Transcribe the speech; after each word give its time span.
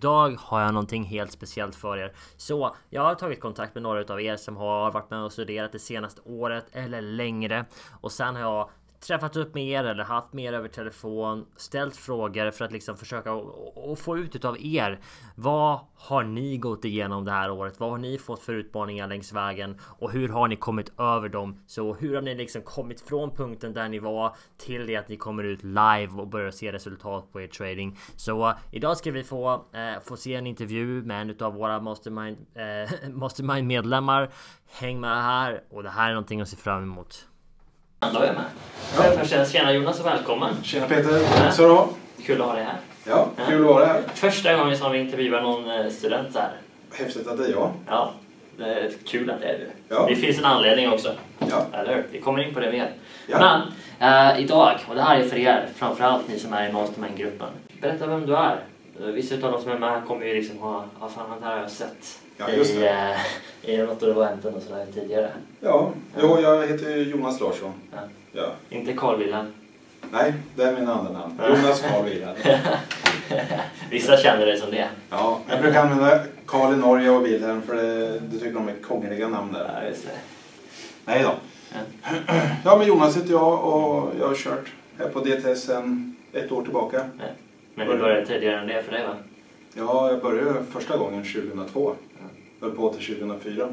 Idag 0.00 0.36
har 0.38 0.60
jag 0.60 0.74
någonting 0.74 1.04
helt 1.04 1.32
speciellt 1.32 1.74
för 1.74 1.98
er. 1.98 2.12
Så 2.36 2.76
jag 2.90 3.02
har 3.02 3.14
tagit 3.14 3.40
kontakt 3.40 3.74
med 3.74 3.82
några 3.82 4.14
av 4.14 4.20
er 4.20 4.36
som 4.36 4.56
har 4.56 4.90
varit 4.90 5.10
med 5.10 5.22
och 5.22 5.32
studerat 5.32 5.72
det 5.72 5.78
senaste 5.78 6.20
året 6.24 6.66
eller 6.72 7.00
längre. 7.00 7.64
Och 8.00 8.12
sen 8.12 8.34
har 8.34 8.42
jag 8.42 8.70
träffat 9.00 9.36
upp 9.36 9.54
med 9.54 9.64
er 9.64 9.84
eller 9.84 10.04
haft 10.04 10.32
med 10.32 10.44
er 10.44 10.52
över 10.52 10.68
telefon, 10.68 11.46
ställt 11.56 11.96
frågor 11.96 12.50
för 12.50 12.64
att 12.64 12.72
liksom 12.72 12.96
försöka 12.96 13.32
och 13.32 13.98
få 13.98 14.18
ut 14.18 14.36
utav 14.36 14.56
er. 14.60 15.00
Vad 15.34 15.80
har 15.94 16.24
ni 16.24 16.56
gått 16.56 16.84
igenom 16.84 17.24
det 17.24 17.30
här 17.30 17.50
året? 17.50 17.80
Vad 17.80 17.90
har 17.90 17.98
ni 17.98 18.18
fått 18.18 18.42
för 18.42 18.54
utmaningar 18.54 19.08
längs 19.08 19.32
vägen 19.32 19.78
och 19.82 20.10
hur 20.10 20.28
har 20.28 20.48
ni 20.48 20.56
kommit 20.56 20.92
över 20.98 21.28
dem? 21.28 21.62
Så 21.66 21.94
hur 21.94 22.14
har 22.14 22.22
ni 22.22 22.34
liksom 22.34 22.62
kommit 22.62 23.00
från 23.00 23.30
punkten 23.30 23.72
där 23.72 23.88
ni 23.88 23.98
var 23.98 24.36
till 24.58 24.86
det 24.86 24.96
att 24.96 25.08
ni 25.08 25.16
kommer 25.16 25.44
ut 25.44 25.62
live 25.62 26.10
och 26.16 26.28
börjar 26.28 26.50
se 26.50 26.72
resultat 26.72 27.32
på 27.32 27.40
er 27.40 27.46
trading? 27.46 27.98
Så 28.16 28.48
uh, 28.48 28.54
idag 28.70 28.96
ska 28.96 29.10
vi 29.10 29.24
få 29.24 29.54
uh, 29.54 30.00
få 30.04 30.16
se 30.16 30.34
en 30.34 30.46
intervju 30.46 31.02
med 31.02 31.22
en 31.22 31.30
utav 31.30 31.54
våra 31.54 31.80
mastermind, 31.80 32.36
eh, 32.54 32.64
uh, 33.08 33.14
mastermind 33.14 33.66
medlemmar. 33.66 34.30
Häng 34.66 35.00
med 35.00 35.22
här 35.22 35.62
och 35.70 35.82
det 35.82 35.90
här 35.90 36.08
är 36.08 36.14
någonting 36.14 36.40
att 36.40 36.48
se 36.48 36.56
fram 36.56 36.82
emot. 36.82 37.29
Då 38.00 38.18
är 38.18 38.26
jag 38.26 38.34
med. 38.34 38.44
Ja. 38.96 39.02
Först, 39.02 39.52
tjena 39.52 39.72
Jonas 39.72 40.00
och 40.00 40.06
välkommen. 40.06 40.54
Tjena 40.62 40.86
Peter, 40.86 41.36
tack 41.36 41.54
så 41.54 41.88
du. 42.16 42.24
Kul 42.24 42.40
att 42.40 42.46
ha 42.46 42.54
dig 42.54 42.64
här. 42.64 42.76
Ja, 43.04 43.28
kul 43.48 43.60
att 43.60 43.66
vara 43.66 43.86
här. 43.86 44.02
Första 44.14 44.56
gången 44.56 44.78
som 44.78 44.92
vi 44.92 44.98
intervjuar 44.98 45.42
någon 45.42 45.70
eh, 45.70 45.90
student 45.90 46.36
här. 46.36 46.50
Häftigt 46.92 47.26
att 47.26 47.38
det 47.38 47.44
är 47.44 47.50
jag. 47.50 47.70
Ja, 47.86 48.12
det 48.58 48.64
är 48.64 48.90
kul 49.06 49.30
att 49.30 49.40
det 49.40 49.46
är 49.46 49.58
du. 49.58 49.70
Ja. 49.88 50.06
Det 50.08 50.16
finns 50.16 50.38
en 50.38 50.44
anledning 50.44 50.92
också. 50.92 51.12
Ja. 51.38 51.66
Eller 51.72 51.94
hur? 51.94 52.06
Vi 52.10 52.20
kommer 52.20 52.42
in 52.42 52.54
på 52.54 52.60
det 52.60 52.72
mer. 52.72 52.90
Ja. 53.26 53.62
Men 53.98 54.32
äh, 54.34 54.40
idag, 54.40 54.78
och 54.88 54.94
det 54.94 55.02
här 55.02 55.20
är 55.20 55.28
för 55.28 55.36
er, 55.36 55.68
framförallt 55.76 56.28
ni 56.28 56.38
som 56.38 56.52
är 56.52 56.68
i 56.68 56.72
Mastermind-gruppen. 56.72 57.48
Berätta 57.80 58.06
vem 58.06 58.26
du 58.26 58.36
är. 58.36 58.60
Vissa 58.98 59.34
av 59.34 59.52
de 59.52 59.62
som 59.62 59.70
är 59.72 59.78
med 59.78 60.02
kommer 60.06 60.26
ju 60.26 60.34
liksom 60.34 60.58
ha, 60.58 60.84
ja 61.00 61.08
fan 61.08 61.40
det 61.40 61.46
här 61.46 61.52
har 61.52 61.60
jag 61.60 61.70
sett 61.70 62.20
ja, 62.48 62.50
just 62.50 62.74
i, 62.74 62.84
äh, 62.84 63.70
i 63.70 63.76
något 63.76 64.02
av 64.02 64.08
eventen 64.08 64.54
och 64.54 64.62
sådär 64.62 64.86
tidigare. 64.94 65.30
Ja, 65.60 65.92
jo, 66.20 66.40
jag 66.42 66.66
heter 66.66 66.96
Jonas 66.96 67.40
Larsson. 67.40 67.72
Ja. 67.92 67.98
Ja. 68.32 68.52
Inte 68.70 68.92
Carl 68.92 69.18
Wilhelm? 69.18 69.52
Nej, 70.12 70.34
det 70.56 70.62
är 70.62 70.72
min 70.72 70.88
andra 70.88 71.12
namn. 71.12 71.40
Jonas 71.48 71.80
Carl 71.80 72.04
Wilhelm. 72.04 72.36
Vissa 73.90 74.16
känner 74.16 74.46
det 74.46 74.56
som 74.56 74.70
det. 74.70 74.88
Ja, 75.10 75.40
jag 75.48 75.60
brukar 75.60 75.82
använda 75.82 76.20
Carl 76.46 76.74
i 76.74 76.76
Norge 76.76 77.10
och 77.10 77.26
Wilhelm 77.26 77.62
för 77.62 77.74
det, 77.74 78.18
det 78.18 78.38
tycker 78.38 78.54
de 78.54 78.68
är 78.68 78.74
krångliga 78.82 79.28
namn 79.28 79.52
där. 79.52 79.70
Ja, 79.74 79.88
just 79.88 80.04
det. 80.04 80.12
Nej 81.04 81.22
då. 81.22 81.32
Ja. 81.72 82.34
ja, 82.64 82.76
men 82.76 82.86
Jonas 82.86 83.16
heter 83.16 83.30
jag 83.30 83.64
och 83.64 84.12
jag 84.20 84.28
har 84.28 84.34
kört 84.34 84.72
här 84.98 85.08
på 85.08 85.20
DTS 85.20 85.62
sedan 85.62 86.16
ett 86.32 86.52
år 86.52 86.62
tillbaka. 86.62 87.04
Ja. 87.18 87.24
Men 87.74 87.88
du 87.88 87.98
började 87.98 88.26
tidigare 88.26 88.60
än 88.60 88.66
det 88.66 88.82
för 88.82 88.92
dig 88.92 89.06
va? 89.06 89.14
Ja, 89.74 90.10
jag 90.10 90.22
började 90.22 90.64
första 90.72 90.96
gången 90.96 91.24
2002. 91.24 91.94
Höll 92.60 92.70
på 92.70 92.92
till 92.92 93.16
2004. 93.16 93.54
Ja. 93.56 93.68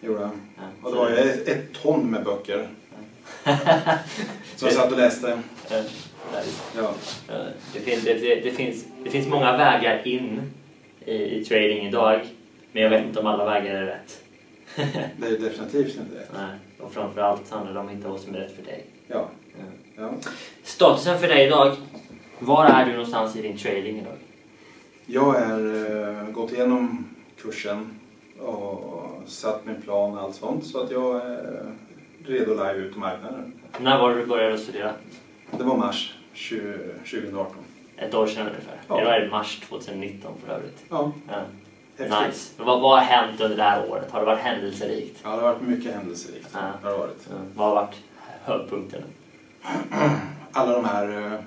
Gjorde. 0.06 0.20
Ja. 0.56 0.62
Och 0.82 0.92
då 0.92 0.98
var 0.98 1.10
jag 1.10 1.18
ett, 1.26 1.72
ton 1.82 2.10
med 2.10 2.24
böcker. 2.24 2.68
Som 4.56 4.68
jag 4.68 4.72
satt 4.72 4.92
och 4.92 4.98
läste. 4.98 5.42
Ja. 6.76 6.94
Det, 7.72 7.80
finns, 7.80 8.04
det, 8.04 8.14
det, 8.14 8.50
finns, 8.50 8.84
det 9.04 9.10
finns 9.10 9.28
många 9.28 9.56
vägar 9.56 10.06
in 10.06 10.40
i, 11.04 11.14
i 11.14 11.44
trading 11.44 11.86
idag. 11.86 12.20
Men 12.72 12.82
jag 12.82 12.90
vet 12.90 13.04
inte 13.04 13.20
om 13.20 13.26
alla 13.26 13.44
vägar 13.44 13.74
är 13.74 13.86
rätt. 13.86 14.22
det 15.16 15.26
är 15.26 15.38
definitivt 15.38 15.96
inte 15.96 16.18
rätt. 16.18 16.30
Nej. 16.32 16.58
Och 16.78 16.92
framförallt 16.92 17.50
handlar 17.50 17.74
det 17.74 17.80
om 17.80 17.86
att 17.86 17.92
hitta 17.92 18.08
vad 18.08 18.20
som 18.20 18.34
är 18.34 18.38
rätt 18.38 18.56
för 18.56 18.62
dig. 18.62 18.86
Ja. 19.06 19.28
ja. 19.96 20.12
Statusen 20.62 21.18
för 21.18 21.28
dig 21.28 21.46
idag. 21.46 21.76
Var 22.38 22.64
är 22.64 22.86
du 22.86 22.92
någonstans 22.92 23.36
i 23.36 23.42
din 23.42 23.56
trading 23.56 23.98
idag? 23.98 24.16
Jag 25.06 25.20
har 25.20 25.60
uh, 25.60 26.30
gått 26.30 26.52
igenom 26.52 27.04
kursen 27.42 28.00
och 28.38 29.22
satt 29.26 29.66
min 29.66 29.82
plan 29.82 30.18
och 30.18 30.24
allt 30.24 30.34
sånt. 30.34 30.66
Så 30.66 30.80
att 30.80 30.90
jag 30.90 31.16
är 31.16 31.72
redo 32.24 32.50
live 32.50 32.74
ut 32.74 32.94
på 32.94 33.00
marknaden. 33.00 33.52
När 33.78 33.98
var 33.98 34.10
det 34.10 34.20
du 34.20 34.26
började 34.26 34.58
studera? 34.58 34.94
Det 35.58 35.64
var 35.64 35.76
mars 35.76 36.14
20, 36.32 36.78
2018. 36.96 37.56
Ett 37.96 38.14
år 38.14 38.26
sedan 38.26 38.46
ungefär? 38.46 38.80
Ja. 38.88 39.00
Idag 39.00 39.16
är 39.16 39.20
det 39.20 39.30
mars 39.30 39.60
2019 39.68 40.32
för 40.44 40.52
övrigt. 40.52 40.84
Ja. 40.88 41.12
ja. 41.28 41.42
Nice. 42.04 42.52
Vad, 42.56 42.80
vad 42.80 42.98
har 42.98 43.04
hänt 43.04 43.40
under 43.40 43.56
det 43.56 43.62
här 43.62 43.90
året? 43.90 44.10
Har 44.10 44.20
det 44.20 44.26
varit 44.26 44.40
händelserikt? 44.40 45.20
Ja, 45.22 45.30
det 45.30 45.36
har 45.36 45.42
varit 45.42 45.62
mycket 45.62 45.94
händelserikt. 45.94 46.48
Ja. 46.52 46.60
Har 46.82 46.90
det 46.90 46.98
varit. 46.98 47.28
Ja. 47.30 47.36
Vad 47.54 47.68
har 47.68 47.74
varit 47.74 47.96
höjdpunkterna? 48.44 49.06
Alla 50.52 50.72
de 50.72 50.84
här 50.84 51.08
uh, 51.08 51.40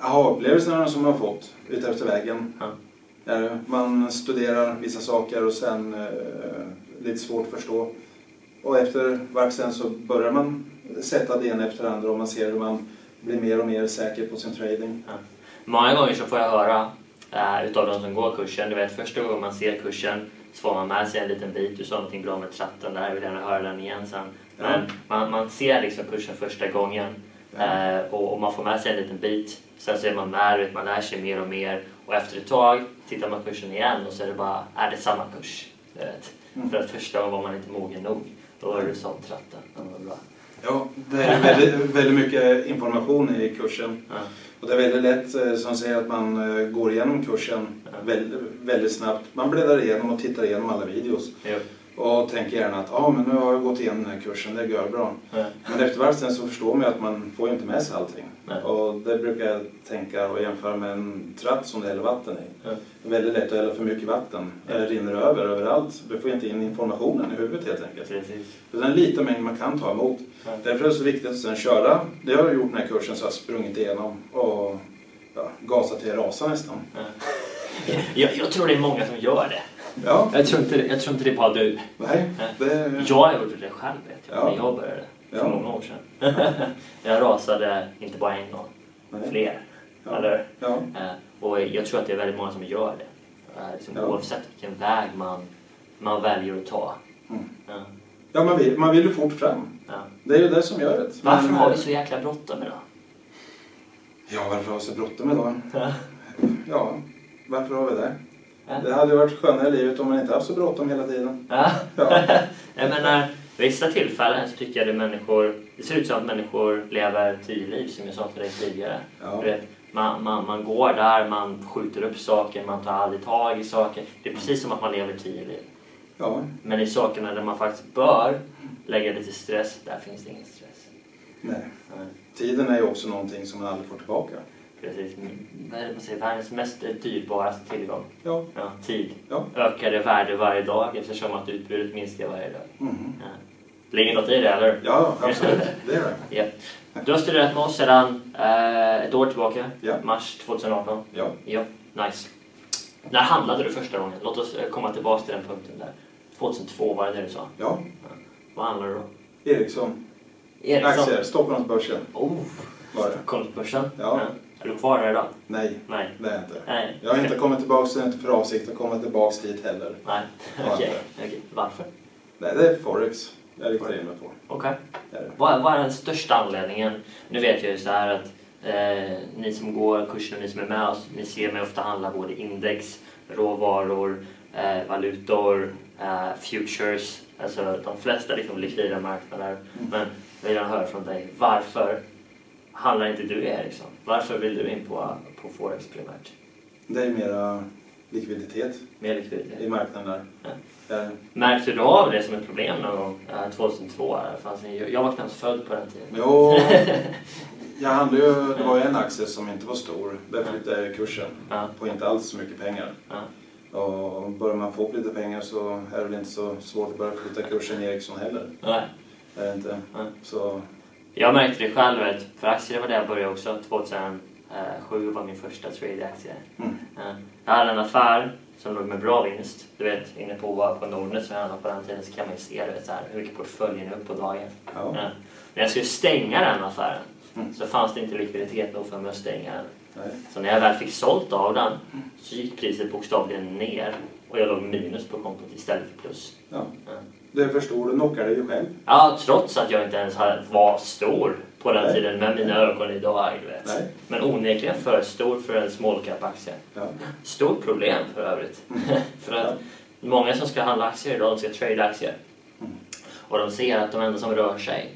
aha-upplevelserna 0.00 0.88
som 0.88 1.02
man 1.02 1.12
har 1.12 1.18
fått 1.18 1.54
ute 1.68 1.90
efter 1.90 2.06
vägen. 2.06 2.52
Ja. 2.60 2.72
Man 3.66 4.12
studerar 4.12 4.76
vissa 4.80 5.00
saker 5.00 5.46
och 5.46 5.52
sen 5.52 5.94
uh, 5.94 7.04
lite 7.04 7.18
svårt 7.18 7.46
att 7.46 7.60
förstå 7.60 7.92
och 8.62 8.78
efter 8.78 9.18
vaxen 9.32 9.72
så 9.72 9.88
börjar 9.88 10.32
man 10.32 10.64
sätta 11.02 11.38
det 11.38 11.48
ena 11.48 11.66
efter 11.66 11.84
det 11.84 11.90
andra 11.90 12.10
och 12.10 12.18
man 12.18 12.26
ser 12.26 12.52
hur 12.52 12.58
man 12.58 12.88
blir 13.20 13.40
mer 13.40 13.60
och 13.60 13.66
mer 13.66 13.86
säker 13.86 14.26
på 14.26 14.36
sin 14.36 14.54
trading. 14.54 15.02
Ja. 15.06 15.12
Många 15.64 15.94
gånger 15.94 16.14
så 16.14 16.24
får 16.24 16.38
jag 16.38 16.50
höra 16.50 16.90
äh, 17.30 17.70
utav 17.70 17.86
de 17.86 18.00
som 18.00 18.14
går 18.14 18.36
kursen, 18.36 18.70
du 18.70 18.76
vet 18.76 18.96
första 18.96 19.22
gången 19.22 19.40
man 19.40 19.54
ser 19.54 19.78
kursen 19.78 20.30
så 20.52 20.60
får 20.60 20.74
man 20.74 20.88
med 20.88 21.08
sig 21.08 21.20
en 21.20 21.28
liten 21.28 21.52
bit, 21.52 21.78
du 21.78 21.84
sa 21.84 21.96
någonting 21.96 22.22
bra 22.22 22.38
med 22.38 22.52
tratten 22.52 22.94
där, 22.94 23.08
jag 23.08 23.14
vill 23.14 23.22
gärna 23.22 23.40
höra 23.40 23.62
den 23.62 23.80
igen 23.80 24.06
sen. 24.06 24.24
Men 24.58 24.80
ja. 24.80 24.94
man, 25.08 25.30
man 25.30 25.50
ser 25.50 25.82
liksom 25.82 26.04
kursen 26.10 26.36
första 26.36 26.66
gången 26.66 27.14
ja. 27.56 27.64
äh, 27.64 28.00
och, 28.10 28.32
och, 28.32 28.40
man 28.40 28.52
får 28.52 28.64
med 28.64 28.80
sig 28.80 28.92
en 28.92 28.96
liten 28.96 29.18
bit. 29.18 29.60
Sen 29.78 29.98
så 29.98 30.06
är 30.06 30.14
man 30.14 30.30
med, 30.30 30.58
vet, 30.58 30.74
man 30.74 30.84
lär 30.84 31.00
sig 31.00 31.22
mer 31.22 31.40
och 31.40 31.48
mer 31.48 31.82
och 32.06 32.14
efter 32.14 32.36
ett 32.36 32.48
tag 32.48 32.84
tittar 33.08 33.30
man 33.30 33.42
kursen 33.42 33.72
igen 33.72 34.06
och 34.06 34.12
så 34.12 34.22
är 34.22 34.26
det 34.26 34.34
bara, 34.34 34.64
är 34.76 34.90
det 34.90 34.96
samma 34.96 35.24
kurs? 35.36 35.66
Vet. 35.92 36.32
Mm. 36.54 36.70
För 36.70 36.76
att 36.76 36.90
första 36.90 37.18
gången 37.18 37.32
var 37.32 37.42
man 37.42 37.56
inte 37.56 37.70
mogen 37.70 38.02
nog. 38.02 38.22
Då 38.60 38.66
var 38.66 38.82
du 38.82 38.94
sålt 38.94 39.28
tratten. 39.28 39.60
Den 39.76 39.92
var 39.92 39.98
bra. 39.98 40.18
Ja, 40.62 40.88
det 40.94 41.22
är 41.22 41.42
väldigt, 41.42 41.94
väldigt 41.94 42.14
mycket 42.14 42.66
information 42.66 43.36
i 43.36 43.56
kursen. 43.58 44.02
Ja. 44.08 44.14
Och 44.60 44.68
det 44.68 44.74
är 44.74 44.78
väldigt 44.78 45.02
lätt, 45.02 45.34
eh, 45.34 45.54
som 45.54 45.76
säger 45.76 45.96
att 45.96 46.08
man 46.08 46.58
eh, 46.60 46.66
går 46.66 46.92
igenom 46.92 47.24
kursen 47.24 47.66
ja. 47.84 47.90
väldigt, 48.04 48.40
väldigt 48.62 48.92
snabbt. 48.92 49.24
Man 49.32 49.50
bläddrar 49.50 49.82
igenom 49.82 50.10
och 50.10 50.20
tittar 50.20 50.44
igenom 50.44 50.70
alla 50.70 50.86
videos. 50.86 51.30
Ja 51.42 51.58
och 51.96 52.30
tänker 52.30 52.56
gärna 52.56 52.76
att 52.76 52.92
ah, 52.92 53.10
men 53.10 53.24
nu 53.24 53.40
har 53.40 53.52
jag 53.52 53.62
gått 53.62 53.80
igenom 53.80 54.02
den 54.02 54.12
här 54.12 54.20
kursen, 54.20 54.54
det 54.54 54.66
går 54.66 54.88
bra. 54.90 55.14
Nej. 55.30 55.44
Men 55.70 55.80
eftervarv 55.80 56.12
sen 56.12 56.34
så 56.34 56.48
förstår 56.48 56.74
man 56.74 56.82
ju 56.82 56.88
att 56.88 57.00
man 57.00 57.32
får 57.36 57.48
ju 57.48 57.54
inte 57.54 57.66
med 57.66 57.82
sig 57.82 57.96
allting. 57.96 58.24
Nej. 58.46 58.62
Och 58.62 59.00
det 59.00 59.18
brukar 59.18 59.44
jag 59.44 59.60
tänka 59.88 60.28
och 60.28 60.42
jämföra 60.42 60.76
med 60.76 60.92
en 60.92 61.34
tratt 61.40 61.66
som 61.66 61.80
det 61.80 61.88
häller 61.88 62.02
vatten 62.02 62.34
i. 62.38 62.68
Ja. 62.68 62.70
Det 63.02 63.08
är 63.08 63.12
väldigt 63.12 63.32
lätt 63.32 63.52
att 63.52 63.58
hälla 63.58 63.74
för 63.74 63.84
mycket 63.84 64.08
vatten. 64.08 64.52
Det 64.66 64.86
rinner 64.86 65.12
över 65.12 65.44
överallt. 65.44 66.02
Du 66.08 66.20
får 66.20 66.30
inte 66.30 66.48
in 66.48 66.62
informationen 66.62 67.32
i 67.32 67.36
huvudet 67.36 67.66
helt 67.66 67.82
enkelt. 67.82 68.08
Precis. 68.08 68.46
Det 68.70 68.78
är 68.78 68.82
en 68.82 68.92
liten 68.92 69.24
mängd 69.24 69.42
man 69.42 69.56
kan 69.56 69.78
ta 69.78 69.90
emot. 69.90 70.18
Därför 70.64 70.84
är 70.84 70.88
det 70.88 70.94
så 70.94 71.04
viktigt 71.04 71.30
att 71.30 71.38
sen 71.38 71.56
köra. 71.56 72.00
Det 72.22 72.34
har 72.34 72.44
jag 72.44 72.54
gjort 72.54 72.72
den 72.72 72.80
här 72.80 72.88
kursen 72.88 73.16
så 73.16 73.22
jag 73.22 73.26
har 73.26 73.32
sprungit 73.32 73.76
igenom 73.76 74.16
och 74.32 74.76
ja, 75.34 75.50
gasat 75.60 76.00
till 76.00 76.12
rasa 76.12 76.48
nästan. 76.48 76.76
Ja. 76.94 77.00
Jag, 78.14 78.36
jag 78.36 78.50
tror 78.50 78.66
det 78.66 78.74
är 78.74 78.78
många 78.78 79.06
som 79.06 79.16
gör 79.18 79.48
det. 79.48 79.62
Ja. 80.04 80.30
Jag, 80.32 80.46
tror 80.46 80.62
inte, 80.62 80.86
jag 80.86 81.00
tror 81.00 81.14
inte 81.14 81.24
det 81.24 81.30
är 81.30 81.36
bara 81.36 81.52
du. 81.54 81.78
Nej, 81.96 82.30
det... 82.58 82.92
Jag 83.06 83.16
har 83.16 83.32
gjort 83.32 83.60
det 83.60 83.70
själv 83.70 83.98
vet 84.08 84.28
jag, 84.28 84.38
ja. 84.38 84.44
när 84.44 84.56
jag 84.56 84.76
började 84.76 85.04
för 85.30 85.36
ja. 85.36 85.48
många 85.48 85.68
år 85.68 85.80
sedan. 85.80 86.32
jag 87.02 87.22
rasade 87.22 87.88
inte 87.98 88.18
bara 88.18 88.36
en 88.36 88.52
gång, 88.52 88.66
Nej. 89.10 89.30
fler. 89.30 89.60
Ja. 90.04 90.16
Eller? 90.16 90.46
Ja. 90.60 90.68
Eh, 90.68 91.10
och 91.40 91.60
jag 91.60 91.86
tror 91.86 92.00
att 92.00 92.06
det 92.06 92.12
är 92.12 92.16
väldigt 92.16 92.36
många 92.36 92.52
som 92.52 92.64
gör 92.64 92.94
det. 92.98 93.60
Eh, 93.60 93.72
liksom 93.72 93.96
ja. 93.96 94.06
Oavsett 94.06 94.42
vilken 94.52 94.78
väg 94.78 95.10
man, 95.16 95.40
man 95.98 96.22
väljer 96.22 96.56
att 96.56 96.66
ta. 96.66 96.94
Mm. 97.30 97.48
Ja. 97.68 97.82
ja, 98.32 98.44
man 98.44 98.58
vill, 98.58 98.78
man 98.78 98.96
vill 98.96 99.04
ju 99.04 99.12
fort 99.12 99.32
fram. 99.32 99.78
Ja. 99.86 99.94
Det 100.24 100.34
är 100.34 100.38
ju 100.38 100.48
det 100.48 100.62
som 100.62 100.80
gör 100.80 100.98
det. 100.98 101.10
Varför 101.22 101.48
har 101.48 101.70
vi 101.70 101.76
så 101.76 101.90
jäkla 101.90 102.20
bråttom 102.20 102.62
idag? 102.62 102.78
Ja, 104.28 104.46
varför 104.50 104.70
har 104.70 104.78
vi 104.78 104.84
så 104.84 104.94
bråttom 104.94 105.30
idag? 105.30 105.60
ja, 106.68 106.94
varför 107.48 107.74
har 107.74 107.90
vi 107.90 107.96
det? 107.96 108.14
Det 108.66 108.94
hade 108.94 109.12
ju 109.12 109.18
varit 109.18 109.38
skönare 109.38 109.68
i 109.68 109.70
livet 109.70 110.00
om 110.00 110.08
man 110.08 110.20
inte 110.20 110.34
haft 110.34 110.46
så 110.46 110.52
bråttom 110.52 110.90
hela 110.90 111.06
tiden. 111.06 111.46
Ja. 111.50 111.70
ja. 111.96 112.22
jag 112.74 112.90
menar, 112.90 113.26
vissa 113.56 113.90
tillfällen 113.90 114.48
så 114.48 114.56
tycker 114.56 114.80
jag 114.80 114.86
det 114.86 114.92
människor, 114.92 115.54
det 115.76 115.82
ser 115.82 115.96
ut 115.96 116.06
som 116.06 116.16
att 116.16 116.24
människor 116.24 116.84
lever 116.90 117.38
tio 117.46 117.66
liv 117.66 117.88
som 117.88 118.06
jag 118.06 118.14
sa 118.14 118.28
till 118.28 118.42
dig 118.42 118.50
tidigare. 118.50 119.00
Ja. 119.22 119.40
Vet, 119.40 119.60
man, 119.92 120.22
man, 120.22 120.46
man 120.46 120.64
går 120.64 120.92
där, 120.92 121.28
man 121.28 121.66
skjuter 121.68 122.02
upp 122.02 122.18
saker, 122.18 122.64
man 122.66 122.84
tar 122.84 122.92
aldrig 122.92 123.24
tag 123.24 123.60
i 123.60 123.64
saker. 123.64 124.04
Det 124.22 124.30
är 124.30 124.34
precis 124.34 124.62
som 124.62 124.72
att 124.72 124.80
man 124.80 124.92
lever 124.92 125.18
tio 125.18 125.44
liv. 125.44 125.62
Ja, 126.16 126.42
Men 126.62 126.80
i 126.80 126.86
sakerna 126.86 127.34
där 127.34 127.42
man 127.42 127.58
faktiskt 127.58 127.94
bör 127.94 128.40
lägga 128.86 129.12
lite 129.12 129.32
stress, 129.32 129.80
där 129.84 129.98
finns 129.98 130.24
det 130.24 130.30
ingen 130.30 130.44
stress. 130.44 130.86
nej. 131.40 131.64
Nej. 131.96 132.06
Tiden 132.34 132.68
är 132.68 132.76
ju 132.76 132.82
också 132.82 133.08
någonting 133.08 133.46
som 133.46 133.60
man 133.60 133.68
aldrig 133.68 133.88
får 133.88 133.96
tillbaka. 133.96 134.34
Precis. 134.80 135.18
Mm, 135.18 135.46
Vad 135.70 135.80
är 135.80 135.86
det 135.86 135.92
man 135.92 136.00
säger? 136.00 136.20
Världens 136.20 136.50
mest 136.50 136.80
dyrbaraste 137.02 137.70
tillgång. 137.70 138.04
Ja, 138.22 138.44
Ja, 138.54 138.72
tid. 138.86 139.10
ja. 139.28 139.44
Ökar 139.54 139.90
det 139.90 139.98
värde 139.98 140.36
varje 140.36 140.62
dag 140.62 140.96
eftersom 140.96 141.32
att 141.32 141.48
utbudet 141.48 141.94
minskar 141.94 142.28
varje 142.28 142.50
dag. 142.50 142.60
Mhm. 142.78 143.12
Ja. 143.20 143.26
Ligger 143.90 144.14
något 144.14 144.28
i 144.28 144.40
det 144.40 144.48
eller? 144.48 144.80
Ja, 144.84 145.14
absolut. 145.20 145.58
Det 145.86 145.94
är 145.94 146.00
det. 146.00 146.14
Ja. 146.36 146.44
Du 147.04 147.12
har 147.12 147.18
studerat 147.18 147.54
med 147.54 147.62
oss 147.64 147.76
sedan 147.76 148.34
eh, 148.38 149.04
ett 149.04 149.14
år 149.14 149.26
tillbaka. 149.26 149.70
Ja. 149.80 149.94
Mars 150.02 150.38
2018. 150.46 151.04
Ja. 151.14 151.26
Ja, 151.44 151.64
nice. 151.92 152.28
När 153.10 153.20
handlade 153.20 153.64
du 153.64 153.70
första 153.70 153.98
gången? 153.98 154.18
Låt 154.22 154.38
oss 154.38 154.54
eh, 154.54 154.68
komma 154.70 154.92
tillbaka 154.92 155.24
till 155.24 155.34
den 155.34 155.44
punkten 155.44 155.78
där. 155.78 155.92
2002 156.38 156.94
var 156.94 157.06
det 157.06 157.12
det 157.12 157.22
du 157.22 157.28
sa. 157.28 157.48
Ja, 157.58 157.78
Vad 158.54 158.66
handlade 158.66 158.92
du 158.92 158.98
då? 158.98 159.50
Ericsson. 159.50 160.04
Ericsson? 160.62 160.90
Aktier, 161.02 161.22
Stockholmsbörsen 161.22 162.00
Oh. 162.12 162.32
Stockholmsbörsen? 162.94 163.90
Ja. 163.98 164.20
Är 164.62 164.68
du 164.68 164.76
kvar 164.76 164.98
där 164.98 165.10
idag? 165.10 165.26
Nej, 165.46 165.78
Nej. 165.86 166.08
det 166.18 166.28
är 166.28 166.32
jag 166.32 166.42
inte. 166.42 166.62
Nej. 166.66 166.98
Jag 167.02 167.14
har 167.14 167.22
inte 167.22 167.36
kommit 167.36 167.58
tillbaka, 167.58 167.86
så 167.86 167.98
jag 167.98 168.04
har 168.04 168.12
inte 168.12 168.24
för 168.24 168.32
avsikt 168.32 168.68
att 168.68 168.76
komma 168.76 168.98
tillbaka 168.98 169.36
dit 169.42 169.64
heller. 169.64 169.94
Nej. 170.06 170.20
Okej. 170.72 170.86
inte. 170.86 171.26
Okej. 171.26 171.40
Varför? 171.54 171.84
Nej, 172.38 172.52
det 172.56 172.68
är 172.68 172.76
Forex 172.76 173.32
jag 173.60 173.72
riktar 173.72 174.00
in 174.00 174.06
mig 174.06 174.16
på. 174.16 174.30
Okej. 174.54 174.74
Det. 175.10 175.30
Vad, 175.36 175.62
vad 175.62 175.74
är 175.74 175.78
den 175.78 175.92
största 175.92 176.34
anledningen? 176.34 176.92
Nu 177.28 177.40
vet 177.40 177.62
jag 177.62 177.72
ju 177.72 177.78
så 177.78 177.90
här 177.90 178.08
att 178.08 178.32
eh, 178.64 179.18
ni 179.36 179.52
som 179.52 179.74
går 179.74 180.06
kursen 180.06 180.36
och 180.36 180.42
ni 180.42 180.48
som 180.48 180.60
är 180.60 180.66
med 180.66 180.88
oss, 180.88 181.06
ni 181.16 181.24
ser 181.24 181.52
mig 181.52 181.62
ofta 181.62 181.80
handla 181.82 182.10
både 182.10 182.40
index, 182.40 183.00
råvaror, 183.28 184.26
eh, 184.54 184.88
valutor, 184.88 185.74
eh, 186.00 186.34
futures, 186.40 187.22
alltså 187.38 187.80
de 187.84 187.96
flesta 187.96 188.36
liksom 188.36 188.58
likvida 188.58 189.00
marknader. 189.00 189.56
Men 189.90 190.06
jag 190.40 190.48
vill 190.48 190.56
gärna 190.56 190.68
höra 190.68 190.86
från 190.86 191.04
dig, 191.04 191.28
varför 191.38 192.00
handlar 192.76 193.06
inte 193.10 193.22
du 193.22 193.34
i 193.42 193.46
Ericsson? 193.46 193.86
Varför 194.04 194.38
vill 194.38 194.54
du 194.54 194.68
in 194.70 194.86
på, 194.88 195.16
på 195.42 195.48
Forex 195.48 195.86
primärt? 195.88 196.32
Det 196.86 197.02
är 197.04 197.10
mera 197.10 197.64
likviditet 198.10 198.76
Mer 198.98 199.14
likviditet? 199.14 199.60
i 199.60 199.68
marknaden 199.68 200.10
där. 200.10 200.24
Ja. 200.42 200.48
Ja. 200.96 201.08
Märkte 201.32 201.72
du 201.72 201.80
av 201.80 202.10
det 202.10 202.22
som 202.22 202.34
ett 202.34 202.46
problem 202.46 202.82
någon 202.82 202.96
gång? 202.96 203.18
Eh, 203.28 203.50
2002? 203.50 204.16
Det 204.36 204.42
fanns 204.42 204.64
en, 204.64 204.92
jag 204.92 205.02
var 205.02 205.12
knappt 205.12 205.32
född 205.32 205.66
på 205.68 205.74
den 205.74 205.90
tiden. 205.90 206.08
Jo, 206.16 206.56
jag 207.80 207.88
handlade 207.90 208.24
ju, 208.26 208.32
det 208.58 208.64
var 208.64 208.76
ju 208.76 208.82
en 208.82 208.96
aktie 208.96 209.26
som 209.26 209.48
inte 209.48 209.66
var 209.66 209.74
stor. 209.74 210.18
Där 210.30 210.44
flyttade 210.44 210.86
jag 210.86 210.96
kursen 210.96 211.26
Ja. 211.50 211.68
på 211.78 211.86
inte 211.86 212.06
alls 212.08 212.28
så 212.28 212.36
mycket 212.36 212.60
pengar. 212.60 212.92
Ja. 213.08 213.20
Och 213.80 214.30
börjar 214.30 214.56
man 214.56 214.72
få 214.72 214.88
upp 214.88 214.94
lite 214.96 215.08
pengar 215.08 215.40
så 215.40 215.82
är 215.94 215.98
det 215.98 216.04
väl 216.04 216.14
inte 216.14 216.30
så 216.30 216.56
svårt 216.60 216.88
att 216.92 216.98
börja 216.98 217.12
flytta 217.12 217.42
kursen 217.48 217.82
i 217.82 217.86
Ericsson 217.86 218.18
heller. 218.20 218.50
Nej. 218.60 218.82
Är 219.36 219.46
det 219.46 219.54
inte? 219.54 219.78
Nej. 219.94 220.06
Så 220.22 220.60
Jag 221.18 221.34
märkte 221.34 221.64
det 221.66 221.74
själv, 221.74 221.98
för 222.38 222.46
aktier 222.48 222.80
var 222.80 222.88
där 222.88 222.94
jag 222.94 223.08
började 223.08 223.32
också. 223.32 223.58
2007 223.68 225.10
var 225.10 225.24
min 225.24 225.36
första 225.36 225.70
trade-aktie. 225.70 226.32
Mm. 226.58 226.78
Jag 227.44 227.52
hade 227.52 227.70
en 227.70 227.78
affär 227.78 228.32
som 228.58 228.74
låg 228.74 228.84
med 228.86 229.00
bra 229.00 229.22
vinst. 229.22 229.66
Du 229.76 229.84
vet, 229.84 230.16
inne 230.18 230.34
på, 230.34 230.76
på 230.80 230.86
Nordnet 230.86 231.24
som 231.26 231.34
jag 231.34 231.40
handlade 231.40 231.62
på 231.62 231.68
den 231.68 231.84
tiden 231.84 232.02
så 232.04 232.12
kan 232.12 232.26
man 232.26 232.34
ju 232.36 232.40
se 232.42 232.66
du 232.66 232.72
vet, 232.72 232.86
så 232.86 232.92
här, 232.92 233.02
hur 233.12 233.20
mycket 233.20 233.36
portföljen 233.36 233.88
är 233.92 233.96
upp 233.96 234.06
på 234.08 234.14
dagen. 234.14 234.42
ja. 234.74 234.92
Ja. 234.94 235.10
När 235.54 235.62
jag 235.62 235.70
skulle 235.70 235.84
stänga 235.84 236.40
den 236.40 236.64
affären 236.64 237.02
Mm. 237.36 237.54
så 237.54 237.66
fanns 237.66 237.94
det 237.94 238.00
inte 238.00 238.14
likviditet 238.18 238.74
nog 238.74 238.86
för 238.86 238.98
mig 238.98 239.10
att 239.10 239.16
stänga 239.16 239.52
den. 239.52 239.64
Nej. 239.94 240.06
Så 240.34 240.40
när 240.40 240.48
jag 240.52 240.60
väl 240.60 240.74
fick 240.78 240.92
sålt 240.92 241.32
av 241.32 241.54
den 241.54 241.72
så 242.22 242.34
gick 242.34 242.60
priset 242.60 242.92
bokstavligen 242.92 243.44
ner 243.46 243.94
och 244.36 244.42
jag 244.42 244.48
låg 244.48 244.62
minus 244.62 245.06
på 245.06 245.18
kontot 245.18 245.48
istället 245.54 245.84
för 245.94 246.02
plus. 246.02 246.36
ja. 246.48 246.66
Ja. 246.86 246.92
Det 247.32 247.48
förstår 247.48 247.86
du, 247.86 247.92
knockar 247.92 248.24
dig 248.24 248.34
ju 248.34 248.46
själv. 248.46 248.66
Ja, 248.86 249.18
trots 249.24 249.56
att 249.56 249.70
jag 249.70 249.84
inte 249.84 249.96
ens 249.96 250.16
var 250.50 250.78
stor 250.78 251.36
på 251.62 251.72
den 251.72 251.84
Nej. 251.84 251.94
tiden 251.94 252.20
med 252.20 252.36
mina 252.36 252.56
ögon 252.56 252.90
idag. 252.90 253.32
Du 253.42 253.48
vet. 253.48 253.66
Nej. 253.66 253.88
Men 254.08 254.22
onekligen 254.22 254.74
för 254.74 255.02
stor 255.02 255.40
för 255.40 255.54
en 255.54 255.70
small 255.70 256.00
cap-aktie. 256.04 256.54
Ja. 256.74 256.86
Stort 257.22 257.64
problem 257.64 258.04
för 258.14 258.20
övrigt. 258.20 258.62
för 259.22 259.32
att 259.32 259.54
många 260.00 260.34
som 260.34 260.48
ska 260.48 260.62
handla 260.62 260.86
aktier 260.86 261.14
idag, 261.14 261.32
de 261.32 261.38
ska 261.38 261.66
trade 261.66 261.84
aktier. 261.84 262.14
Mm. 262.60 262.72
Och 263.28 263.38
de 263.38 263.50
ser 263.50 263.78
att 263.78 263.92
de 263.92 264.00
enda 264.00 264.18
som 264.18 264.34
rör 264.34 264.58
sig, 264.58 264.90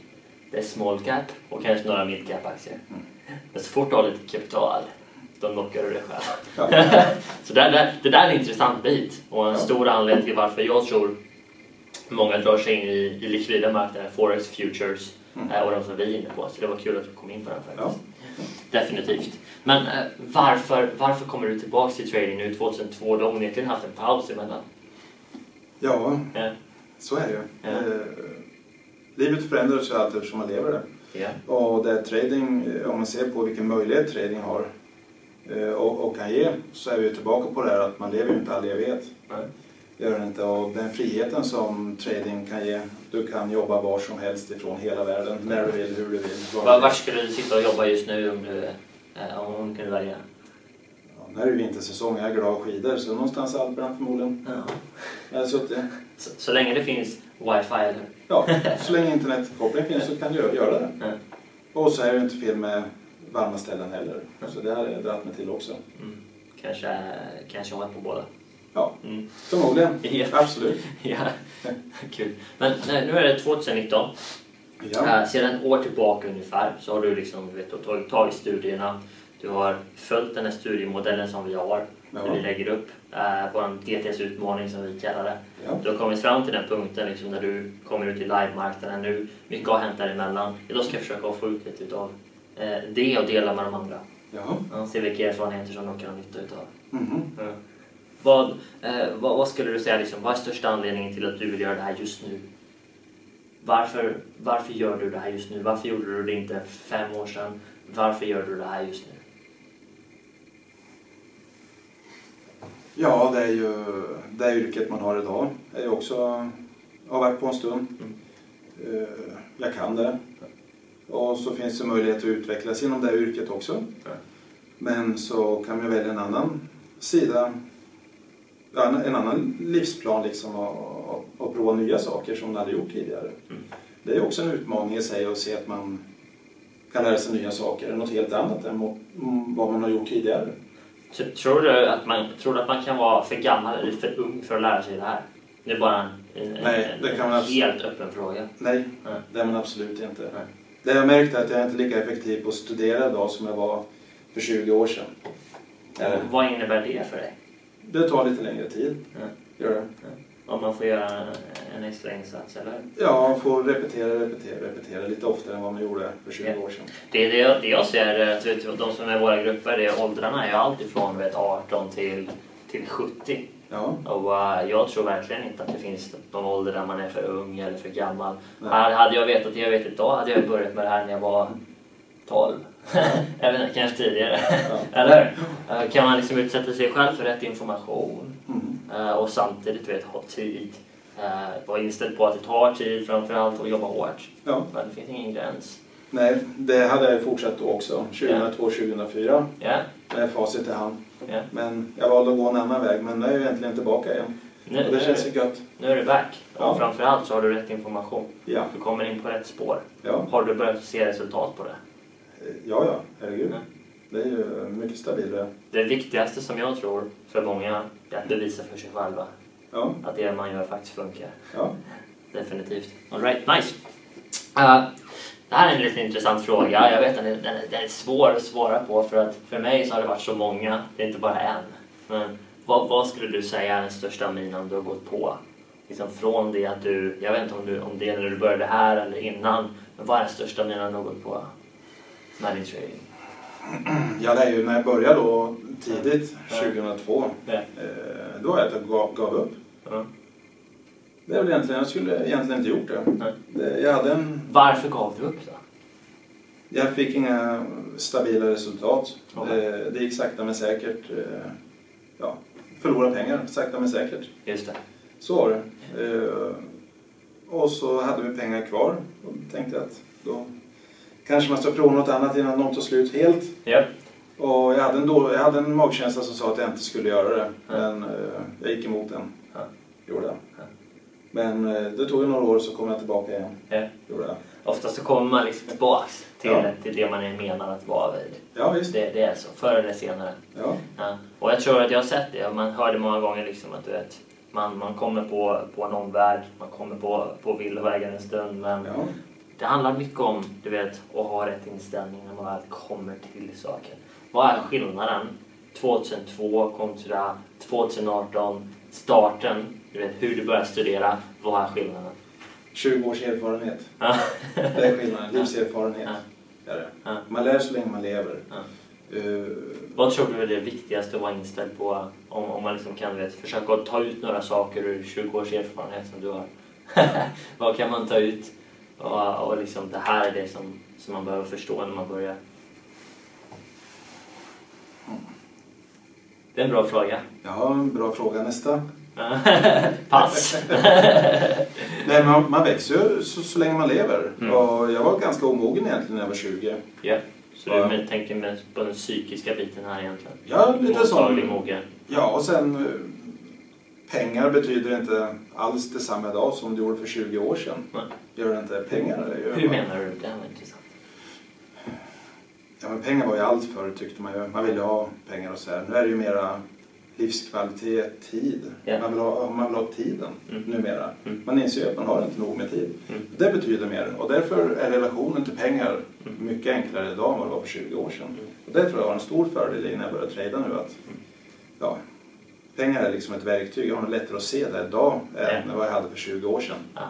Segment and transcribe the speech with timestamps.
[0.50, 2.78] det är small cap och kanske några mid cap-aktier.
[2.88, 3.02] Mm.
[3.52, 4.82] Men så fort du har lite kapital,
[5.40, 6.22] då knockar du dig själv.
[6.56, 6.68] Ja.
[7.44, 9.58] så där, där, det där är en intressant bit och en Ja.
[9.58, 11.16] stor anledning till varför jag tror
[12.08, 15.50] många drar sig in i, i likvida marknader, forex, futures Mm.
[15.50, 16.48] eh, och de som vi är inne på.
[16.48, 18.04] Så det var kul att du kom in på den faktiskt.
[18.70, 18.80] Ja.
[18.80, 19.38] Definitivt.
[19.64, 23.16] Men eh, varför, varför kommer du tillbaka till trading nu 2002?
[23.16, 24.60] Du har onekligen haft en paus emellan.
[25.80, 26.50] ja, Ja.
[26.98, 27.70] så är det ju.
[27.70, 28.00] Eh,
[29.14, 30.82] livet förändras ju allt eftersom man lever det.
[31.20, 31.54] Ja.
[31.54, 34.64] Och det trading, om man ser på vilken möjlighet trading har
[35.74, 38.38] och, och kan ge, så är vi tillbaka på det här att man lever ju
[38.38, 39.04] inte all evighet.
[39.28, 39.38] Nej.
[39.96, 40.42] Det gör det inte.
[40.42, 42.80] Och den friheten som trading kan ge,
[43.10, 46.22] du kan jobba var som helst ifrån hela världen, när du vill, hur du vill.
[46.54, 48.64] var Var, skulle du sitta och jobba just nu om du,
[49.20, 50.16] eh, om du kunde välja?
[51.18, 54.46] Ja, nu är det ju vintersäsong, jag är glad skidor, så någonstans i Alperna förmodligen.
[54.48, 54.72] Ja.
[55.38, 55.78] Jag suttit.
[56.16, 57.94] Så, så länge det finns wifi eller?
[58.28, 58.46] Ja,
[58.86, 60.88] så länge internetkoppling finns så kan du göra- göra det.
[61.00, 61.06] Ja.
[61.72, 62.82] Och så är det inte fel med
[63.32, 64.20] varma ställen heller.
[64.48, 65.72] Så det har jag dragit mig till också.
[66.00, 66.16] Mm.
[66.62, 66.98] Kanske,
[67.48, 68.24] kanske hålla på båda.
[68.74, 69.28] Ja, Mm.
[69.32, 69.98] förmodligen.
[70.02, 70.26] Ja.
[70.32, 70.80] Absolut.
[71.02, 71.16] Ja,
[72.10, 72.32] kul.
[72.58, 74.10] Men nej, nu är det 2019.
[74.92, 75.20] Ja.
[75.22, 78.32] Eh, sedan ett år tillbaka ungefär så har du liksom, vet, du tagit tag i
[78.32, 79.00] studierna.
[79.40, 81.86] Du har följt den här studiemodellen som vi har.
[82.10, 82.20] Ja.
[82.22, 85.38] Där vi lägger upp eh, vår DTS-utmaning som vi kallar det.
[85.66, 85.70] Ja.
[85.82, 89.26] Du har kommit fram till den punkten liksom, när du kommer ut i livemarknaden nu.
[89.48, 90.54] Mycket har hänt däremellan.
[90.68, 92.08] Idag ska jag försöka få ut lite eh,
[92.94, 93.98] det och dela med de andra.
[94.30, 94.56] Jaha.
[94.72, 96.64] Ja, se vilka erfarenheter som de kan ha nytta utav.
[96.90, 97.22] Mhm.
[97.38, 97.52] Ja.
[98.22, 98.50] Vad,
[98.82, 101.60] eh, vad, vad skulle du säga, liksom, vad är största anledningen till att du vill
[101.60, 102.40] göra det här just nu?
[103.64, 105.62] Varför, varför gör du det här just nu?
[105.62, 107.60] Varför gjorde du det inte för fem år sedan?
[107.94, 109.12] Varför gör du det här just nu?
[112.94, 113.84] Ja, det är ju
[114.30, 115.48] det yrket man har idag.
[115.74, 116.16] Jag är också,
[117.08, 117.86] har varit på en stund.
[118.00, 118.14] Mm.
[119.02, 119.08] Eh,
[119.58, 120.18] Jag kan det.
[121.10, 123.84] Och så finns det möjlighet att utvecklas inom det här yrket också.
[124.78, 126.60] Men så kan man välja en annan
[126.98, 127.52] sida,
[128.76, 133.30] en- annan livsplan liksom och, och, och prova nya saker som man hade gjort tidigare.
[133.50, 133.62] Mm.
[134.02, 135.98] Det är också en utmaning i sig att se att man
[136.92, 138.80] kan lära sig nya saker, något helt annat än
[139.56, 140.48] vad- man har gjort tidigare.
[141.42, 144.42] Tror du, att man, tror du att man kan vara för gammal eller för ung
[144.42, 145.20] för att lära sig det här?
[145.64, 146.02] Det är bara
[146.34, 148.48] en, en, Nej, en, det kan en helt öppen fråga.
[148.58, 149.14] Nej, Nej.
[149.32, 150.22] det är man absolut inte.
[150.22, 150.42] Nej.
[150.82, 153.30] Det jag har märkt är att jag är inte lika effektiv på att studera idag
[153.30, 153.84] som jag var
[154.34, 155.04] för 20 år sedan.
[155.98, 156.20] Är det?
[156.30, 157.34] Vad innebär det för dig?
[157.80, 158.96] Det tar lite längre tid.
[159.20, 159.26] Ja.
[159.64, 159.86] Gör det.
[160.46, 161.26] Om man får göra
[161.76, 162.80] en extra insats, eller?
[162.98, 166.84] Ja, få repetera, repetera, repetera lite oftare än vad man gjorde för 20 år sedan.
[167.10, 169.86] Det, det, det jag ser, är att du, de som är i våra grupper, det
[169.86, 172.30] är åldrarna är ju allt ifrån vet, 18 till,
[172.70, 173.48] till 70.
[173.70, 177.08] Ja, Och uh, jag tror verkligen inte att det finns någon ålder där man är
[177.08, 178.36] för ung eller för gammal.
[178.58, 178.94] Nej.
[178.94, 181.20] Hade, jag vetat det jag vet idag hade jag börjat med det här när jag
[181.20, 181.48] var
[182.28, 182.58] 12.
[183.40, 184.38] eller kanske tidigare.
[184.92, 185.34] eller
[185.68, 185.76] hur?
[185.76, 189.00] Uh, kan man liksom utsätta sig själv för rätt information mm.
[189.00, 190.72] uh, och samtidigt vet, ha tid.
[191.66, 194.28] Vara inställd på att det tar tid framförallt och jobba hårt.
[194.44, 194.62] ja.
[194.72, 195.78] Men det finns ingen gräns.
[196.10, 198.04] Nej, det hade jag fortsatt då också.
[198.04, 199.76] 2002, 2004 Ja,
[200.16, 201.04] med facit i hand.
[201.28, 201.42] Ja.
[201.50, 203.02] Men jag valde att gå en annan väg.
[203.04, 204.40] Men nu är jag egentligen tillbaka igen.
[204.64, 205.60] Nu, Och det känns ju gött.
[205.78, 206.38] nu är du back.
[206.58, 206.70] Ja.
[206.70, 208.24] Och framförallt så har du rätt information.
[208.44, 209.80] Ja, Du kommer in på rätt spår.
[210.02, 211.74] ja, Har du börjat se resultat på det?
[212.64, 213.50] ja, ja herregud.
[213.52, 213.58] Ja.
[214.10, 215.46] Det är ju mycket stabilare.
[215.70, 219.26] Det viktigaste som jag tror för många är att bevisa för sig själva
[219.70, 221.28] Ja, att det man gör faktiskt funkar.
[221.56, 221.72] ja.
[222.32, 222.88] Definitivt.
[223.10, 223.74] Alright, nice.
[224.58, 224.84] Uh,
[225.50, 226.90] det här är en lite intressant fråga.
[226.92, 229.94] Jag vet att den, den, är- svår att svara på för att för mig så
[229.94, 230.82] har det varit så många.
[230.96, 231.62] Det är inte bara en.
[232.08, 235.36] Men vad, vad skulle du säga är den största minan du har gått på?
[235.88, 238.36] Liksom från det att du, jag vet inte om, du, om det är när du
[238.38, 239.68] började här eller innan.
[239.96, 241.42] Men vad är den största minan du har gått på
[242.38, 243.00] med din trading?
[244.20, 246.56] Ja, det är ju när jag började då tidigt, Ja.
[246.56, 247.24] 2002.
[247.46, 247.52] Ja.
[247.52, 247.60] Eh,
[248.42, 249.52] då var jag att jag gav, gav upp.
[249.90, 250.04] Ja.
[251.30, 253.00] Det är väl egentligen, jag skulle egentligen inte gjort det.
[253.18, 253.32] Nej.
[253.54, 255.52] det jag hade en Varför gav du upp då?
[256.68, 259.16] Jag fick inga stabila resultat.
[259.34, 259.66] Okej.
[259.66, 261.10] Eh, Det gick sakta men säkert.
[261.10, 261.50] eh,
[262.18, 262.36] Ja,
[262.82, 264.28] förlora pengar sakta men säkert.
[264.44, 264.72] Just det.
[265.18, 265.50] Så var
[265.94, 266.04] det.
[266.04, 266.52] Eh,
[267.50, 268.96] Och så hade vi pengar kvar
[269.26, 270.44] och tänkte att då
[271.26, 273.44] kanske man ska prova något annat innan de tog slut helt.
[273.64, 273.82] Ja.
[274.38, 277.08] Och jag hade en, då, jag hade en magkänsla som sa att jag inte skulle
[277.08, 277.50] göra det.
[277.68, 277.72] Ja.
[277.78, 278.08] Men eh,
[278.62, 279.22] jag gick emot den.
[279.54, 279.60] Ja.
[280.06, 280.36] Gjorde jag.
[280.58, 280.64] Ja.
[281.30, 283.56] Men eh, det tog ju några år så kom jag tillbaka igen.
[283.68, 283.82] Ja.
[284.08, 284.36] Gjorde jag.
[284.64, 286.62] Oftast så kommer man liksom tillbaks till, Ja.
[286.82, 288.34] till det man är menad att vara vid.
[288.54, 288.92] Ja visst.
[288.92, 290.32] Det, det är så, förr eller senare.
[290.58, 290.74] Ja.
[290.98, 291.18] Ja.
[291.38, 292.54] Och jag tror att jag har sett det.
[292.54, 294.20] Man hör det många gånger liksom att du vet,
[294.50, 298.60] man, man kommer på, på en omvärld, man kommer på, på villovägar en stund.
[298.60, 298.92] Men Ja.
[299.58, 303.50] det handlar mycket om du vet, att ha rätt inställning när man väl kommer till
[303.58, 303.94] saker.
[304.32, 305.26] Vad är skillnaden
[305.80, 308.74] 2002 kontra 2018?
[308.90, 311.18] Starten, du vet hur du börjar studera.
[311.42, 312.12] Vad är skillnaden?
[312.72, 313.88] 20 års erfarenhet.
[313.98, 314.16] Ja.
[314.54, 315.34] Det är skillnaden.
[315.34, 316.08] Livserfarenhet.
[316.64, 316.72] Ja.
[316.72, 317.16] Är det.
[317.28, 318.38] Man lär så länge man lever.
[319.12, 319.22] Eh,
[319.94, 323.16] Vad tror du är det viktigaste att vara inställd på om, om man liksom kan
[323.16, 326.44] vet, försöka ta ut några saker ur 20 års erfarenhet som du har?
[327.58, 328.52] Vad kan man ta ut?
[328.98, 330.62] Och, och liksom, det här är det som,
[330.98, 332.36] som man behöver förstå när man börjar.
[336.54, 337.20] Det är en bra fråga.
[337.42, 338.42] ja, bra fråga.
[338.42, 338.82] Nästa.
[340.08, 340.56] Pass.
[342.06, 344.32] Nej, man, man växer ju så, så länge man lever.
[344.40, 344.54] Mm.
[344.54, 346.74] Och jag var ganska omogen egentligen när jag var 20.
[347.02, 347.16] ja.
[347.56, 347.88] Så Ja.
[347.88, 350.36] du tänker mest på den psykiska biten här egentligen?
[350.44, 351.46] Ja, lite sån.
[351.46, 351.82] mogen.
[352.06, 352.82] Ja, och sen eh,
[354.18, 357.84] pengar betyder inte alls detsamma idag som det gjorde för 20 år sedan.
[357.92, 358.02] Nej.
[358.34, 358.84] Gör det inte.
[358.90, 359.60] Pengar ju...
[359.60, 360.04] Hur menar du?
[360.04, 360.80] Det var intressant.
[362.82, 364.46] Ja, men pengar var ju allt förr tyckte man ju.
[364.48, 365.84] Man ville ha pengar och så här.
[365.88, 366.60] Nu är det ju mera
[367.20, 368.60] livskvalitet, tid.
[368.84, 368.98] Ja.
[368.98, 370.62] Man, vill ha, man vill ha tiden Mm.
[370.62, 371.10] numera.
[371.24, 371.42] Mm.
[371.46, 372.90] Man inser ju att man har inte nog med tid.
[373.08, 373.22] Mm.
[373.36, 375.96] Det betyder mer och därför är relationen till pengar
[376.26, 376.46] Mm.
[376.46, 378.36] mycket enklare idag än vad det var för 20 år sedan.
[378.66, 380.96] Och det tror jag var en stor fördel i när jag började trada nu att
[381.80, 381.96] ja,
[382.76, 383.88] pengar är liksom ett verktyg.
[383.90, 385.76] Jag har nog lättare att se det idag än Ja.
[385.76, 386.76] vad jag hade för 20 år sedan.
[386.94, 387.00] Ja.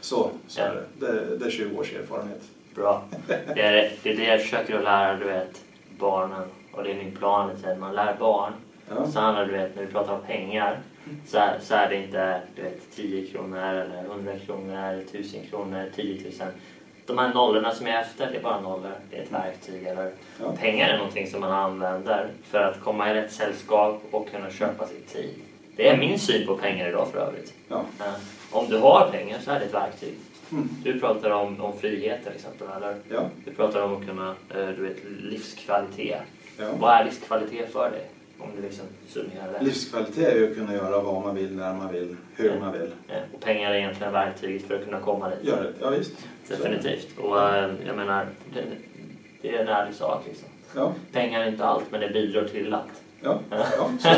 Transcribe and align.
Så, 0.00 0.30
så 0.46 0.60
Ja. 0.60 0.66
är 0.66 0.74
det. 0.98 1.06
det. 1.06 1.36
Det 1.36 1.46
är 1.46 1.50
20 1.50 1.78
års 1.78 1.92
erfarenhet. 1.94 2.42
Bra. 2.74 3.04
Det 3.26 3.60
är, 3.62 3.92
det 4.02 4.10
är 4.12 4.16
det 4.16 4.24
jag 4.24 4.40
försöker 4.42 4.74
att 4.76 4.84
lära 4.84 5.16
du 5.18 5.24
vet, 5.24 5.64
barnen. 5.98 6.42
Och 6.72 6.84
det 6.84 6.90
är 6.90 6.96
min 6.96 7.16
plan. 7.16 7.50
Man 7.80 7.94
lär 7.94 8.16
barn. 8.20 8.52
Ja. 8.96 9.06
Så 9.06 9.20
handlar 9.20 9.46
du 9.46 9.52
vet, 9.52 9.76
när 9.76 9.84
vi 9.86 9.92
pratar 9.92 10.12
om 10.14 10.20
pengar 10.26 10.78
så 11.26 11.38
är, 11.38 11.58
så 11.60 11.74
är 11.74 11.88
det 11.88 11.96
inte 11.96 12.40
du 12.56 12.62
vet, 12.62 12.90
10 12.96 13.26
kronor 13.26 13.58
eller 13.58 14.04
100 14.04 14.32
kronor 14.46 14.76
eller 14.76 15.02
1000 15.02 15.40
kronor, 15.50 15.84
10 15.96 16.22
000. 16.22 16.32
De 17.06 17.18
här 17.18 17.34
nollorna 17.34 17.70
som 17.74 17.86
är 17.86 18.00
efter, 18.00 18.30
det 18.30 18.38
är 18.38 18.42
bara 18.42 18.60
nollor. 18.60 18.92
Det 19.10 19.16
är 19.18 19.22
ett 19.22 19.32
verktyg. 19.32 19.86
Eller, 19.86 20.12
Ja. 20.40 20.52
Pengar 20.60 20.88
är 20.88 20.96
någonting 20.98 21.26
som 21.26 21.40
man 21.40 21.52
använder 21.52 22.28
för 22.42 22.58
att 22.58 22.80
komma 22.80 23.10
i 23.10 23.14
rätt 23.14 23.32
sällskap 23.32 24.02
och 24.10 24.30
kunna 24.30 24.50
köpa 24.50 24.86
sin 24.86 25.02
tid. 25.12 25.34
Det 25.76 25.88
är 25.88 25.96
min 25.96 26.18
syn 26.18 26.46
på 26.46 26.56
pengar 26.56 26.88
idag 26.88 27.08
för 27.12 27.18
övrigt. 27.18 27.54
Ja. 27.68 27.84
Eh, 28.00 28.12
Om 28.50 28.66
du 28.68 28.78
har 28.78 29.08
pengar 29.12 29.38
så 29.38 29.50
är 29.50 29.58
det 29.60 29.64
ett 29.66 29.74
verktyg. 29.74 30.14
Mm. 30.52 30.68
Du 30.84 31.00
pratar 31.00 31.30
om, 31.30 31.60
om 31.60 31.78
frihet 31.78 32.22
till 32.24 32.32
exempel. 32.34 32.66
Eller? 32.76 32.94
Ja. 33.08 33.20
Du 33.44 33.50
pratar 33.54 33.82
om 33.82 33.96
att 33.96 34.06
kunna, 34.08 34.28
eh, 34.30 34.66
du 34.68 34.82
vet, 34.88 34.96
livskvalitet. 35.20 36.22
Ja. 36.58 36.64
Vad 36.78 36.90
är 37.00 37.04
livskvalitet 37.04 37.72
för 37.72 37.90
dig? 37.90 38.06
Om 38.42 38.48
du 38.56 38.62
liksom 38.62 38.84
summerar 39.08 39.58
det. 39.58 39.64
Livskvalitet 39.64 40.28
är 40.28 40.36
ju 40.36 40.50
att 40.50 40.56
kunna 40.56 40.74
göra 40.74 41.00
vad 41.00 41.22
man 41.22 41.34
vill, 41.34 41.56
när 41.56 41.74
man 41.74 41.92
vill, 41.92 42.16
hur 42.36 42.48
Ja. 42.48 42.60
man 42.60 42.72
vill. 42.72 42.90
Eh, 43.08 43.16
Och 43.34 43.40
pengar 43.40 43.70
är 43.70 43.74
egentligen 43.74 44.12
verktyget 44.12 44.66
för 44.66 44.74
att 44.74 44.84
kunna 44.84 45.00
komma 45.00 45.28
dit. 45.28 45.38
Det. 45.44 45.72
Ja, 45.80 45.90
visst. 45.90 46.12
Definitivt. 46.48 47.18
Och 47.18 47.42
eh, 47.48 47.70
jag 47.86 47.96
menar, 47.96 48.26
det, 48.54 48.62
det 49.42 49.56
är 49.56 49.60
en 49.60 49.68
ärlig 49.68 49.94
sak 49.94 50.24
liksom. 50.26 50.48
Ja. 50.74 50.92
Pengar 51.12 51.40
är 51.40 51.48
inte 51.48 51.64
allt, 51.64 51.84
men 51.90 52.00
det 52.00 52.08
bidrar 52.08 52.44
till 52.48 52.74
att 52.74 53.02
Ja, 53.22 53.38
ja 53.50 53.90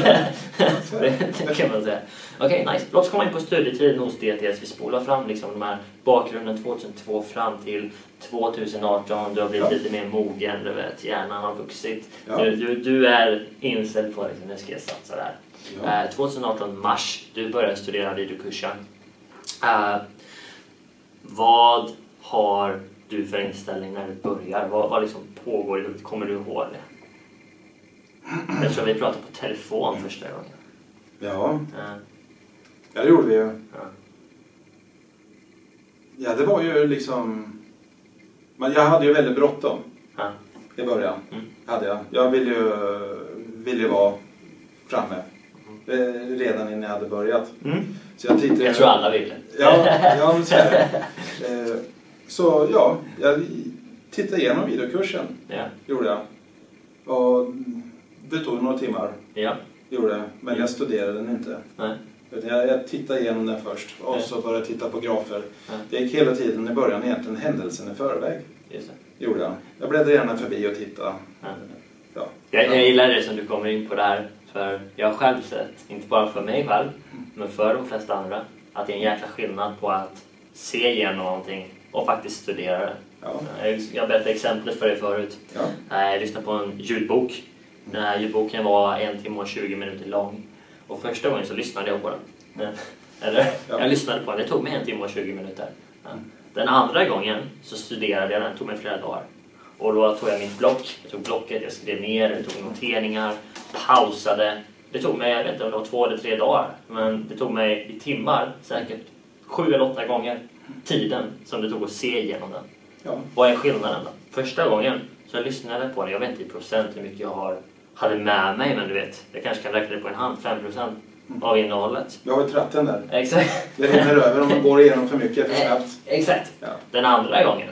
så 0.84 0.96
är 0.96 1.00
det. 1.00 1.18
Det. 1.46 1.54
kan 1.54 1.70
man 1.70 1.82
säga. 1.84 1.98
Okej, 2.40 2.66
nice. 2.72 2.86
Låt 2.90 3.04
oss 3.04 3.10
komma 3.10 3.24
in 3.24 3.32
på 3.32 3.40
studietiden 3.40 3.98
hos 3.98 4.18
DTS. 4.18 4.62
Vi 4.62 4.66
spolar 4.66 5.00
fram 5.00 5.26
liksom 5.26 5.50
de 5.52 5.62
här 5.62 5.78
bakgrunden 6.04 6.62
2002 6.62 7.22
fram 7.22 7.52
till 7.64 7.90
2018. 8.22 9.34
Du 9.34 9.40
har 9.40 9.48
blivit 9.48 9.70
Ja. 9.70 9.76
lite 9.78 9.92
mer 9.92 10.06
mogen, 10.08 10.64
du 10.64 10.72
vet, 10.72 11.04
hjärnan 11.04 11.42
har 11.44 11.54
vuxit. 11.54 12.08
Ja. 12.26 12.44
Du, 12.44 12.56
du, 12.56 12.76
du 12.76 13.06
är 13.06 13.48
inställd 13.60 14.14
på 14.14 14.28
liksom, 14.28 14.48
nu 14.48 14.56
ska 14.56 14.72
jag 14.72 14.80
satsa 14.80 15.16
där. 15.16 15.36
Ja. 15.84 16.04
Eh, 16.04 16.10
2018 16.10 16.80
mars, 16.80 17.26
du 17.34 17.50
började 17.52 17.76
studera 17.76 18.14
videokursen. 18.14 18.76
Eh, 19.64 19.96
vad 21.22 21.90
har 22.20 22.80
du 23.08 23.26
för 23.26 23.38
inställning 23.40 23.92
när 23.92 24.08
du 24.08 24.14
börjar? 24.14 24.68
Vad, 24.68 24.90
vad 24.90 25.02
liksom 25.02 25.20
pågår 25.44 25.78
i 25.78 25.82
huvudet? 25.82 26.02
Kommer 26.02 26.26
du 26.26 26.32
ihåg 26.32 26.66
det? 26.72 26.78
Jag 28.62 28.72
tror 28.74 28.84
vi 28.86 28.94
pratade 28.94 29.24
på 29.30 29.36
telefon 29.36 29.98
första 30.02 30.26
gången. 30.30 30.46
Ja, 31.20 31.52
Eh, 31.78 31.96
ja, 32.92 33.02
det 33.02 33.08
gjorde 33.08 33.28
vi 33.28 33.34
ju. 33.34 33.40
ja. 33.72 33.78
Ja, 36.16 36.34
det 36.34 36.44
var 36.44 36.62
ju 36.62 36.86
liksom... 36.86 37.52
Men 38.62 38.72
jag 38.72 38.84
hade 38.86 39.06
ju 39.06 39.12
väldigt 39.12 39.34
bråttom 39.36 39.78
Ja. 40.16 40.30
i 40.76 40.82
början. 40.82 41.14
Mm. 41.32 41.44
Hade 41.66 41.86
jag. 41.86 41.98
Jag 42.10 42.30
ville 42.30 42.50
ju, 42.50 42.70
ville 43.64 43.82
ju 43.82 43.88
vara 43.88 44.14
framme 44.86 45.14
eh, 45.86 46.36
redan 46.38 46.68
innan 46.68 46.82
jag 46.82 46.88
hade 46.88 47.06
börjat. 47.08 47.52
Så 48.16 48.26
jag, 48.26 48.40
tittade, 48.40 48.64
Jag 48.64 48.74
tror 48.76 48.86
alla 48.86 49.10
vill 49.10 49.28
det. 49.28 49.62
Ja, 49.62 49.86
ja 50.18 50.42
så 50.44 50.54
det. 50.54 50.88
Eh, 51.48 51.76
Så 52.28 52.68
ja, 52.72 52.96
jag 53.20 53.40
tittade 54.10 54.42
igenom 54.42 54.66
videokursen. 54.66 55.24
Ja. 55.48 55.64
Gjorde 55.86 56.06
jag. 56.08 56.20
Och 57.16 57.52
det 58.30 58.38
tog 58.38 58.62
några 58.62 58.78
timmar. 58.78 59.12
Ja. 59.34 59.56
Gjorde 59.88 60.12
jag. 60.12 60.22
Men 60.40 60.58
jag 60.58 60.70
studerade 60.70 61.12
den 61.12 61.30
inte. 61.30 61.56
Nej. 61.76 61.96
Jag, 62.48 62.68
jag 62.68 62.86
tittade 62.88 63.20
igenom 63.20 63.46
den 63.46 63.62
först 63.64 63.88
och 64.00 64.20
så 64.20 64.40
började 64.40 64.58
jag 64.58 64.66
titta 64.68 64.88
på 64.88 65.00
grafer. 65.00 65.42
Jag 65.90 66.00
gick 66.02 66.14
hela 66.14 66.34
tiden 66.36 66.68
i 66.68 66.74
början 66.74 67.04
egentligen 67.04 67.36
händelsen 67.36 67.92
i 67.92 67.94
förväg. 67.94 68.40
Just 68.70 68.88
det. 69.18 69.24
Gjorde 69.24 69.40
jag. 69.40 69.52
Jag 69.80 69.88
bläddrade 69.88 70.12
gärna 70.14 70.36
förbi 70.36 70.66
och 70.72 70.74
tittade. 70.76 71.12
Ja. 71.42 71.48
Ja. 72.14 72.26
Jag, 72.50 72.66
jag 72.66 72.84
gillar 72.86 73.08
det 73.08 73.22
som 73.22 73.36
du 73.36 73.46
kommer 73.46 73.66
in 73.70 73.88
på 73.88 73.94
där. 73.94 74.28
För 74.52 74.80
jag 74.96 75.06
har 75.08 75.14
själv 75.14 75.42
sett, 75.42 75.68
inte 75.88 76.06
bara 76.08 76.32
för 76.32 76.42
mig 76.42 76.66
själv, 76.68 76.88
men 77.34 77.48
för 77.48 77.74
de 77.74 77.86
flesta 77.86 78.14
andra, 78.14 78.44
att 78.72 78.86
det 78.86 78.92
är 78.92 78.96
en 78.96 79.02
jäkla 79.02 79.28
skillnad 79.28 79.72
på 79.80 79.90
att 79.90 80.24
se 80.52 80.90
igenom 80.92 81.16
någonting 81.24 81.68
och 81.92 82.06
faktiskt 82.06 82.42
studera 82.42 82.78
det. 82.78 82.92
Ja. 83.22 83.40
Jag- 83.62 83.80
Jag 83.92 84.08
berättade 84.08 84.30
exemplet 84.30 84.78
för 84.78 84.86
dig 84.88 84.96
förut. 84.96 85.36
Ja. 85.54 85.60
Eh, 85.96 86.12
Jag 86.12 86.20
lyssnade 86.20 86.46
på 86.46 86.52
en 86.52 86.78
ljudbok. 86.80 87.42
Den 87.84 88.02
här 88.02 88.18
ljudboken 88.20 88.64
var 88.64 88.96
en 88.98 89.22
timme 89.22 89.38
och 89.40 89.46
20 89.48 89.76
minuter 89.76 90.08
lång. 90.08 90.42
Och 90.92 91.02
första 91.02 91.30
gången 91.30 91.46
så 91.46 91.54
lyssnade 91.54 91.90
jag 91.90 92.02
på 92.02 92.10
den. 92.10 92.68
Eller? 93.20 93.44
Ja. 93.68 93.80
Jag 93.80 93.90
lyssnade 93.90 94.20
på 94.20 94.30
den. 94.30 94.40
Det 94.40 94.48
tog 94.48 94.62
mig 94.62 94.74
en 94.74 94.86
timme 94.86 95.04
och 95.04 95.10
20 95.10 95.32
minuter. 95.32 95.66
Ja. 96.04 96.10
Den 96.54 96.68
andra 96.68 97.04
gången 97.04 97.38
så 97.62 97.76
studerade 97.76 98.32
jag 98.32 98.42
den. 98.42 98.52
Det 98.52 98.58
tog 98.58 98.66
mig 98.66 98.76
flera 98.76 98.96
dagar. 98.96 99.22
Och 99.78 99.94
då 99.94 100.14
tog 100.14 100.28
jag 100.28 100.40
mitt 100.40 100.58
block. 100.58 100.98
Jag 101.02 101.12
tog 101.12 101.20
blocket, 101.20 101.62
jag 101.62 101.72
skrev 101.72 102.00
ner, 102.00 102.30
jag 102.30 102.48
tog 102.48 102.64
noteringar, 102.64 103.34
pausade. 103.86 104.62
Det 104.90 105.02
tog 105.02 105.18
mig, 105.18 105.30
jag 105.30 105.44
vet 105.44 105.52
inte 105.52 105.64
om 105.64 105.70
det 105.70 105.78
var 105.78 105.84
två 105.84 106.06
eller 106.06 106.18
tre 106.18 106.36
dagar. 106.36 106.70
Men 106.88 107.28
det 107.28 107.36
tog 107.36 107.52
mig 107.52 107.92
i 107.96 108.00
timmar 108.00 108.52
säkert 108.62 109.00
sju 109.46 109.74
eller 109.74 109.82
åtta 109.82 110.06
gånger 110.06 110.38
tiden 110.84 111.24
som 111.44 111.62
det 111.62 111.70
tog 111.70 111.82
att 111.82 111.92
se 111.92 112.22
igenom 112.22 112.50
den. 112.50 112.64
Ja. 113.02 113.18
Vad 113.34 113.50
är 113.50 113.56
skillnaden 113.56 114.04
då? 114.04 114.10
Första 114.30 114.68
gången 114.68 115.00
så 115.28 115.36
jag 115.36 115.44
lyssnade 115.44 115.88
på 115.88 116.02
den, 116.02 116.12
jag 116.12 116.20
vet 116.20 116.30
inte 116.30 116.42
i 116.42 116.48
procent 116.48 116.96
hur 116.96 117.02
mycket 117.02 117.20
jag 117.20 117.28
har, 117.28 117.58
hade 117.94 118.18
med 118.18 118.58
mig, 118.58 118.76
men 118.76 118.88
du 118.88 118.94
vet, 118.94 119.24
jag 119.32 119.42
kanske 119.42 119.62
kan 119.62 119.72
räkna 119.72 119.96
det 119.96 120.02
på 120.02 120.08
en 120.08 120.14
hand, 120.14 120.38
5 120.42 120.60
procent 120.60 120.98
av 121.42 121.58
innehållet. 121.58 122.18
Jag 122.22 122.34
har 122.34 122.42
ju 122.42 122.48
tratten 122.48 122.86
där. 122.86 123.02
Exakt. 123.10 123.68
Det 123.76 123.86
rinner 123.86 124.16
över 124.16 124.40
om 124.40 124.48
man 124.48 124.62
går 124.62 124.80
igenom 124.80 125.08
för 125.08 125.16
mycket 125.16 125.48
för 125.52 125.66
snabbt. 125.66 125.90
Exakt. 126.06 126.52
Ja. 126.60 126.68
Den 126.90 127.04
andra 127.04 127.44
gången 127.44 127.68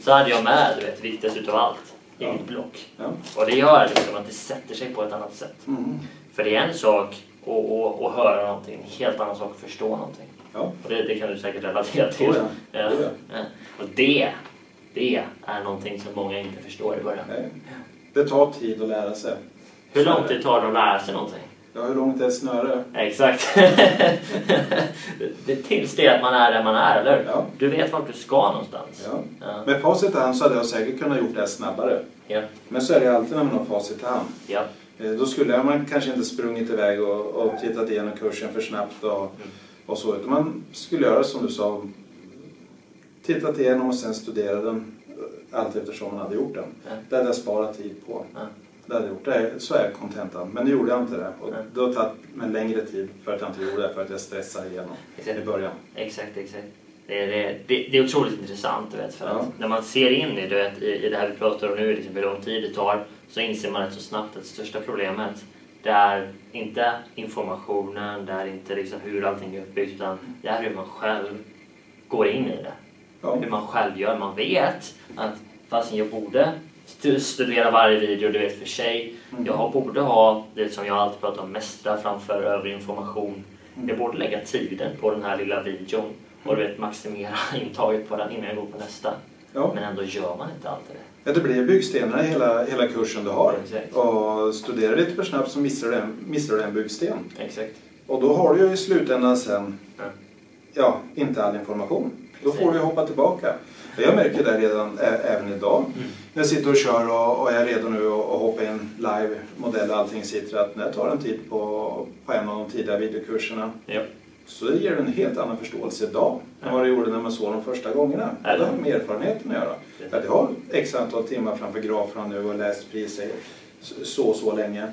så 0.00 0.12
hade 0.12 0.30
jag 0.30 0.44
med, 0.44 0.72
du 0.80 0.86
vet, 0.86 1.04
viktigast 1.04 1.36
utav 1.36 1.56
allt 1.56 1.94
i 2.18 2.24
Ja. 2.24 2.32
mitt 2.32 2.46
block. 2.46 2.88
Ja. 2.96 3.04
Och 3.36 3.46
det 3.46 3.52
gör 3.56 3.88
liksom 3.94 4.16
att 4.16 4.26
det 4.26 4.32
sätter 4.32 4.74
sig 4.74 4.94
på 4.94 5.02
ett 5.02 5.12
annat 5.12 5.34
sätt. 5.34 5.54
Mm. 5.66 5.98
För 6.34 6.44
det 6.44 6.56
är 6.56 6.60
en 6.68 6.74
sak 6.74 7.08
att, 7.42 7.48
att, 7.50 8.02
att 8.02 8.14
höra 8.16 8.46
någonting, 8.46 8.74
en 8.84 8.90
helt 8.98 9.20
annan 9.20 9.36
sak 9.36 9.52
att 9.56 9.70
förstå 9.70 9.88
någonting. 9.88 10.26
Ja. 10.52 10.60
Och 10.60 10.88
det, 10.88 11.02
det 11.02 11.14
kan 11.18 11.28
du 11.30 11.38
säkert 11.38 11.64
relatera 11.64 12.12
till. 12.12 12.28
Oh 12.30 12.36
ja. 12.72 12.88
Ja. 13.32 13.40
Och 13.78 13.84
det, 13.94 14.28
det 14.94 15.22
är 15.46 15.64
någonting 15.64 16.00
som 16.00 16.14
många 16.14 16.38
inte 16.38 16.62
förstår 16.62 16.98
i 17.00 17.02
början. 17.02 17.24
Nej. 17.28 17.48
Det 18.14 18.24
tar 18.28 18.52
tid 18.60 18.82
att 18.82 18.88
lära 18.88 19.14
sig. 19.14 19.34
Hur 19.92 20.04
lång 20.04 20.22
det. 20.22 20.28
tid 20.28 20.42
tar 20.42 20.60
det 20.60 20.66
att 20.66 20.72
lära 20.74 21.00
sig 21.00 21.14
någonting? 21.14 21.38
Ja, 21.72 21.82
hur 21.82 21.94
långt 21.94 22.20
är 22.20 22.26
ett 22.28 22.34
snöre? 22.34 22.84
Exakt. 22.94 23.48
det 25.46 25.56
tills 25.56 25.96
det 25.96 26.08
att 26.08 26.22
man 26.22 26.34
är 26.34 26.52
där 26.52 26.64
man 26.64 26.74
är, 26.74 27.00
eller? 27.00 27.24
Ja. 27.26 27.46
Du 27.58 27.68
vet 27.68 27.92
vart 27.92 28.06
du 28.06 28.12
ska 28.12 28.52
någonstans. 28.52 29.08
Ja. 29.12 29.18
Ja. 29.40 29.62
Med 29.66 29.80
facit 29.82 30.14
i 30.14 30.18
hand 30.18 30.36
så 30.36 30.44
hade 30.44 30.56
jag 30.56 30.66
säkert 30.66 31.00
kunnat 31.00 31.18
gjort 31.18 31.34
det 31.34 31.40
här 31.40 31.46
snabbare. 31.46 32.00
Ja. 32.28 32.42
Men 32.68 32.82
så 32.82 32.94
är 32.94 33.00
det 33.00 33.16
alltid 33.16 33.36
när 33.36 33.44
man 33.44 33.58
har 33.58 33.64
facit 33.64 34.02
i 34.02 34.04
hand. 34.06 34.28
Ja. 34.46 34.60
Eh, 34.98 35.10
Då 35.10 35.26
skulle 35.26 35.62
man 35.62 35.86
kanske 35.90 36.10
inte 36.10 36.24
sprungit 36.24 36.70
iväg 36.70 37.02
och, 37.02 37.26
och 37.26 37.60
tittat 37.60 37.90
igenom 37.90 38.12
kursen 38.16 38.52
för 38.52 38.60
snabbt 38.60 39.04
och, 39.04 39.36
och 39.86 39.98
så. 39.98 40.16
Utan 40.16 40.30
man 40.30 40.64
skulle 40.72 41.06
göra 41.06 41.24
som 41.24 41.46
du 41.46 41.52
sa. 41.52 41.82
Tittat 43.26 43.58
igenom 43.58 43.88
och 43.88 43.94
sen 43.94 44.14
studera 44.14 44.60
den 44.60 44.96
allt 45.54 45.76
eftersom 45.76 46.14
man 46.14 46.20
hade 46.22 46.34
gjort 46.34 46.54
den. 46.54 46.64
Ja. 46.84 46.90
Det 47.08 47.16
hade 47.16 47.28
jag 47.28 47.36
sparat 47.36 47.78
tid 47.78 47.96
på. 48.06 48.24
Ja. 48.34 48.40
Det 48.86 48.94
hade 48.94 49.06
jag 49.06 49.12
gjort. 49.14 49.24
Det 49.24 49.34
är, 49.34 49.58
så 49.58 49.74
är 49.74 49.90
kontentan. 49.90 50.50
Men 50.54 50.64
nu 50.64 50.70
gjorde 50.70 50.90
jag 50.90 51.00
inte 51.00 51.16
det. 51.16 51.32
Och 51.40 51.50
Nej. 51.50 51.62
det 51.74 51.80
har 51.80 51.92
tagit 51.92 52.12
mig 52.34 52.50
längre 52.50 52.80
tid 52.80 53.08
för 53.24 53.34
att 53.34 53.40
jag 53.40 53.50
inte 53.50 53.62
gjorde 53.62 53.82
det. 53.82 53.94
För 53.94 54.02
att 54.02 54.10
jag 54.10 54.20
stressade 54.20 54.68
igenom 54.68 54.96
Exakt. 55.18 55.38
i 55.38 55.44
början. 55.44 55.72
Exakt, 55.94 56.36
exakt. 56.36 56.66
Det 57.06 57.44
är, 57.44 57.58
det, 57.66 57.96
är 57.98 58.04
otroligt 58.04 58.40
intressant, 58.40 58.94
vet. 58.94 59.14
För 59.14 59.26
Ja. 59.26 59.32
att 59.32 59.58
när 59.58 59.68
man 59.68 59.82
ser 59.82 60.10
in 60.10 60.38
i, 60.38 60.46
vet, 60.46 60.82
i, 60.82 60.86
i 60.86 61.08
det 61.08 61.16
här 61.16 61.28
vi 61.28 61.36
pratar 61.36 61.68
om 61.70 61.76
nu, 61.76 61.94
liksom 61.94 62.14
hur 62.14 62.22
lång 62.22 62.40
tid 62.40 62.62
det 62.62 62.74
tar, 62.74 63.04
så 63.28 63.40
inser 63.40 63.70
man 63.70 63.82
rätt 63.82 63.94
så 63.94 64.00
snabbt 64.00 64.36
att 64.36 64.42
det 64.42 64.48
största 64.48 64.80
problemet 64.80 65.44
det 65.84 65.90
är 65.90 66.32
inte 66.52 66.92
informationen, 67.14 68.26
det 68.26 68.32
är 68.32 68.46
inte 68.46 68.74
liksom 68.74 69.00
hur 69.04 69.24
allting 69.24 69.56
är 69.56 69.60
uppbyggt, 69.60 69.94
utan 69.94 70.18
det 70.42 70.48
är 70.48 70.62
hur 70.62 70.74
man 70.74 70.86
själv 70.86 71.38
går 72.08 72.28
in 72.28 72.44
i 72.46 72.56
det. 72.62 72.72
Ja. 73.24 73.34
hur 73.40 73.50
man 73.50 73.66
själv 73.66 74.00
gör. 74.00 74.18
Man 74.18 74.36
vet 74.36 74.94
att 75.16 75.34
fastän 75.68 75.98
jag 75.98 76.06
borde 76.10 76.52
stu- 76.86 77.18
studera 77.18 77.70
varje 77.70 77.98
video, 77.98 78.32
du 78.32 78.38
vet 78.38 78.58
för 78.58 78.66
sig. 78.66 79.14
Mm. 79.32 79.46
Jag 79.46 79.72
borde 79.72 80.00
ha, 80.00 80.46
det 80.54 80.68
som 80.68 80.86
jag 80.86 80.96
alltid 80.96 81.20
pratar 81.20 81.42
om, 81.42 81.50
mästra 81.52 81.96
framför 81.96 82.42
övrig 82.42 82.72
information. 82.74 83.44
Mm. 83.76 83.88
Jag 83.88 83.98
borde 83.98 84.18
lägga 84.18 84.40
tiden 84.44 84.90
på 85.00 85.10
den 85.10 85.22
här 85.24 85.36
lilla 85.38 85.62
videon 85.62 86.04
och 86.44 86.56
du 86.56 86.62
vet 86.62 86.78
maximera 86.78 87.34
intaget 87.62 88.08
på 88.08 88.16
den 88.16 88.30
innan 88.30 88.46
jag 88.46 88.56
går 88.56 88.66
på 88.66 88.78
nästa. 88.78 89.14
Ja. 89.52 89.72
Men 89.74 89.84
ändå 89.84 90.02
gör 90.02 90.36
man 90.36 90.48
inte 90.56 90.68
alltid 90.70 90.94
det. 90.96 91.30
Ja, 91.30 91.32
det 91.34 91.40
blir 91.40 91.66
byggstenar 91.66 92.24
i 92.24 92.26
hela, 92.26 92.64
hela 92.64 92.86
kursen 92.88 93.24
du 93.24 93.30
har. 93.30 93.54
Exakt. 93.64 93.94
Och 93.96 94.54
studerar 94.54 94.96
lite 94.96 95.14
för 95.14 95.22
snabbt 95.22 95.50
så 95.50 95.58
missar 95.58 95.88
du 95.88 95.94
en, 95.94 96.16
missar 96.26 96.56
du 96.56 96.62
en 96.62 96.74
byggsten. 96.74 97.18
Exakt. 97.38 97.72
Och 98.06 98.20
då 98.20 98.34
har 98.34 98.54
du 98.54 98.60
ju 98.66 98.72
i 98.72 98.76
slutändan 98.76 99.36
sen, 99.36 99.78
Ja. 99.98 100.04
ja, 100.74 100.96
inte 101.14 101.44
all 101.44 101.56
information. 101.56 102.10
Då 102.42 102.52
får 102.52 102.72
du 102.72 102.78
hoppa 102.78 103.06
tillbaka. 103.06 103.54
Jag 103.98 104.14
märker 104.14 104.44
det 104.44 104.58
redan 104.58 104.98
även 105.24 105.52
idag. 105.52 105.84
Mm. 105.96 106.08
När 106.32 106.42
jag 106.42 106.46
sitter 106.46 106.70
och 106.70 106.76
kör 106.76 107.10
och, 107.10 107.40
och 107.40 107.52
är 107.52 107.66
redo 107.66 107.88
nu 107.88 108.06
att 108.06 108.40
hoppa 108.40 108.64
in 108.64 108.90
live, 108.96 109.36
modell 109.56 109.90
och 109.90 109.96
allting 109.96 110.24
sitter 110.24 110.56
att 110.56 110.76
när 110.76 110.84
jag 110.84 110.94
tar 110.94 111.10
en 111.10 111.18
titt 111.18 111.50
på, 111.50 112.06
på 112.26 112.32
en 112.32 112.48
av 112.48 112.58
de 112.58 112.70
tidiga 112.70 112.98
videokurserna 112.98 113.70
Ja. 113.86 114.00
så 114.46 114.64
det 114.64 114.76
ger 114.76 114.96
en 114.96 115.12
helt 115.12 115.38
annan 115.38 115.56
förståelse 115.56 116.04
idag 116.04 116.40
än 116.62 116.72
vad 116.74 116.82
det 116.82 116.88
gjorde 116.88 117.10
när 117.10 117.20
man 117.20 117.32
såg 117.32 117.52
de 117.52 117.64
första 117.64 117.92
gångerna. 117.92 118.30
Eller? 118.44 118.58
det 118.58 118.64
har 118.70 118.76
med 118.76 118.94
erfarenheten 118.94 119.50
att 119.50 119.56
göra. 119.56 119.74
För 120.10 120.18
att 120.18 120.24
jag 120.24 120.32
har 120.32 120.48
x 120.70 120.94
antal 120.94 121.24
timmar 121.24 121.56
framför 121.56 121.80
graferna 121.80 122.26
nu 122.26 122.48
och 122.48 122.54
läst 122.54 122.90
priser 122.90 123.28
så 124.04 124.26
och 124.26 124.36
så 124.36 124.56
länge. 124.56 124.86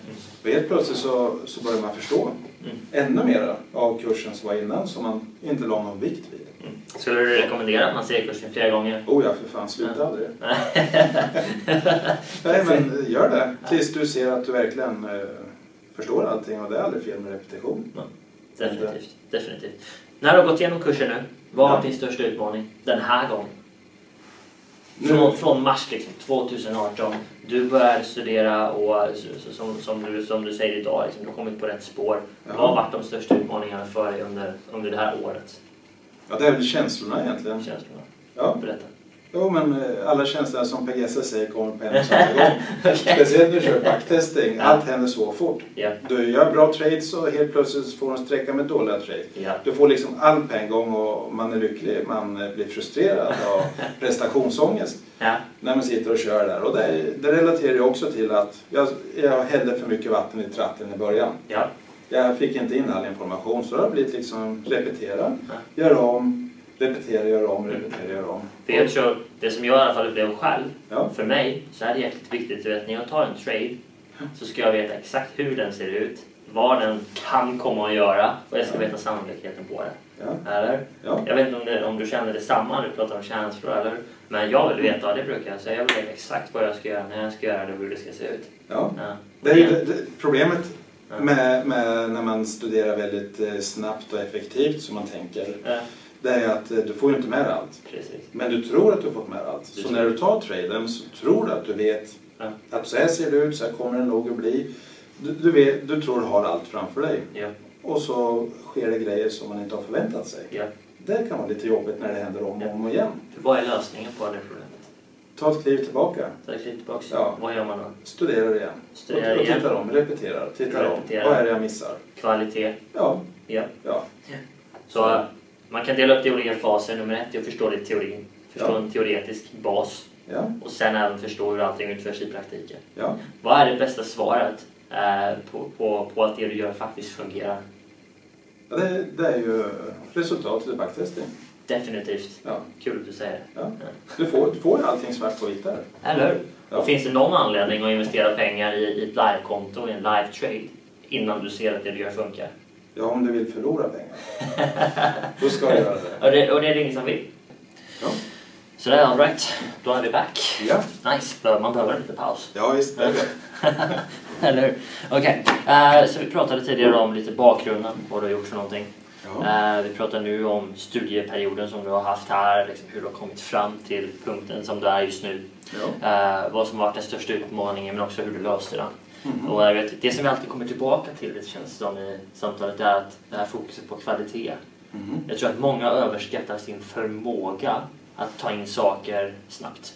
Och 0.43 0.49
helt 0.49 0.67
plötsligt 0.67 0.97
så, 0.97 1.35
så 1.45 1.61
börjar 1.63 1.81
man 1.81 1.95
förstå 1.95 2.31
Mm. 2.65 2.77
ännu 2.91 3.23
mer 3.23 3.55
av 3.73 4.01
kursen 4.01 4.35
som 4.35 4.47
var 4.49 4.55
innan 4.55 4.87
som 4.87 5.03
man 5.03 5.27
inte 5.43 5.63
la 5.63 5.83
någon 5.83 5.99
vikt 5.99 6.23
vid. 6.31 6.41
Mm. 6.61 6.73
Skulle 6.87 7.19
du 7.19 7.25
rekommendera 7.41 7.87
att 7.87 7.93
man 7.95 8.05
ser 8.05 8.25
kursen 8.27 8.53
flera 8.53 8.69
gånger? 8.69 9.03
Oh 9.07 9.23
ja, 9.25 9.33
för 9.43 9.49
fan, 9.49 9.69
sluta 9.69 10.07
aldrig. 10.07 10.27
Nej, 12.43 12.63
men 12.65 13.05
gör 13.09 13.29
det. 13.29 13.55
Tills 13.69 13.93
du 13.93 14.07
ser 14.07 14.31
att 14.31 14.45
du 14.45 14.51
verkligen 14.51 15.05
eh, 15.05 15.21
förstår 15.95 16.25
allting 16.27 16.61
och 16.61 16.71
det 16.71 16.77
är 16.77 16.81
aldrig 16.83 17.03
fel 17.03 17.19
med 17.19 17.31
repetition. 17.31 17.91
Definitivt. 18.57 19.09
Definitivt. 19.29 19.81
När 20.19 20.33
du 20.33 20.39
har 20.41 20.47
gått 20.47 20.59
igenom 20.61 20.79
kursen 20.81 21.09
nu, 21.09 21.23
vad 21.51 21.69
har 21.69 21.75
Ja. 21.77 21.81
din 21.83 21.93
största 21.97 22.23
utmaning 22.23 22.69
den 22.83 22.99
här 23.01 23.29
gången? 23.29 23.47
Från, 25.07 25.37
från 25.37 25.63
mars 25.63 25.91
liksom, 25.91 26.13
2018. 26.13 27.13
Du 27.47 27.69
började 27.69 28.03
studera 28.03 28.71
och 28.71 29.07
som, 29.51 29.81
som, 29.81 30.03
du, 30.03 30.25
som 30.25 30.45
du 30.45 30.53
säger 30.53 30.79
idag, 30.79 31.03
liksom, 31.05 31.23
du 31.23 31.29
har 31.29 31.35
kommit 31.35 31.59
på 31.59 31.67
rätt 31.67 31.83
spår. 31.83 32.21
Vad 32.47 32.69
har 32.69 32.75
varit 32.75 32.91
de 32.91 33.03
största 33.03 33.35
utmaningarna 33.35 33.85
för 33.85 34.11
dig 34.11 34.21
under, 34.21 34.53
under 34.71 34.91
det 34.91 34.97
här 34.97 35.15
året? 35.23 35.61
Ja, 36.29 36.35
det 36.39 36.47
är 36.47 36.51
väl 36.51 36.63
känslorna 36.63 37.23
egentligen. 37.23 37.63
Känslorna. 37.63 38.01
Ja. 38.35 38.57
Berätta. 38.61 38.85
Jo, 39.33 39.49
men 39.49 39.71
eh, 39.73 40.09
alla 40.09 40.25
tjänster 40.25 40.63
som 40.63 40.85
Per 40.87 40.93
Gessle 40.95 41.23
säger 41.23 41.47
kommer 41.47 41.71
på 41.71 41.83
en 41.83 41.95
och 41.99 42.05
samma 42.05 42.21
gång. 42.37 42.95
Speciellt 42.95 43.53
när 43.53 43.59
du 43.59 43.65
kör 43.65 43.79
backtesting. 43.79 44.55
Ja. 44.57 44.63
Allt 44.63 44.85
händer 44.87 45.07
så 45.07 45.31
fort. 45.31 45.63
Ja, 45.75 45.89
Du 46.09 46.31
gör 46.31 46.51
bra 46.51 46.73
trades 46.73 47.13
och 47.13 47.31
helt 47.31 47.51
plötsligt 47.51 47.93
får 47.93 48.11
du 48.13 48.17
en 48.19 48.25
sträcka 48.25 48.53
med 48.53 48.65
dåliga 48.65 48.99
trades. 48.99 49.25
ja, 49.33 49.51
Du 49.63 49.71
får 49.71 49.87
liksom 49.87 50.09
allt 50.19 50.49
på 50.49 50.55
en 50.55 50.69
gång 50.69 50.93
och 50.93 51.33
man 51.33 51.53
är 51.53 51.57
lycklig. 51.57 51.97
Man 52.07 52.41
eh, 52.41 52.49
blir 52.55 52.65
frustrerad 52.65 53.27
av 53.27 53.61
prestationsångest 53.99 54.97
när 55.59 55.75
man 55.75 55.83
sitter 55.83 56.11
och 56.11 56.17
kör 56.17 56.47
där. 56.47 56.61
Och 56.61 56.75
det, 56.77 57.01
det 57.21 57.31
relaterar 57.31 57.73
ju 57.73 57.81
också 57.81 58.11
till 58.11 58.31
att 58.31 58.61
jag, 58.69 58.87
jag 59.23 59.43
hällde 59.43 59.79
för 59.79 59.87
mycket 59.89 60.11
vatten 60.11 60.39
i 60.39 60.55
tratten 60.55 60.87
i 60.95 60.97
början. 60.97 61.29
ja, 61.47 61.67
Jag 62.09 62.37
fick 62.37 62.55
inte 62.55 62.75
in 62.77 62.89
all 62.89 63.05
information 63.05 63.63
så 63.63 63.75
det 63.75 63.81
har 63.81 63.89
blivit 63.89 64.13
liksom 64.13 64.63
repetera, 64.67 65.31
göra 65.75 65.99
om, 65.99 66.50
repetera, 66.81 67.27
göra 67.27 67.47
om, 67.47 67.69
repetera, 67.69 68.11
göra 68.13 68.27
om. 68.27 68.41
För 68.65 68.73
jag 68.73 68.89
tror, 68.91 69.17
det 69.39 69.51
som 69.51 69.65
jag 69.65 69.77
i 69.77 69.81
alla 69.81 69.93
fall 69.93 70.07
upplever 70.07 70.35
själv, 70.35 70.63
Ja. 70.89 71.09
för 71.15 71.23
mig 71.23 71.63
så 71.73 71.85
är 71.85 71.93
det 71.93 71.99
jäkligt 71.99 72.33
viktigt. 72.33 72.65
Vet, 72.65 72.87
när 72.87 72.93
jag 72.93 73.07
tar 73.09 73.23
en 73.23 73.43
trade 73.43 73.75
så 74.39 74.45
ska 74.45 74.61
jag 74.61 74.71
veta 74.71 74.93
exakt 74.93 75.31
hur 75.35 75.55
den 75.55 75.73
ser 75.73 75.87
ut, 75.87 76.19
vad 76.53 76.81
den 76.81 76.99
kan 77.31 77.59
komma 77.59 77.87
att 77.87 77.93
göra 77.93 78.35
och 78.49 78.57
jag 78.59 78.67
ska 78.67 78.77
veta 78.77 78.97
sannolikheten 78.97 79.63
på 79.69 79.81
det. 79.83 79.91
Ja. 80.25 80.51
Eller? 80.51 80.79
Ja. 81.03 81.19
Jag 81.27 81.35
vet 81.35 81.47
inte 81.47 81.59
om, 81.59 81.65
det, 81.65 81.85
om 81.85 81.97
du 81.97 82.05
känner 82.05 82.33
detsamma, 82.33 82.81
du 82.81 82.89
pratar 82.95 83.15
om 83.17 83.23
känslor 83.23 83.71
eller? 83.77 83.97
Men 84.27 84.49
jag 84.51 84.73
vill 84.73 84.83
veta, 84.83 85.15
det 85.15 85.23
brukar 85.23 85.51
jag 85.51 85.61
säga, 85.61 85.77
jag 85.77 85.85
vill 85.85 85.95
veta 85.95 86.11
exakt 86.11 86.53
vad 86.53 86.63
jag 86.63 86.75
ska 86.75 86.89
göra, 86.89 87.07
när 87.07 87.23
jag 87.23 87.33
ska 87.33 87.47
göra 87.47 87.65
det 87.65 87.73
och 87.73 87.79
hur 87.79 87.89
det 87.89 87.97
ska 87.97 88.11
se 88.11 88.27
ut. 88.27 88.49
Ja. 88.67 88.91
Ja. 88.97 89.15
Det 89.41 89.49
är 89.51 89.55
ju 89.55 89.67
det, 89.67 89.85
det, 89.85 89.93
problemet 90.21 90.65
med, 91.19 91.67
med 91.67 92.09
när 92.09 92.21
man 92.21 92.45
studerar 92.45 92.97
väldigt 92.97 93.39
eh, 93.39 93.59
snabbt 93.59 94.13
och 94.13 94.19
effektivt 94.19 94.81
som 94.81 94.95
man 94.95 95.07
tänker. 95.07 95.45
Det 96.21 96.29
är 96.29 96.49
att 96.49 96.71
eh, 96.71 96.77
du 96.77 96.93
får 96.93 97.09
ju 97.11 97.15
inte 97.17 97.29
med 97.29 97.47
allt. 97.47 97.81
precis. 97.91 98.21
Men 98.31 98.51
du 98.51 98.63
tror 98.63 98.93
att 98.93 99.01
du 99.01 99.07
har 99.07 99.13
fått 99.13 99.29
med 99.29 99.39
allt. 99.47 99.75
Du 99.75 99.81
Så 99.81 99.89
när 99.91 100.05
du 100.05 100.17
tar 100.17 100.41
traden 100.41 100.89
så 100.89 101.03
tror 101.21 101.45
du 101.45 101.51
att 101.51 101.65
du 101.65 101.73
vet 101.73 102.15
Ja. 102.37 102.51
att 102.69 102.87
så 102.87 102.97
här 102.97 103.07
ser 103.07 103.31
det 103.31 103.37
ut, 103.37 103.55
så 103.57 103.65
här 103.65 103.71
kommer 103.71 103.99
det 103.99 104.05
nog 104.05 104.29
att 104.29 104.35
bli. 104.37 104.67
Du, 105.23 105.31
du, 105.31 105.51
vet, 105.51 105.87
du 105.87 106.01
tror 106.01 106.19
du 106.19 106.25
har 106.25 106.43
allt 106.43 106.67
framför 106.67 107.01
dig. 107.01 107.19
Ja, 107.33 107.47
Och 107.81 108.01
så 108.01 108.47
sker 108.65 108.91
det 108.91 108.99
grejer 108.99 109.29
som 109.29 109.49
man 109.49 109.59
inte 109.63 109.75
har 109.75 109.81
förväntat 109.83 110.27
sig. 110.27 110.43
ja. 110.49 110.63
Det 111.05 111.27
kan 111.29 111.37
vara 111.37 111.47
lite 111.47 111.67
jobbigt 111.67 111.95
när 111.99 112.07
det 112.07 112.19
händer 112.19 112.43
om 112.43 112.63
och 112.63 112.73
om 112.75 112.87
igen. 112.87 113.07
För 113.35 113.41
vad 113.43 113.57
är 113.57 113.61
lösningen 113.61 114.11
på 114.19 114.25
det 114.25 114.39
problemet? 114.47 114.67
Ta 115.39 115.51
ett 115.51 115.63
kliv 115.63 115.77
tillbaka. 115.77 116.25
Ta 116.45 116.53
ett 116.53 116.61
kliv 116.61 116.75
tillbaka. 116.75 117.05
Ja. 117.11 117.37
Vad 117.41 117.55
gör 117.55 117.65
man 117.65 117.77
då? 117.79 117.85
Studera 118.03 118.55
igen. 118.55 118.69
Studera 118.93 119.31
och, 119.33 119.37
och 119.39 119.43
igen. 119.43 119.57
tittar 119.61 119.73
om, 119.75 119.91
repeterar, 119.91 120.49
tittar 120.57 120.83
Repetera. 120.83 121.23
om. 121.25 121.29
Vad 121.29 121.39
är 121.39 121.43
det 121.43 121.49
jag 121.49 121.61
missar? 121.61 121.95
Kvalitet. 122.15 122.73
Ja, 122.93 123.21
Ja. 123.47 123.63
ja, 123.83 124.03
Så 124.87 125.25
man 125.71 125.85
kan 125.85 125.95
dela 125.95 126.17
upp 126.17 126.23
det 126.23 126.29
i 126.29 126.33
olika 126.33 126.55
faser. 126.55 126.97
Nummer 126.97 127.13
ett 127.13 127.35
är 127.35 127.39
att 127.39 127.45
förstå 127.45 127.69
lite 127.69 127.85
teorin. 127.85 128.25
Förstå 128.53 128.71
Ja. 128.71 128.77
en 128.77 128.91
teoretisk 128.91 129.51
bas. 129.61 130.05
ja, 130.29 130.51
Och 130.61 130.71
sen 130.71 130.95
även 130.95 131.17
förstå 131.19 131.51
hur 131.51 131.59
allting 131.59 131.89
utförs 131.89 132.21
i 132.21 132.31
praktiken. 132.31 132.77
ja. 132.95 133.15
Vad 133.41 133.59
är 133.61 133.71
det 133.71 133.77
bästa 133.77 134.03
svaret 134.03 134.65
eh, 134.89 135.33
på, 135.51 135.69
på, 135.77 136.11
på 136.15 136.23
att 136.23 136.37
det 136.37 136.47
du 136.47 136.55
gör 136.55 136.73
faktiskt 136.73 137.09
fungerar? 137.11 137.57
ja 138.69 138.77
det, 138.77 139.05
det 139.17 139.27
är 139.27 139.37
ju 139.37 139.63
resultatet 140.13 140.73
i 140.73 140.77
backtesting. 140.77 141.23
Definitivt. 141.67 142.39
Ja, 142.43 142.59
Kul 142.83 142.99
att 142.99 143.05
du 143.05 143.13
säger 143.13 143.31
det. 143.31 143.61
ja. 143.61 143.71
Du, 144.17 144.25
får, 144.25 144.51
du 144.53 144.59
får 144.59 144.83
allting 144.83 145.13
svart 145.13 145.39
på 145.39 145.45
vitt 145.45 145.63
där. 145.63 145.77
Eller 146.03 146.27
hur? 146.27 146.39
Ja. 146.69 146.83
Finns 146.83 147.03
det 147.03 147.13
någon 147.13 147.33
anledning 147.33 147.83
att 147.83 147.91
investera 147.91 148.35
pengar 148.35 148.73
i, 148.73 148.83
i 148.83 149.03
ett 149.03 149.09
livekonto, 149.15 149.87
i 149.87 149.91
en 149.91 149.97
live 149.97 150.27
trade, 150.39 150.61
innan 151.09 151.43
du 151.43 151.49
ser 151.49 151.73
att 151.75 151.83
det 151.83 151.91
du 151.91 151.99
gör 151.99 152.11
funkar? 152.11 152.47
Ja, 152.93 153.03
om 153.05 153.25
du 153.27 153.31
vill 153.33 153.53
förlora 153.53 153.89
pengar. 153.89 154.15
Då 155.41 155.49
ska 155.49 155.69
du 155.69 155.75
göra 155.75 155.95
det. 155.95 156.25
Och 156.25 156.31
det, 156.31 156.51
och 156.51 156.61
det 156.61 156.67
är 156.67 156.75
det 156.75 156.81
ingen 156.81 156.93
som 156.93 157.05
vill. 157.05 157.27
Ja, 158.01 158.07
Så 158.77 158.89
det 158.89 158.95
är 158.95 159.03
alright. 159.05 159.53
Då 159.83 159.93
är 159.93 160.01
vi 160.01 160.09
back. 160.09 160.39
ja, 160.67 160.83
Nice. 161.13 161.59
Man 161.59 161.73
behöver 161.73 161.97
lite 161.99 162.13
paus. 162.13 162.49
ja 162.53 162.71
visst. 162.71 162.97
Det. 162.97 163.13
Eller 164.47 164.61
hur? 164.61 164.77
Okej. 165.09 165.43
Eh, 165.67 166.05
så 166.05 166.19
vi 166.19 166.25
pratade 166.31 166.65
tidigare 166.65 166.93
om 166.95 167.13
lite 167.13 167.31
bakgrunden, 167.31 167.93
vad 168.09 168.21
du 168.21 168.25
har 168.25 168.31
gjort 168.31 168.47
för 168.47 168.55
någonting. 168.55 168.85
Eh, 169.45 169.81
vi 169.81 169.89
pratar 169.93 170.19
nu 170.19 170.45
om 170.45 170.73
studieperioden 170.75 171.69
som 171.69 171.83
du 171.83 171.89
har 171.89 172.01
haft 172.01 172.29
här, 172.29 172.67
liksom 172.67 172.87
hur 172.91 173.01
du 173.01 173.07
har 173.07 173.13
kommit 173.13 173.41
fram 173.41 173.71
till 173.87 174.09
punkten 174.25 174.65
som 174.65 174.79
du 174.79 174.87
är 174.87 175.01
just 175.01 175.23
nu. 175.23 175.43
Eh, 176.03 176.49
vad 176.51 176.67
som 176.67 176.77
varit 176.77 176.93
den 176.93 177.03
största 177.03 177.33
utmaningen 177.33 177.95
men 177.95 178.03
också 178.03 178.21
hur 178.21 178.31
du 178.31 178.43
löste 178.43 178.75
den. 178.75 178.87
Mhm. 179.23 179.47
Och 179.49 179.61
det 180.01 180.11
som 180.11 180.23
vi 180.23 180.29
alltid 180.29 180.49
kommer 180.49 180.65
tillbaka 180.67 181.11
till, 181.19 181.33
det 181.33 181.47
känns 181.47 181.77
som 181.77 181.97
i 181.97 182.19
samtalet, 182.33 182.79
är 182.79 182.95
att 182.95 183.17
det 183.29 183.35
här 183.37 183.45
fokuset 183.45 183.89
på 183.89 183.95
kvalitet. 183.95 184.53
Mhm. 184.91 185.23
Jag 185.27 185.37
tror 185.37 185.49
att 185.49 185.59
många 185.59 185.89
överskattar 185.89 186.57
sin 186.57 186.81
förmåga 186.81 187.81
att 188.15 188.37
ta 188.37 188.51
in 188.51 188.67
saker 188.67 189.33
snabbt. 189.47 189.93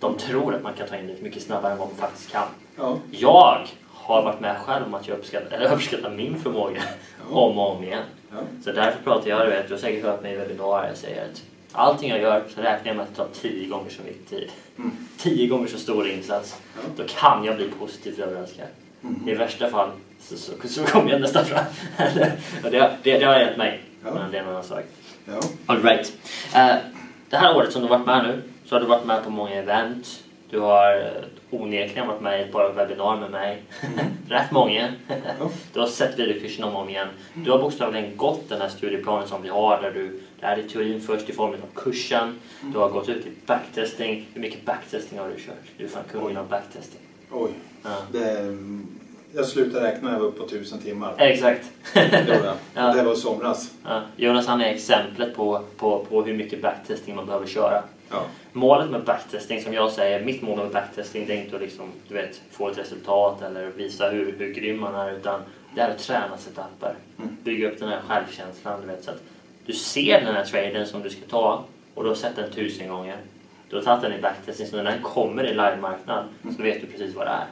De 0.00 0.16
tror 0.18 0.54
att 0.54 0.62
man 0.62 0.72
kan 0.74 0.88
ta 0.88 0.96
in 0.96 1.06
det 1.06 1.22
mycket 1.22 1.42
snabbare 1.42 1.72
än 1.72 1.78
vad 1.78 1.88
man 1.88 1.96
faktiskt 1.96 2.32
kan. 2.32 2.46
Ja. 2.76 2.96
Jag 3.10 3.66
har 3.88 4.22
varit 4.22 4.40
med 4.40 4.56
själv 4.58 4.86
om 4.86 4.94
att 4.94 5.08
jag 5.08 5.18
uppskattar, 5.18 5.56
överskattar 5.60 6.10
min 6.10 6.38
förmåga 6.40 6.82
Ja. 7.30 7.36
om 7.40 7.58
och 7.58 7.76
om 7.76 7.84
igen. 7.84 8.02
Ja. 8.30 8.36
Så 8.64 8.72
därför 8.72 9.02
pratar 9.04 9.30
jag, 9.30 9.46
du 9.46 9.50
vet, 9.50 9.68
du 9.68 9.74
har 9.74 9.78
säkert 9.80 10.04
hört 10.04 10.22
mig 10.22 10.32
i 10.32 10.36
webbinarier, 10.36 10.88
jag 10.88 10.96
säger 10.96 11.24
att 11.24 11.42
allting 11.72 12.10
jag 12.10 12.20
gör 12.20 12.44
så 12.54 12.60
räknar 12.60 12.86
jag 12.86 12.96
med 12.96 13.02
att 13.02 13.10
det 13.10 13.16
tar 13.16 13.28
tio 13.32 13.68
gånger 13.68 13.90
så 13.90 14.02
mycket 14.02 14.30
tid. 14.30 14.50
Mm. 14.78 14.90
Tio 15.18 15.46
gånger 15.46 15.66
så 15.66 15.78
stor 15.78 16.08
insats. 16.08 16.60
Ja. 16.74 16.80
Då 16.96 17.04
kan 17.08 17.44
jag 17.44 17.56
bli 17.56 17.68
positivt 17.78 18.18
överraskad. 18.18 18.66
Mhm. 19.00 19.28
I 19.28 19.34
värsta 19.34 19.70
fall 19.70 19.90
så, 20.20 20.36
så, 20.36 20.52
så 20.68 20.84
kommer 20.84 21.10
jag 21.10 21.20
nästan 21.20 21.44
fram. 21.44 21.64
Det, 22.62 22.98
det, 23.02 23.18
det 23.18 23.24
har 23.24 23.38
hjälpt 23.38 23.58
mig. 23.58 23.80
Ja. 24.04 24.14
Men 24.14 24.30
det 24.30 24.38
är 24.38 24.42
en 24.42 24.48
annan 24.48 24.64
sak. 24.64 24.84
Ja. 25.24 25.40
All 25.66 25.82
right. 25.82 26.12
Eh, 26.54 26.74
det 27.30 27.36
här 27.36 27.56
året 27.56 27.72
som 27.72 27.82
du 27.82 27.88
har 27.88 27.98
varit 27.98 28.06
med 28.06 28.22
nu 28.24 28.42
så 28.66 28.74
har 28.74 28.80
du 28.80 28.86
varit 28.86 29.06
med 29.06 29.24
på 29.24 29.30
många 29.30 29.54
event. 29.54 30.22
Du 30.50 30.60
har 30.60 30.96
eh, 30.96 31.60
onekligen 31.60 32.08
varit 32.08 32.20
med 32.20 32.40
i 32.40 32.42
ett 32.42 32.52
par 32.52 32.72
webbinarier 32.72 33.20
med 33.20 33.30
mig. 33.30 33.62
Rätt 34.28 34.50
många. 34.50 34.88
Du 35.72 35.80
har 35.80 35.86
sett 35.86 36.18
videokursen 36.18 36.64
om 36.64 36.76
och 36.76 36.82
om 36.82 36.88
igen. 36.88 37.08
Du 37.34 37.50
har 37.50 37.58
bokstavligen 37.58 38.16
gått 38.16 38.48
den 38.48 38.60
här 38.60 38.68
studieplanen 38.68 39.28
som 39.28 39.42
vi 39.42 39.48
har 39.48 39.82
där 39.82 39.90
du 39.90 40.20
lärde 40.42 40.62
dig 40.62 40.70
teorin 40.70 41.00
först 41.00 41.30
i 41.30 41.32
form 41.32 41.50
av 41.50 41.80
kursen. 41.82 42.40
Du 42.72 42.78
har 42.78 42.88
gått 42.88 43.08
ut 43.08 43.26
i 43.26 43.30
backtesting. 43.46 44.28
Hur 44.34 44.40
mycket 44.40 44.64
backtesting 44.64 45.18
har 45.18 45.28
du 45.28 45.34
kört? 45.34 45.56
Du 45.76 45.84
är 45.84 45.88
fan 45.88 46.02
kung 46.12 46.30
inom 46.30 46.48
backtesting. 46.48 47.00
Oj. 47.30 47.50
Ja. 47.82 47.96
Det, 48.12 48.58
jag 49.34 49.46
slutade 49.46 49.86
räkna 49.86 50.08
när 50.08 50.12
jag 50.12 50.20
var 50.20 50.28
uppe 50.28 50.38
på 50.38 50.48
tusen 50.48 50.78
timmar. 50.78 51.14
Exakt. 51.18 51.70
Det. 51.94 52.54
Ja. 52.74 52.94
Det 52.94 53.02
var 53.02 53.12
i 53.12 53.16
somras. 53.16 53.70
Ja. 53.84 54.02
Jonas 54.16 54.46
han 54.46 54.60
är 54.60 54.74
exemplet 54.74 55.34
på, 55.34 55.64
på, 55.76 56.04
på 56.04 56.22
hur 56.22 56.34
mycket 56.34 56.62
backtesting 56.62 57.16
man 57.16 57.26
behöver 57.26 57.46
köra. 57.46 57.82
Ja. 58.10 58.24
Målet 58.52 58.90
med 58.90 59.04
backtesting, 59.04 59.62
som 59.62 59.72
jag 59.72 59.92
säger, 59.92 60.24
mitt 60.24 60.42
mål 60.42 60.58
med 60.58 60.70
backtesting 60.70 61.26
det 61.26 61.32
är 61.32 61.44
inte 61.44 61.56
att 61.56 61.62
liksom, 61.62 61.88
du 62.08 62.14
vet, 62.14 62.40
få 62.50 62.68
ett 62.68 62.78
resultat 62.78 63.42
eller 63.42 63.66
visa 63.66 64.08
hur, 64.08 64.34
hur 64.38 64.54
grym 64.54 64.80
man 64.80 64.94
är 64.94 65.12
utan 65.12 65.40
det 65.74 65.80
är 65.80 65.90
att 65.90 65.98
träna 65.98 66.38
setuper. 66.38 66.94
Mm. 67.18 67.36
Bygga 67.42 67.70
upp 67.70 67.78
den 67.78 67.88
här 67.88 68.00
självkänslan. 68.08 68.80
Du 68.80 68.86
vet, 68.86 69.04
så 69.04 69.10
att 69.10 69.22
du 69.66 69.72
ser 69.72 70.20
den 70.20 70.34
här 70.34 70.44
traden 70.44 70.86
som 70.86 71.02
du 71.02 71.10
ska 71.10 71.20
ta 71.30 71.64
och 71.94 72.02
du 72.02 72.08
har 72.08 72.16
sett 72.16 72.36
den 72.36 72.50
tusen 72.52 72.88
gånger. 72.88 73.16
Du 73.70 73.76
har 73.76 73.82
tagit 73.82 74.02
den 74.02 74.12
i 74.12 74.22
backtesting 74.22 74.66
så 74.66 74.76
när 74.76 74.84
den 74.84 75.02
kommer 75.02 75.44
i 75.44 75.48
livemarknad 75.48 76.24
så 76.56 76.62
vet 76.62 76.80
du 76.80 76.86
precis 76.86 77.14
vad 77.14 77.26
det 77.26 77.30
är. 77.30 77.44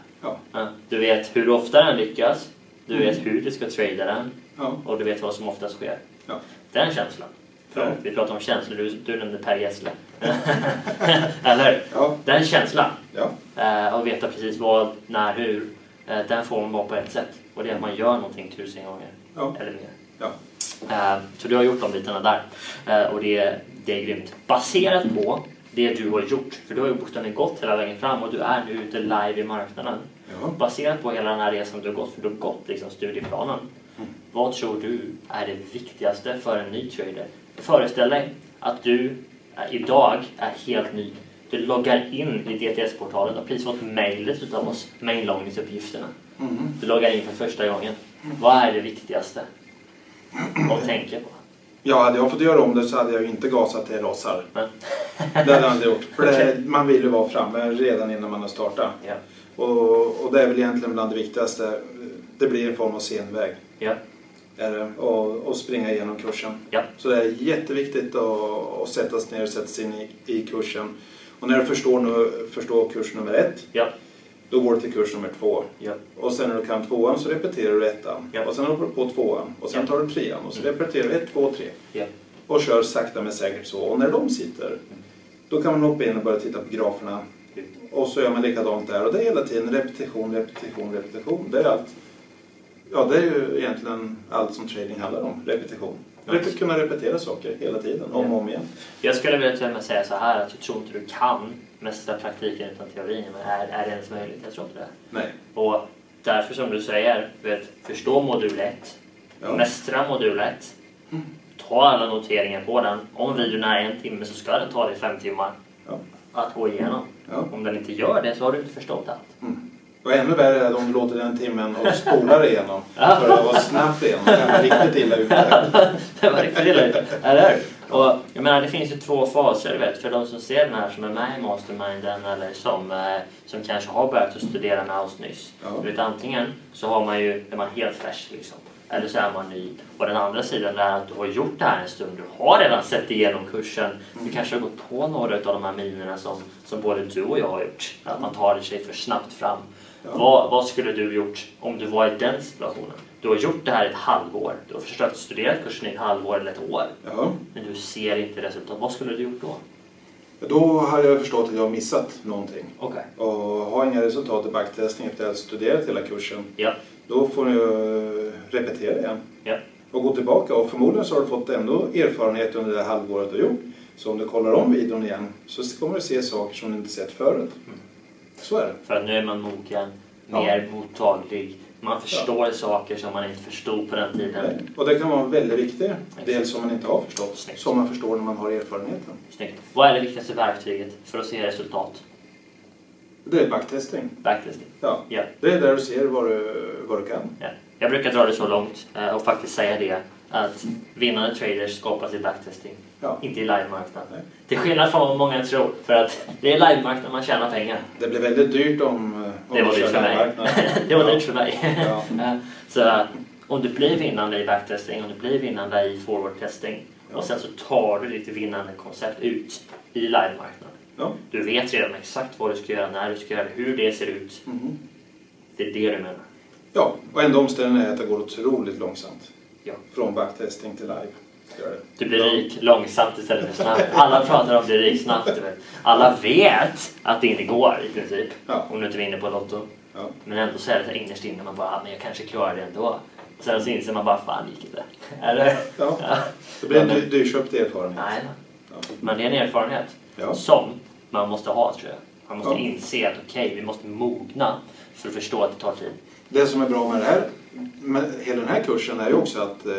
Ja. 0.53 0.69
Du 0.89 0.99
vet 0.99 1.37
hur 1.37 1.49
ofta 1.49 1.85
den 1.85 1.97
lyckas, 1.97 2.49
du 2.87 2.99
vet 2.99 3.27
hur 3.27 3.41
du 3.41 3.51
ska 3.51 3.71
trada 3.71 4.05
den 4.05 4.31
Ja. 4.59 4.77
och 4.87 4.99
du 4.99 5.05
vet 5.05 5.23
vad 5.23 5.35
som 5.35 5.49
oftast 5.49 5.75
sker. 5.77 5.99
Ja. 6.27 6.35
Den 6.73 6.95
känslan. 6.95 7.29
För. 7.73 7.95
Vi 8.03 8.11
pratar 8.15 8.35
om 8.35 8.41
känslor, 8.41 8.77
du, 8.77 8.89
du 8.91 9.17
nämnde 9.19 9.39
Per 9.39 9.57
Gessle. 9.57 9.91
Eller 11.45 11.83
Ja. 11.95 12.17
Den 12.25 12.45
känslan, 12.45 12.91
Ja. 13.15 13.31
eh, 13.57 13.95
att 13.95 14.05
veta 14.07 14.29
precis 14.29 14.59
vad, 14.59 14.93
när, 15.07 15.35
hur, 15.35 15.67
eh, 16.07 16.19
den 16.29 16.45
får 16.45 16.61
man 16.61 16.73
bara 16.73 16.87
på 16.87 16.95
ett 16.95 17.13
sätt. 17.13 17.29
Och 17.55 17.65
det 17.65 17.71
är 17.71 17.75
att 17.75 17.81
man 17.81 17.97
gör 17.97 18.17
någonting 18.17 18.53
tusen 18.57 18.85
gånger. 18.85 19.09
Eller 19.61 19.73
mer. 19.73 20.31
Eh, 20.89 21.19
så 21.39 21.49
du 21.49 21.57
har 21.57 21.63
gjort 21.63 21.81
de 21.81 21.93
bitarna 21.93 22.21
där. 22.21 22.43
Eh, 22.87 23.13
och 23.13 23.21
det, 23.21 23.61
det 23.85 24.01
är 24.01 24.05
grymt. 24.05 24.35
Baserat 24.47 25.15
på 25.15 25.45
det 25.71 25.95
du 25.95 26.11
har 26.11 26.23
gjort, 26.23 26.55
för 26.67 26.75
du 26.75 26.81
har 26.81 26.89
ju 26.89 26.95
bokstavligen 26.95 27.35
gått 27.35 27.63
hela 27.63 27.77
vägen 27.77 27.99
fram 27.99 28.23
och 28.23 28.33
du 28.33 28.39
är 28.39 28.65
nu 28.65 28.73
ute 28.73 29.01
live 29.01 29.35
i 29.41 29.45
marknaden. 29.45 29.99
Ja. 30.43 30.49
Baserat 30.59 31.03
på 31.03 31.11
hela 31.11 31.31
den 31.31 31.41
här 31.41 31.53
resan 31.53 31.81
du 31.81 31.89
har 31.89 31.95
gått, 31.95 32.15
för 32.15 32.23
du 32.23 32.29
har 32.29 32.37
gått 32.37 32.69
liksom 32.69 32.91
studieplanen. 32.91 33.59
Mm. 33.97 34.09
Vad 34.33 34.53
tror 34.55 34.81
du 34.81 35.01
är 35.29 35.47
det 35.47 35.57
viktigaste 35.73 36.39
för 36.39 36.59
en 36.59 36.73
ny 36.73 36.91
trader? 36.91 37.27
Föreställ 37.57 38.11
dig 38.11 38.29
att 38.61 38.83
du 38.83 39.17
är, 39.55 39.75
idag 39.75 40.23
är 40.37 40.53
helt 40.67 40.95
ny. 40.95 41.11
Du 41.51 41.59
loggar 41.59 42.15
in 42.15 42.49
i 42.49 42.59
DTS-portalen 42.59 43.37
och 43.37 43.47
precis 43.47 43.65
fått 43.65 43.83
mejlet 43.83 44.43
utav 44.43 44.69
oss 44.69 44.89
med 44.99 45.19
inloggningsuppgifterna. 45.19 46.07
Mhm. 46.37 46.75
Du 46.81 46.87
loggar 46.87 47.11
in 47.11 47.23
för 47.23 47.47
första 47.47 47.69
gången. 47.69 47.95
Vad 48.41 48.57
är 48.57 48.73
det 48.73 48.81
viktigaste 48.81 49.41
att 50.71 50.87
tänka 50.87 51.17
på? 51.17 51.29
Ja, 51.83 52.03
hade 52.03 52.19
jag 52.19 52.31
fått 52.31 52.41
göra 52.41 52.61
om 52.61 52.75
det 52.75 52.85
så 52.85 52.97
hade 52.97 53.13
jag 53.13 53.23
ju 53.23 53.29
inte 53.29 53.49
gasat 53.49 53.87
till 53.87 53.99
rasar. 53.99 54.45
Det 54.53 55.53
hade 55.53 55.53
jag 55.53 55.73
inte 55.73 55.89
gjort. 55.89 56.05
För 56.17 56.27
det, 56.27 56.63
man 56.67 56.87
vill 56.87 57.03
ju 57.03 57.09
vara 57.09 57.29
framme 57.29 57.71
redan 57.71 58.11
innan 58.11 58.31
man 58.31 58.41
har 58.41 58.49
startat. 58.49 58.91
ja, 59.07 59.15
Och, 59.57 60.25
och 60.25 60.33
det 60.33 60.43
är 60.43 60.47
väl 60.47 60.59
egentligen 60.59 60.93
bland 60.93 61.11
det 61.11 61.17
viktigaste. 61.17 61.81
Det 62.39 62.47
blir 62.47 62.71
en 62.71 62.77
form 62.77 62.95
av 62.95 62.99
senväg. 62.99 63.55
det, 64.71 64.93
och, 64.99 65.37
och 65.37 65.57
springa 65.57 65.93
igenom 65.93 66.17
kursen. 66.17 66.53
Ja. 66.71 66.83
Så 66.97 67.09
det 67.09 67.17
är 67.17 67.35
jätteviktigt 67.39 68.15
att, 68.15 68.83
att 68.83 68.89
sätta 68.89 69.21
sig 69.21 69.39
ner 69.39 69.43
och 69.43 69.49
sätta 69.49 69.67
sig 69.67 69.85
in 69.85 69.95
i, 69.95 70.11
i 70.27 70.47
kursen. 70.47 70.89
Och 71.41 71.49
när 71.49 71.59
du 71.59 71.65
förstår, 71.65 72.01
nu, 72.01 72.31
förstår 72.55 72.89
kurs 72.89 73.15
nummer 73.15 73.35
ett. 73.35 73.67
Då 74.51 74.61
går 74.61 74.75
du 74.75 74.81
till 74.81 74.93
kurs 74.93 75.15
nummer 75.15 75.31
två. 75.39 75.65
Ja. 75.79 75.93
Och 76.21 76.33
sen 76.33 76.49
när 76.49 76.57
du 76.61 76.67
kan 76.67 76.87
tvåan 76.87 77.19
så 77.19 77.29
repeterar 77.29 77.73
du 77.73 77.87
ettan. 77.87 78.31
Ja. 78.33 78.45
Och 78.45 78.55
sen 78.55 78.65
hoppar 78.65 78.85
du 78.87 78.91
på 78.93 79.11
tvåan. 79.11 79.55
Och 79.61 79.71
sen 79.71 79.87
tar 79.87 79.99
du 79.99 80.11
trean. 80.11 80.41
Och 80.47 80.55
så 80.55 80.61
Mm. 80.61 80.73
repeterar 80.73 81.09
du 81.09 81.15
ett, 81.15 81.33
två, 81.33 81.53
tre. 81.57 81.67
Ja. 81.93 82.05
Och 82.47 82.61
kör 82.61 82.83
sakta 82.83 83.23
men 83.23 83.33
säkert 83.33 83.67
så. 83.67 83.81
Och 83.81 83.99
när 83.99 84.11
de 84.11 84.31
sitter, 84.31 84.79
då 85.49 85.63
kan 85.63 85.73
man 85.81 85.91
hoppa 85.91 86.05
in 86.05 86.17
och 86.17 86.25
börja 86.25 86.41
titta 86.41 86.59
på 86.59 86.65
graferna. 86.71 87.19
Och 87.93 88.09
så 88.09 88.21
gör 88.21 88.31
man 88.31 88.43
likadant 88.43 88.87
där. 88.89 89.07
Och 89.07 89.13
det 89.13 89.19
är 89.21 89.25
hela 89.25 89.47
tiden 89.47 89.75
repetition, 89.75 90.35
repetition, 90.35 90.93
repetition. 90.93 91.51
Det 91.51 91.59
är 91.61 91.65
allt. 91.65 91.87
Ja, 92.93 93.09
det 93.11 93.17
är 93.17 93.23
ju 93.23 93.59
egentligen 93.59 94.17
allt 94.31 94.55
som 94.55 94.69
trading 94.69 94.99
handlar 95.01 95.21
om. 95.23 95.43
Repetition. 95.47 95.95
Rep- 96.27 96.59
kunna 96.59 96.79
repetera 96.79 97.19
saker 97.19 97.57
hela 97.61 97.83
tiden, 97.83 98.13
om 98.13 98.33
och 98.33 98.41
om 98.41 98.49
igen. 98.49 98.63
Jag 99.01 99.17
skulle 99.17 99.37
vilja 99.37 99.57
till 99.57 99.67
och 99.67 99.73
med 99.73 99.83
säga 99.83 100.05
så 100.05 100.15
här 100.17 100.41
att 100.41 100.51
jag 100.51 100.61
tror 100.61 100.79
inte 100.79 100.99
du 100.99 101.07
kan 101.07 101.55
mästra 101.79 102.15
praktiken 102.19 102.71
utan 102.71 102.89
teorin. 102.89 103.25
Men 103.33 103.43
är, 103.43 103.67
är 103.67 103.85
det 103.87 103.91
ens 103.93 104.11
möjligt? 104.11 104.41
Jag 104.45 104.53
tror 104.53 104.67
inte 104.67 104.79
det. 104.79 104.87
Nej. 105.11 105.27
Och 105.55 105.89
därför 106.23 106.55
som 106.55 106.71
du 106.71 106.83
säger, 106.83 107.29
vet, 107.43 107.69
förstå 107.83 108.23
modul 108.23 108.59
1. 108.61 108.99
Ja. 109.43 109.53
Mästra 109.57 110.09
modul 110.09 110.41
1. 110.41 110.75
Mm. 111.11 111.25
Ta 111.69 111.83
alla 111.89 112.07
noteringar 112.07 112.61
på 112.65 112.81
den. 112.81 112.99
Om 113.15 113.37
videon 113.37 113.65
är 113.65 113.81
en 113.81 114.01
timme 114.01 114.25
så 114.25 114.35
ska 114.35 114.59
den 114.59 114.73
ta 114.73 114.87
dig 114.87 114.97
fem 114.99 115.19
timmar 115.21 115.53
Ja. 115.87 115.99
att 116.33 116.55
gå 116.55 116.69
igenom. 116.69 117.03
Ja. 117.31 117.45
Om 117.53 117.65
den 117.65 117.77
inte 117.77 117.93
gör 117.93 118.23
det 118.23 118.35
så 118.35 118.45
har 118.45 118.53
du 118.53 118.59
inte 118.59 118.75
förstått 118.75 119.09
allt. 119.09 119.43
Mm. 119.43 119.70
Och 120.03 120.13
ännu 120.13 120.35
värre 120.35 120.67
är 120.67 120.87
du 120.87 120.93
låter 120.93 121.17
den 121.17 121.39
timmen 121.39 121.77
och 121.77 121.95
spolar 121.95 122.47
igenom. 122.47 122.83
För 122.95 123.31
att 123.31 123.45
vara 123.45 123.61
snabbt 123.61 124.03
igenom. 124.03 124.25
Det 124.25 124.47
vara 124.47 124.63
riktigt 124.63 125.05
illa 125.05 125.17
ute. 125.17 125.35
det 126.21 126.31
var 126.31 126.43
riktigt 126.43 126.67
illa 126.67 126.85
ute. 126.85 127.05
Eller 127.23 127.51
hur? 127.51 127.63
Och 127.91 128.17
jag 128.35 128.43
menar, 128.43 128.61
det 128.63 128.69
finns 128.69 128.93
ju 128.93 128.97
två 128.97 129.27
faser. 129.27 129.79
Vet, 129.79 130.03
för 130.03 130.11
de 130.11 130.27
som 130.27 130.41
ser 130.41 130.65
den 130.65 130.75
här 130.75 130.91
som 130.91 131.05
är 131.05 131.09
med 131.09 131.39
i 131.39 131.43
masterminden 131.43 132.25
eller 132.25 132.53
som, 132.53 132.91
eh, 132.91 133.21
som 133.47 133.63
kanske 133.63 133.91
har 133.91 134.07
börjat 134.07 134.37
att 134.37 134.43
studera 134.43 134.85
med 134.85 134.99
oss 134.99 135.19
nyss. 135.19 135.53
Ja. 135.63 135.81
Vet, 135.81 135.99
antingen 135.99 136.47
så 136.73 136.87
har 136.89 137.05
man 137.05 137.21
ju, 137.21 137.45
är 137.51 137.57
man 137.57 137.69
helt 137.77 137.97
färsk 137.97 138.31
liksom. 138.31 138.59
Eller 138.89 139.09
så 139.09 139.19
är 139.19 139.33
man 139.35 139.49
ny. 139.49 139.69
Och 139.99 140.07
den 140.07 140.17
andra 140.17 140.43
sidan 140.43 140.79
är 140.79 140.93
att 140.93 141.09
du 141.09 141.15
har 141.15 141.27
gjort 141.27 141.59
det 141.59 141.65
här 141.65 141.83
en 141.83 141.89
stund. 141.89 142.11
Du 142.17 142.45
har 142.45 142.59
redan 142.59 142.83
sett 142.83 143.11
igenom 143.11 143.47
kursen. 143.47 143.91
Du 144.25 144.33
kanske 144.33 144.57
har 144.57 144.61
gått 144.61 144.89
på 144.89 145.07
några 145.07 145.35
av 145.37 145.43
de 145.43 145.65
här 145.65 145.73
minerna 145.73 146.19
som, 146.19 146.43
som 146.65 146.81
både 146.81 147.05
du 147.05 147.23
och 147.23 147.39
jag 147.39 147.49
har 147.49 147.61
gjort. 147.61 147.95
Att 148.05 148.21
man 148.21 148.35
tar 148.35 148.61
sig 148.61 148.85
för 148.85 148.95
snabbt 148.95 149.33
fram. 149.33 149.59
Ja. 150.05 150.11
Vad, 150.19 150.51
vad 150.51 150.67
skulle 150.67 150.93
du 150.93 151.15
gjort 151.15 151.47
om 151.61 151.79
du 151.79 151.87
var 151.87 152.07
i 152.07 152.19
den 152.19 152.43
situationen? 152.43 152.93
Du 153.21 153.29
har 153.29 153.37
gjort 153.37 153.65
det 153.65 153.71
här 153.71 153.87
ett 153.87 153.95
halvår. 153.95 154.55
Du 154.69 154.75
har 154.75 154.81
försökt 154.81 155.17
studera 155.17 155.57
kursen 155.57 155.89
i 155.89 155.91
ett 155.91 155.99
halvår 155.99 156.41
eller 156.41 156.51
ett 156.51 156.71
år. 156.71 156.85
Ja. 157.05 157.33
Men 157.55 157.65
du 157.65 157.75
ser 157.75 158.17
inte 158.17 158.43
resultat. 158.43 158.77
Vad 158.81 158.93
skulle 158.93 159.17
du 159.17 159.23
gjort 159.23 159.41
då? 159.41 159.57
Då 160.49 160.79
har 160.79 161.05
jag 161.05 161.19
förstått 161.19 161.49
att 161.49 161.55
jag 161.55 161.63
har 161.63 161.71
missat 161.71 162.19
någonting. 162.23 162.65
Okej. 162.79 163.03
Och 163.17 163.27
har 163.37 163.87
inga 163.87 164.03
resultat 164.03 164.47
i 164.47 164.51
backtestning 164.51 165.09
efter 165.09 165.25
att 165.25 165.29
jag 165.29 165.37
studerat 165.37 165.89
hela 165.89 166.03
kursen. 166.03 166.45
Ja. 166.57 166.73
Då 167.07 167.29
får 167.29 167.45
du 167.45 168.33
repetera 168.51 168.99
igen. 168.99 169.17
Ja. 169.45 169.57
Och 169.91 170.03
gå 170.03 170.15
tillbaka. 170.15 170.55
Och 170.55 170.71
förmodligen 170.71 171.05
så 171.05 171.15
har 171.15 171.21
du 171.21 171.27
fått 171.27 171.49
ändå 171.49 171.87
erfarenhet 171.95 172.55
under 172.55 172.77
det 172.77 172.83
halvåret 172.83 173.33
du 173.33 173.37
har 173.43 173.51
gjort. 173.51 173.61
Så 173.97 174.11
om 174.11 174.19
du 174.19 174.29
kollar 174.29 174.53
om 174.53 174.73
videon 174.73 175.03
igen 175.03 175.29
så 175.47 175.63
kommer 175.81 175.95
du 175.95 176.01
se 176.01 176.23
saker 176.23 176.55
som 176.55 176.73
du 176.73 176.79
inte 176.79 176.91
sett 176.91 177.13
förut. 177.13 177.51
Så 178.43 178.57
är 178.59 178.67
det. 178.67 178.75
För 178.87 179.03
nu 179.03 179.13
är 179.17 179.23
man 179.23 179.41
mogen, 179.41 179.89
Ja. 180.33 180.43
mer 180.43 180.69
mottaglig. 180.73 181.57
Man 181.81 182.01
förstår 182.01 182.51
saker 182.51 182.97
som 182.97 183.13
man 183.13 183.25
inte 183.25 183.43
förstod 183.43 183.91
på 183.91 183.97
den 183.97 184.13
tiden. 184.13 184.71
Och 184.77 184.87
det 184.89 184.99
kan 184.99 185.09
vara 185.11 185.25
väldigt 185.27 185.59
viktig 185.59 185.91
del 186.25 186.47
som 186.47 186.61
man 186.63 186.71
inte 186.71 186.87
har 186.87 187.03
förstått. 187.03 187.33
Snyggt. 187.39 187.61
Som 187.61 187.77
man 187.77 187.89
förstår 187.89 188.17
när 188.17 188.23
man 188.25 188.37
har 188.37 188.51
erfarenheten. 188.51 189.15
Snyggt. 189.31 189.55
Vad 189.73 189.89
är 189.89 189.95
det 189.95 190.01
viktigaste 190.01 190.35
verktyget 190.35 190.93
för 191.05 191.19
att 191.19 191.27
se 191.27 191.47
resultat? 191.47 192.03
Det 193.25 193.41
är 193.41 193.49
backtesting. 193.51 194.11
Backtesting. 194.19 194.67
Ja. 194.81 195.01
Ja. 195.09 195.23
Det 195.41 195.53
är 195.53 195.61
där 195.61 195.77
du 195.77 195.83
ser 195.83 196.07
vad 196.07 196.29
du, 196.29 196.67
vad 196.89 197.03
du 197.03 197.07
kan. 197.07 197.23
Ja. 197.41 197.47
Jag 197.79 197.91
brukar 197.91 198.13
dra 198.13 198.27
det 198.27 198.33
så 198.33 198.49
långt 198.49 198.87
eh, 198.95 199.09
och 199.09 199.25
faktiskt 199.25 199.55
säga 199.55 199.79
det 199.79 200.03
att 200.31 200.65
vinnande 200.95 201.35
traders 201.35 201.79
skapas 201.79 202.15
i 202.15 202.19
backtesting, 202.19 202.73
Ja. 203.01 203.19
inte 203.23 203.41
i 203.41 203.43
livemarknad. 203.43 204.05
Nej. 204.13 204.21
Till 204.49 204.59
skillnad 204.59 204.91
från 204.91 205.09
vad 205.09 205.19
många 205.19 205.45
tror, 205.45 205.71
för 205.85 205.93
att 205.93 206.29
det 206.41 206.53
är 206.53 206.69
livemarknad 206.69 207.13
man 207.13 207.23
tjänar 207.23 207.51
pengar. 207.51 207.79
Det 207.99 208.09
blir 208.09 208.21
väldigt 208.21 208.53
dyrt 208.53 208.81
om, 208.81 209.25
om 209.49 209.57
Det 209.57 209.63
var 209.63 209.75
dyrt 209.77 209.87
för 209.89 210.01
mig. 210.03 210.17
det 210.89 210.95
var 210.95 211.05
Ja. 211.09 211.15
dyrt 211.15 211.23
för 211.23 211.33
mig. 211.33 211.77
Ja. 212.19 212.39
Så 212.69 213.07
om 213.47 213.63
du 213.63 213.69
blir 213.69 213.97
vinnande 213.97 214.43
i 214.43 214.47
backtesting, 214.47 215.03
om 215.05 215.09
du 215.15 215.21
blir 215.21 215.39
vinnande 215.39 215.85
i 215.85 215.99
forward 216.01 216.33
testing 216.41 216.83
Ja. 217.13 217.17
och 217.19 217.25
sen 217.25 217.39
så 217.41 217.49
tar 217.69 218.01
du 218.01 218.19
ditt 218.19 218.29
vinnande 218.29 218.73
koncept 218.77 219.21
ut 219.21 219.63
i 219.93 220.01
livemarknad. 220.01 220.71
Ja. 220.97 221.13
Du 221.31 221.43
vet 221.43 221.75
redan 221.75 221.95
exakt 221.95 222.39
vad 222.39 222.51
du 222.51 222.57
ska 222.57 222.73
göra, 222.73 222.91
när 222.91 223.11
du 223.11 223.17
ska 223.17 223.35
göra 223.35 223.45
det, 223.45 223.63
hur 223.63 223.77
det 223.77 223.93
ser 223.93 224.07
ut. 224.07 224.41
Mhm. 224.45 224.79
Det 225.57 225.63
är 225.71 225.75
det 225.75 225.91
du 225.91 225.97
menar. 225.97 226.15
ja, 226.73 226.95
och 227.13 227.23
enda 227.23 227.39
omständigheten 227.39 227.87
är 227.91 227.93
att 227.95 228.01
det 228.01 228.07
går 228.07 228.19
otroligt 228.21 228.79
långsamt. 228.79 229.31
Ja. 229.73 229.79
Från 229.95 230.15
backtesting 230.15 230.77
till 230.77 230.87
live. 230.87 231.07
Du 231.99 232.09
blir 232.09 232.19
rik 232.25 232.59
långsamt 232.61 233.19
istället 233.19 233.47
för 233.55 233.63
snabbt. 233.63 233.85
Alla 233.95 234.21
pratar 234.21 234.55
om 234.55 234.61
att 234.61 234.67
bli 234.67 234.79
rik 234.79 235.03
snabbt. 235.03 235.31
Alla 235.83 236.17
vet 236.23 236.95
att 237.03 237.21
det 237.21 237.27
inte 237.27 237.45
går 237.45 237.77
i 237.91 237.99
princip. 238.01 238.29
Ja. 238.47 238.67
Om 238.71 238.81
du 238.81 238.87
inte 238.87 238.99
vinner 238.99 239.21
på 239.21 239.29
Lotto. 239.31 239.61
Ja. 239.95 240.01
Men 240.25 240.39
ändå 240.39 240.59
så 240.59 240.71
är 240.71 240.79
det 240.79 240.85
så 240.85 240.91
innerst 240.91 241.25
inne 241.25 241.43
man 241.43 241.57
bara, 241.57 241.69
"Ah, 241.69 241.81
men 241.83 241.93
jag 241.93 242.01
kanske 242.01 242.23
klarar 242.27 242.57
det 242.57 242.63
ändå. 242.63 243.01
Och 243.39 243.45
sen 243.45 243.65
så 243.65 243.71
inser 243.71 243.93
man 243.93 244.05
bara, 244.05 244.19
fan 244.25 244.45
gick 244.55 244.65
inte. 244.65 244.83
Eller? 245.23 245.47
Ja. 245.77 245.99
Ja. 246.03 246.17
Det 246.61 246.67
blir 246.67 246.81
en 246.81 246.89
dy- 246.91 247.11
dyrköpt 247.11 247.55
erfarenhet. 247.55 248.01
Nej, 248.11 248.21
Ja. 248.71 248.77
men 249.01 249.19
det 249.19 249.23
är 249.25 249.27
en 249.31 249.33
erfarenhet 249.49 249.87
Ja. 250.17 250.35
som 250.35 250.65
man 251.11 251.29
måste 251.29 251.51
ha 251.51 251.75
tror 251.75 251.89
jag. 251.91 251.99
Man 252.29 252.39
måste 252.39 252.53
Ja. 252.53 252.59
inse 252.59 253.09
att 253.09 253.15
okej, 253.29 253.53
vi 253.57 253.63
måste 253.63 253.87
mogna 253.87 254.55
för 254.95 255.09
att 255.09 255.15
förstå 255.15 255.43
att 255.45 255.51
det 255.59 255.61
tar 255.61 255.73
tid. 255.75 255.93
Det 256.29 256.47
som 256.47 256.63
är 256.63 256.69
bra 256.69 256.89
med 256.89 257.01
det 257.01 257.05
här, 257.05 257.23
med 257.81 258.05
hela 258.21 258.41
den 258.41 258.49
här 258.49 258.63
kursen 258.63 259.01
är 259.01 259.09
ju 259.09 259.15
också 259.15 259.41
att 259.41 259.67
eh, 259.67 259.73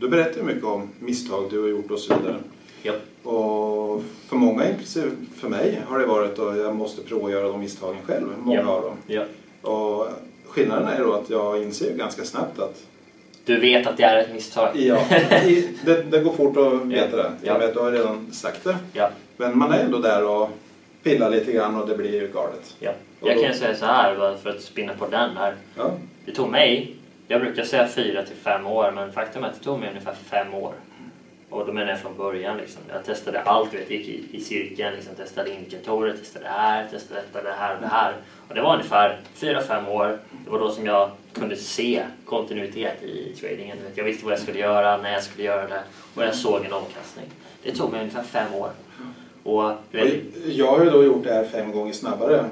du 0.00 0.08
berättar 0.08 0.42
mycket 0.42 0.64
om 0.64 0.88
misstag 1.00 1.44
du 1.50 1.60
har 1.60 1.68
gjort 1.68 1.90
och 1.90 1.98
så 1.98 2.14
vidare. 2.16 2.36
Ja. 2.82 2.92
Och 3.30 4.02
för 4.28 4.36
många, 4.36 4.70
inklusive 4.70 5.10
för 5.36 5.48
mig, 5.48 5.80
har 5.86 5.98
det 5.98 6.06
varit 6.06 6.38
att 6.38 6.56
jag 6.58 6.76
måste 6.76 7.02
prova 7.02 7.26
att 7.26 7.32
göra 7.32 7.48
de 7.48 7.60
misstagen 7.60 7.96
själv. 8.06 8.26
Många 8.42 8.60
Ja. 8.60 8.68
av 8.68 8.82
dem. 8.82 8.96
Ja. 9.06 9.22
Och 9.70 10.08
skillnaden 10.46 10.88
är 10.88 11.04
då 11.04 11.12
att 11.12 11.30
jag 11.30 11.62
inser 11.62 11.96
ganska 11.96 12.24
snabbt 12.24 12.58
att 12.58 12.82
Du 13.44 13.60
vet 13.60 13.86
att 13.86 13.96
det 13.96 14.02
är 14.02 14.18
ett 14.22 14.32
misstag. 14.34 14.68
ja, 14.76 14.98
det, 15.84 16.10
det 16.10 16.20
går 16.20 16.32
fort 16.32 16.56
att 16.56 16.86
veta 16.86 17.16
det. 17.16 17.30
Ja. 17.42 17.52
Jag 17.52 17.58
vet, 17.58 17.74
du 17.74 17.80
har 17.80 17.92
redan 17.92 18.32
sagt 18.32 18.64
det. 18.64 18.76
Men 19.36 19.58
man 19.58 19.72
är 19.72 19.78
ändå 19.84 19.98
där 19.98 20.24
och 20.24 20.50
pillar 21.06 21.30
lite 21.30 21.52
grann 21.52 21.76
och 21.76 21.88
det 21.88 21.96
blir 21.96 22.12
ju 22.20 22.28
galet. 22.28 22.76
Ja. 22.80 22.92
Jag 23.20 23.42
kan 23.42 23.54
säga 23.54 23.74
så 23.76 23.86
här 23.86 24.36
för 24.42 24.50
att 24.50 24.60
spinna 24.60 24.94
på 24.94 25.06
den 25.06 25.36
här. 25.36 25.54
Ja, 25.76 25.90
Det 26.24 26.32
tog 26.32 26.48
mig, 26.48 26.94
jag 27.28 27.40
brukar 27.40 27.64
säga 27.64 27.88
fyra 27.88 28.22
till 28.22 28.36
fem 28.36 28.66
år, 28.66 28.92
men 28.94 29.12
faktum 29.12 29.44
är 29.44 29.48
att 29.48 29.58
det 29.58 29.64
tog 29.64 29.80
mig 29.80 29.88
ungefär 29.88 30.14
fem 30.14 30.54
år. 30.54 30.74
Och 31.50 31.66
då 31.66 31.72
menar 31.72 31.90
jag 31.90 32.00
från 32.00 32.16
början. 32.16 32.56
Liksom. 32.56 32.82
Jag 32.92 33.04
testade 33.04 33.40
allt, 33.40 33.74
vet, 33.74 33.90
gick 33.90 34.08
i, 34.08 34.24
i 34.32 34.40
cirkeln, 34.40 34.94
liksom, 34.94 35.14
testade 35.14 35.50
indikatorer, 35.50 36.12
testade 36.12 36.44
det 36.44 36.50
här, 36.50 36.88
testade 36.90 37.20
detta, 37.20 37.48
det 37.48 37.54
här 37.58 37.74
och 37.74 37.80
det 37.80 37.88
här. 37.88 38.14
Och 38.48 38.54
det 38.54 38.62
var 38.62 38.72
ungefär 38.74 39.20
fyra, 39.34 39.60
fem 39.60 39.88
år. 39.88 40.18
Det 40.44 40.50
var 40.50 40.58
då 40.58 40.70
som 40.70 40.86
jag 40.86 41.10
kunde 41.32 41.56
se 41.56 42.02
kontinuitet 42.24 43.02
i 43.02 43.36
tradingen. 43.40 43.76
Jag 43.94 44.04
visste 44.04 44.24
vad 44.24 44.32
jag 44.32 44.40
skulle 44.40 44.58
göra, 44.58 44.96
när 44.96 45.12
jag 45.12 45.22
skulle 45.22 45.44
göra 45.44 45.68
det 45.68 45.82
och 46.14 46.22
jag 46.22 46.34
såg 46.34 46.64
en 46.64 46.72
avkastning. 46.72 47.26
Det 47.62 47.72
tog 47.72 47.92
mig 47.92 48.00
ungefär 48.00 48.22
fem 48.22 48.54
år. 48.54 48.70
Och 49.46 49.64
och 49.70 49.76
jag 50.46 50.66
har 50.66 50.84
ju 50.84 50.90
då 50.90 51.04
gjort 51.04 51.24
det 51.24 51.32
här 51.34 51.44
fem 51.44 51.72
gånger 51.72 51.92
snabbare. 51.92 52.44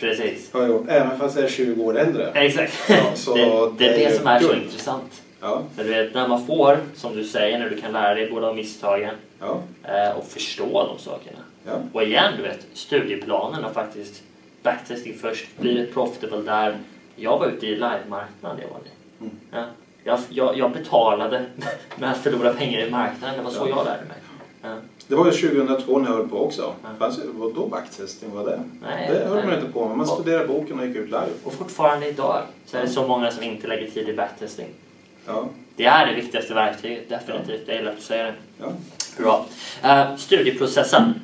precis. 0.00 0.52
Har 0.52 0.60
jag 0.60 0.70
gjort, 0.70 0.84
även 0.88 1.18
fast 1.18 1.36
jag 1.36 1.44
är 1.44 1.48
20 1.48 1.82
år 1.84 1.98
äldre. 1.98 2.30
Exakt. 2.34 2.72
Ja, 2.88 2.96
så 3.14 3.34
det, 3.34 3.42
det 3.78 3.88
är 3.88 3.98
det 3.98 4.04
det 4.08 4.16
som 4.18 4.26
är 4.26 4.40
så 4.40 4.48
guld. 4.48 4.62
intressant. 4.62 5.22
Ja, 5.40 5.62
För 5.76 5.84
du 5.84 5.90
vet, 5.90 6.14
när 6.14 6.28
man 6.28 6.46
får, 6.46 6.78
som 6.94 7.16
du 7.16 7.24
säger, 7.24 7.58
när 7.58 7.70
du 7.70 7.76
kan 7.80 7.92
lära 7.92 8.14
dig 8.14 8.30
både 8.30 8.46
av 8.46 8.56
misstagen 8.56 9.14
ja, 9.40 9.60
eh, 9.84 10.16
och 10.18 10.24
förstå 10.26 10.86
de 10.94 10.98
sakerna. 11.04 11.38
ja. 11.66 11.72
Och 11.92 12.02
igen, 12.02 12.32
du 12.36 12.42
vet, 12.42 12.66
studieplanen 12.74 13.64
och 13.64 13.72
faktiskt 13.72 14.22
backtesting 14.62 15.14
först, 15.20 15.46
blir 15.60 15.74
det 15.74 15.86
profitable 15.86 16.40
där. 16.42 16.78
Jag 17.16 17.38
var 17.38 17.46
ute 17.46 17.66
i 17.66 17.70
livemarknaden, 17.74 18.58
jag 18.62 18.68
var 18.68 18.80
det. 18.84 19.24
Mm. 19.24 19.36
Ja. 19.52 19.64
Jag, 20.04 20.18
jag, 20.28 20.58
jag 20.58 20.70
betalade 20.72 21.44
med 21.96 22.10
att 22.10 22.16
förlora 22.18 22.52
pengar 22.52 22.80
i 22.80 22.90
marknaden, 22.90 23.36
det 23.38 23.42
var 23.44 23.50
så 23.50 23.66
Ja. 23.68 23.76
jag 23.76 23.84
lärde 23.84 24.04
mig. 24.08 24.16
Ja. 24.64 24.76
Det 25.08 25.14
var 25.14 25.24
ju 25.26 25.30
2002 25.32 25.98
när 25.98 26.08
jag 26.10 26.16
höll 26.16 26.28
på 26.28 26.44
också. 26.44 26.74
Ja. 26.82 26.88
Fanns 26.98 27.20
då 27.54 27.66
backtesting 27.66 28.30
var 28.34 28.44
det? 28.44 28.62
Nej, 28.82 29.08
det 29.12 29.24
höll 29.24 29.36
nej. 29.36 29.44
man 29.46 29.54
inte 29.54 29.72
på 29.72 29.88
med. 29.88 29.96
Man 29.96 30.06
Ja. 30.08 30.14
studerade 30.14 30.48
boken 30.48 30.78
och 30.80 30.86
gick 30.86 30.96
ut 30.96 31.06
live. 31.06 31.28
Och 31.44 31.52
fortfarande 31.52 32.08
idag 32.08 32.42
så 32.66 32.76
är 32.76 32.82
det 32.82 32.88
så 32.88 33.06
många 33.06 33.30
som 33.30 33.42
inte 33.42 33.66
lägger 33.66 33.90
tid 33.90 34.08
i 34.08 34.12
backtesting. 34.12 34.68
Ja, 35.26 35.48
Det 35.76 35.84
är 35.84 36.06
det 36.06 36.14
viktigaste 36.14 36.54
verktyget, 36.54 37.08
definitivt. 37.08 37.62
Jag 37.68 37.76
gillar 37.76 37.90
att 37.90 37.96
du 37.96 38.02
säger 38.02 38.24
det. 38.24 38.34
ja. 38.58 38.72
Bra. 39.18 39.46
Uh, 39.84 40.16
studieprocessen. 40.16 41.14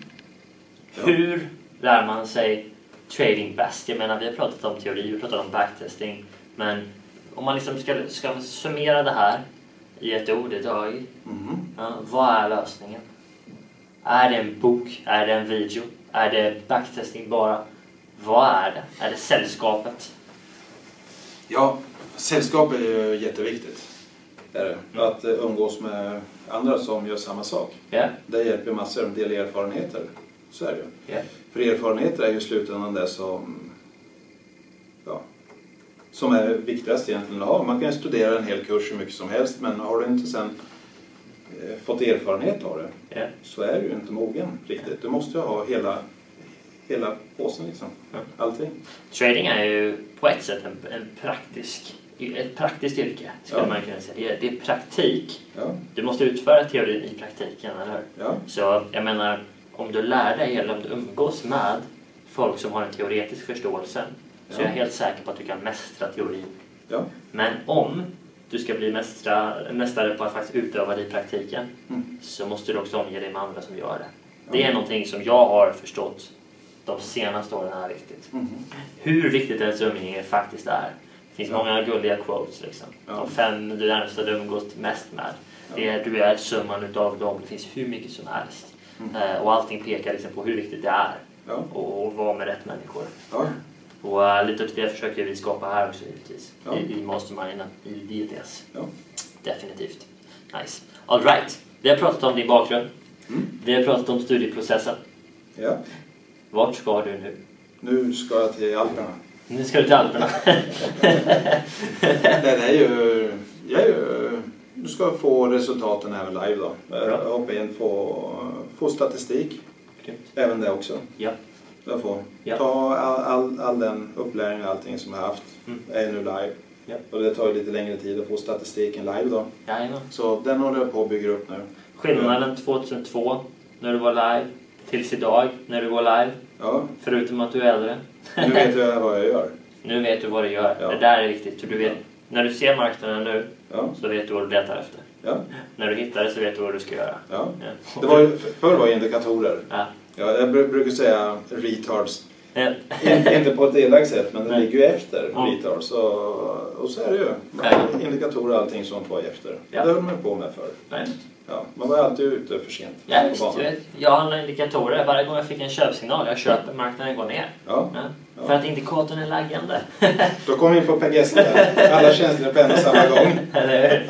Ja. 0.94 1.02
Hur 1.06 1.48
lär 1.80 2.06
man 2.06 2.26
sig 2.26 2.68
trading 3.16 3.56
bäst? 3.56 3.88
Jag 3.88 3.98
menar, 3.98 4.18
vi 4.20 4.26
har 4.26 4.32
pratat 4.32 4.64
om 4.64 4.80
teori, 4.80 5.02
vi 5.06 5.12
har 5.12 5.20
pratat 5.20 5.46
om 5.46 5.52
backtesting. 5.52 6.24
Men 6.56 6.88
om 7.34 7.44
man 7.44 7.54
liksom 7.54 7.78
ska, 7.78 7.94
ska 8.08 8.40
summera 8.40 9.02
det 9.02 9.10
här. 9.10 9.40
i 10.02 10.12
ett 10.12 10.30
ord 10.30 10.52
idag. 10.52 11.02
Mhm. 11.24 11.58
Ja, 11.76 11.92
vad 12.10 12.28
är 12.34 12.48
lösningen? 12.48 13.00
Är 14.04 14.30
det 14.30 14.36
en 14.36 14.60
bok? 14.60 15.02
Är 15.06 15.26
det 15.26 15.32
en 15.32 15.48
video? 15.48 15.82
Är 16.12 16.30
det 16.30 16.68
backtesting 16.68 17.28
bara? 17.30 17.64
Vad 18.24 18.48
är 18.48 18.70
det? 18.70 19.04
Är 19.04 19.10
det 19.10 19.16
sällskapet? 19.16 20.12
Ja, 21.48 21.78
sällskap 22.16 22.72
är 22.72 22.78
ju 22.78 23.16
jätteviktigt. 23.16 23.86
Är 24.52 24.64
det. 24.92 25.02
Att 25.02 25.24
eh, 25.24 25.30
umgås 25.30 25.80
med 25.80 26.20
andra 26.48 26.78
som 26.78 27.06
gör 27.06 27.16
samma 27.16 27.44
sak. 27.44 27.74
Ja, 27.90 28.08
Det 28.26 28.42
hjälper 28.42 28.72
massor 28.72 29.06
att 29.06 29.14
dela 29.14 29.34
erfarenheter. 29.34 30.02
Så 30.50 30.64
är 30.64 30.72
det 30.72 31.12
ja, 31.14 31.20
För 31.52 31.60
erfarenheter 31.60 32.22
är 32.22 32.30
ju 32.32 32.38
i 32.38 32.40
slutändan 32.40 32.94
det 32.94 33.06
som, 33.06 33.70
ja, 35.06 35.20
som 36.12 36.32
är 36.32 36.48
viktigast 36.48 37.08
egentligen 37.08 37.42
att 37.42 37.48
ha. 37.48 37.62
Man 37.62 37.80
kan 37.80 37.92
ju 37.92 37.98
studera 37.98 38.38
en 38.38 38.44
hel 38.44 38.64
kurs 38.64 38.92
hur 38.92 38.96
mycket 38.96 39.14
som 39.14 39.28
helst 39.28 39.60
men 39.60 39.80
har 39.80 40.00
du 40.00 40.06
inte 40.06 40.26
sen 40.26 40.50
fått 41.84 42.00
erfarenhet 42.02 42.64
av 42.64 42.78
det 42.78 43.18
ja. 43.20 43.26
så 43.42 43.62
är 43.62 43.80
du 43.80 43.86
ju 43.88 43.92
inte 43.94 44.12
mogen 44.12 44.58
riktigt. 44.66 45.02
Du 45.02 45.08
måste 45.08 45.38
ju 45.38 45.44
ha 45.44 45.64
hela, 45.66 45.98
hela 46.88 47.16
påsen 47.36 47.66
liksom. 47.66 47.88
Ja. 48.12 48.18
Allting. 48.36 48.70
Trading 49.12 49.46
är 49.46 49.64
ju 49.64 49.96
på 50.20 50.28
ett 50.28 50.42
sätt 50.42 50.62
en, 50.64 50.92
en 50.92 51.08
praktisk, 51.22 51.94
ett 52.18 52.56
praktiskt 52.56 52.98
yrke, 52.98 53.30
skulle 53.44 53.62
Ja. 53.62 53.68
man 53.68 53.82
kunna 53.82 54.00
säga. 54.00 54.14
Det 54.16 54.28
är, 54.28 54.40
det 54.40 54.56
är 54.56 54.60
praktik. 54.60 55.40
Ja, 55.56 55.62
Du 55.94 56.02
måste 56.02 56.24
utföra 56.24 56.64
teorin 56.64 57.04
i 57.04 57.18
praktiken, 57.18 57.70
eller 57.82 57.92
hur? 57.92 58.24
ja, 58.24 58.36
Så 58.46 58.82
jag 58.92 59.04
menar, 59.04 59.42
om 59.72 59.92
du 59.92 60.02
lär 60.02 60.36
dig 60.36 60.56
eller 60.56 60.74
om 60.76 60.82
du 60.82 60.88
umgås 60.88 61.44
med 61.44 61.80
folk 62.30 62.58
som 62.58 62.72
har 62.72 62.82
en 62.82 62.92
teoretisk 62.92 63.46
förståelse 63.46 64.02
så 64.50 64.60
är 64.60 64.64
jag 64.64 64.70
helt 64.72 64.92
säker 64.92 65.22
på 65.24 65.30
att 65.30 65.38
du 65.38 65.44
kan 65.44 65.58
mästra 65.58 66.08
teorin. 66.08 66.44
ja, 66.88 67.04
Men 67.32 67.52
om 67.66 68.02
du 68.50 68.58
ska 68.58 68.74
bli 68.74 68.92
mästra, 68.92 69.54
mästare 69.72 70.14
på 70.14 70.24
att 70.24 70.32
faktiskt 70.32 70.54
utöva 70.54 70.96
det 70.96 71.02
i 71.02 71.10
praktiken 71.10 71.66
Mm. 71.90 72.18
så 72.22 72.46
måste 72.46 72.72
du 72.72 72.78
också 72.78 72.96
omge 72.98 73.20
dig 73.20 73.32
med 73.32 73.42
andra 73.42 73.62
som 73.62 73.78
gör 73.78 73.98
det. 73.98 74.04
Det 74.52 74.62
är 74.62 74.72
någonting 74.72 75.06
som 75.06 75.22
jag 75.22 75.46
har 75.46 75.72
förstått 75.72 76.30
de 76.84 77.00
senaste 77.00 77.54
åren 77.54 77.72
är 77.72 77.88
viktigt. 77.88 78.32
Mhm. 78.32 78.48
Hur 78.98 79.30
viktigt 79.30 79.60
ens 79.60 79.80
umgänge 79.80 80.22
faktiskt 80.22 80.66
är. 80.66 80.90
Det 81.30 81.36
finns 81.36 81.50
Ja. 81.50 81.56
många 81.58 81.82
gulliga 81.82 82.16
quotes. 82.16 82.62
Liksom. 82.62 82.86
Ja. 83.06 83.12
De 83.14 83.30
fem 83.30 83.68
du 83.78 83.88
närmsta 83.88 84.22
du 84.24 84.32
umgås 84.32 84.64
mest 84.80 85.06
med. 85.12 85.30
Det 85.74 85.88
är, 85.88 86.04
du 86.04 86.22
är 86.22 86.36
summan 86.36 86.84
utav 86.84 87.18
dem. 87.18 87.38
Det 87.42 87.46
finns 87.48 87.66
hur 87.74 87.86
mycket 87.88 88.10
som 88.12 88.26
helst. 88.26 88.66
Mm. 89.00 89.16
Eh, 89.16 89.42
och 89.42 89.52
allting 89.54 89.84
pekar 89.84 90.12
liksom 90.12 90.30
på 90.34 90.44
hur 90.44 90.56
viktigt 90.56 90.82
det 90.82 90.88
är 90.88 91.14
ja, 91.48 91.54
och, 91.72 92.06
och 92.06 92.14
vara 92.14 92.38
med 92.38 92.46
rätt 92.46 92.64
människor. 92.64 93.02
Och 94.02 94.20
uh, 94.20 94.46
lite 94.46 94.68
till 94.68 94.82
det 94.82 94.90
försöker 94.90 95.24
vi 95.24 95.36
skapa 95.36 95.66
här 95.66 95.88
också 95.88 96.04
givetvis. 96.04 96.52
Ja. 96.64 96.76
I, 96.78 97.00
I 97.00 97.02
Mastermind, 97.02 97.62
i 97.84 97.90
DTS. 98.24 98.62
ja. 98.72 98.80
Definitivt. 99.42 100.06
Nice. 100.60 100.82
All 101.06 101.22
right. 101.22 101.58
Vi 101.80 101.88
har 101.88 101.96
pratat 101.96 102.22
om 102.22 102.36
din 102.36 102.48
bakgrund. 102.48 102.88
Mm. 103.28 103.42
Vi 103.64 103.74
har 103.74 103.82
pratat 103.82 104.08
om 104.08 104.20
studieprocessen. 104.22 104.94
ja. 105.56 105.76
Vart 106.50 106.76
ska 106.76 107.02
du 107.04 107.10
nu? 107.12 107.36
Nu 107.80 108.12
ska 108.12 108.34
jag 108.40 108.56
till 108.56 108.76
Alperna. 108.76 109.08
Nu 109.46 109.64
ska 109.64 109.78
du 109.78 109.84
till 109.84 109.92
Alperna. 109.94 110.28
Det 112.00 112.58
är 112.68 112.72
ju, 112.72 113.32
jag 113.68 113.80
är 113.80 113.86
ju, 113.86 114.30
du 114.74 114.88
ska 114.88 115.12
få 115.18 115.46
resultaten 115.46 116.14
även 116.14 116.34
live 116.34 116.56
då. 116.56 116.72
Bra. 116.88 117.24
Hoppa 117.28 117.52
in, 117.52 117.74
få, 117.78 118.30
få 118.78 118.88
statistik. 118.88 119.60
Grymt. 120.04 120.20
Även 120.34 120.60
det 120.60 120.70
också. 120.70 120.98
ja. 121.16 121.30
Jag 121.90 122.00
får 122.02 122.18
Ja. 122.44 122.56
ta 122.56 122.94
all, 122.96 123.20
all, 123.24 123.60
all 123.60 123.78
den 123.78 124.08
upplärning 124.16 124.64
och 124.64 124.70
allting 124.70 124.98
som 124.98 125.12
jag 125.14 125.20
haft 125.20 125.42
Mm. 125.66 125.80
är 125.92 126.12
nu 126.12 126.18
live. 126.18 126.50
Ja. 126.86 126.94
Och 127.10 127.22
det 127.22 127.34
tar 127.34 127.48
ju 127.48 127.54
lite 127.54 127.70
längre 127.70 127.96
tid 127.96 128.20
att 128.20 128.28
få 128.28 128.36
statistiken 128.36 129.04
live 129.04 129.24
då. 129.30 129.44
Jajamän. 129.68 129.98
Så 130.10 130.40
den 130.44 130.58
håller 130.60 130.78
jag 130.78 130.92
på 130.92 131.02
att 131.02 131.08
bygga 131.08 131.28
upp 131.28 131.50
nu. 131.50 131.56
Skillnaden 131.96 132.56
2002 132.56 133.36
när 133.80 133.92
du 133.92 133.98
var 133.98 134.12
live 134.12 134.44
tills 134.90 135.12
idag 135.12 135.48
när 135.66 135.82
du 135.82 135.90
går 135.90 136.00
live. 136.02 136.30
Ja, 136.60 136.82
Förutom 137.02 137.40
att 137.40 137.52
du 137.52 137.62
är 137.62 137.74
äldre. 137.74 137.96
nu 138.36 138.48
vet 138.54 138.76
jag 138.76 139.00
vad 139.00 139.18
jag 139.18 139.26
gör. 139.26 139.48
Nu 139.82 140.00
vet 140.02 140.20
du 140.22 140.28
vad 140.28 140.44
du 140.44 140.50
gör. 140.50 140.76
Ja. 140.80 140.88
Det 140.88 140.98
där 140.98 141.18
är 141.18 141.28
viktigt. 141.28 141.60
För 141.60 141.66
du 141.68 141.78
vet, 141.78 141.92
när 142.28 142.44
du 142.44 142.54
ser 142.54 142.76
marknaden 142.76 143.24
nu 143.24 143.46
så 144.00 144.08
vet 144.08 144.28
du 144.28 144.34
vad 144.34 144.42
du 144.42 144.48
letar 144.50 144.76
efter. 144.76 145.00
När 145.76 145.86
du 145.86 145.94
hittar 145.94 146.24
det 146.24 146.30
så 146.30 146.40
vet 146.40 146.56
du 146.56 146.62
vad 146.62 146.74
du 146.74 146.80
ska 146.80 146.94
göra. 146.96 147.14
Det 148.00 148.06
var 148.06 148.26
förr 148.60 148.76
var 148.76 148.86
det 148.86 148.92
indikatorer. 148.92 149.58
Ja. 150.16 150.26
Ja, 150.32 150.38
jag 150.38 150.48
bru- 150.48 150.68
brukar 150.68 150.90
säga 150.90 151.36
retards. 151.48 152.24
Inte 153.36 153.50
på 153.56 153.66
ett 153.66 153.76
elakt 153.76 154.08
sätt, 154.08 154.32
men 154.32 154.48
det 154.48 154.58
ligger 154.60 154.78
ju 154.78 154.84
efter 154.84 155.30
Ja. 155.34 155.40
retards. 155.56 155.90
Och, 155.90 156.34
och 156.78 156.90
så 156.90 157.02
är 157.02 157.12
det 157.12 157.18
ju. 157.18 158.04
Indikatorer 158.06 158.54
och 158.54 158.62
allting 158.62 158.84
sånt 158.84 159.10
var 159.10 159.18
efter. 159.20 159.58
Ja. 159.70 159.84
Det 159.84 159.92
höll 159.92 160.02
man 160.02 160.16
på 160.22 160.34
med 160.34 160.52
förr. 160.56 160.68
Nej. 160.90 161.06
Ja, 161.50 161.64
man 161.74 161.88
var 161.88 161.98
alltid 161.98 162.26
ute 162.32 162.58
för 162.58 162.72
sent 162.72 162.96
Ja, 163.06 163.22
visst, 163.30 163.58
vet, 163.58 163.78
jag 163.98 164.10
handlar 164.10 164.38
indikatorer. 164.38 165.04
Varje 165.04 165.24
gång 165.24 165.36
jag 165.36 165.46
fick 165.46 165.60
en 165.60 165.70
köpsignal, 165.70 166.26
jag 166.26 166.38
köper, 166.38 166.72
marknaden 166.72 167.16
går 167.16 167.24
ner. 167.24 167.50
Ja. 167.66 167.90
Ja. 167.94 168.46
För 168.46 168.54
att 168.54 168.64
indikatorn 168.64 169.18
är 169.18 169.26
laggande. 169.26 169.80
Då 170.46 170.56
kom 170.56 170.72
vi 170.72 170.78
in 170.78 170.86
på 170.86 170.96
Per 170.96 171.10
Gessle. 171.10 171.72
Alla 171.92 172.14
känslor 172.14 172.52
på 172.52 172.58
en 172.58 172.70
och 172.70 172.78
samma 172.78 173.06
gång. 173.06 173.38
Eller 173.54 173.90
hur? 173.90 174.06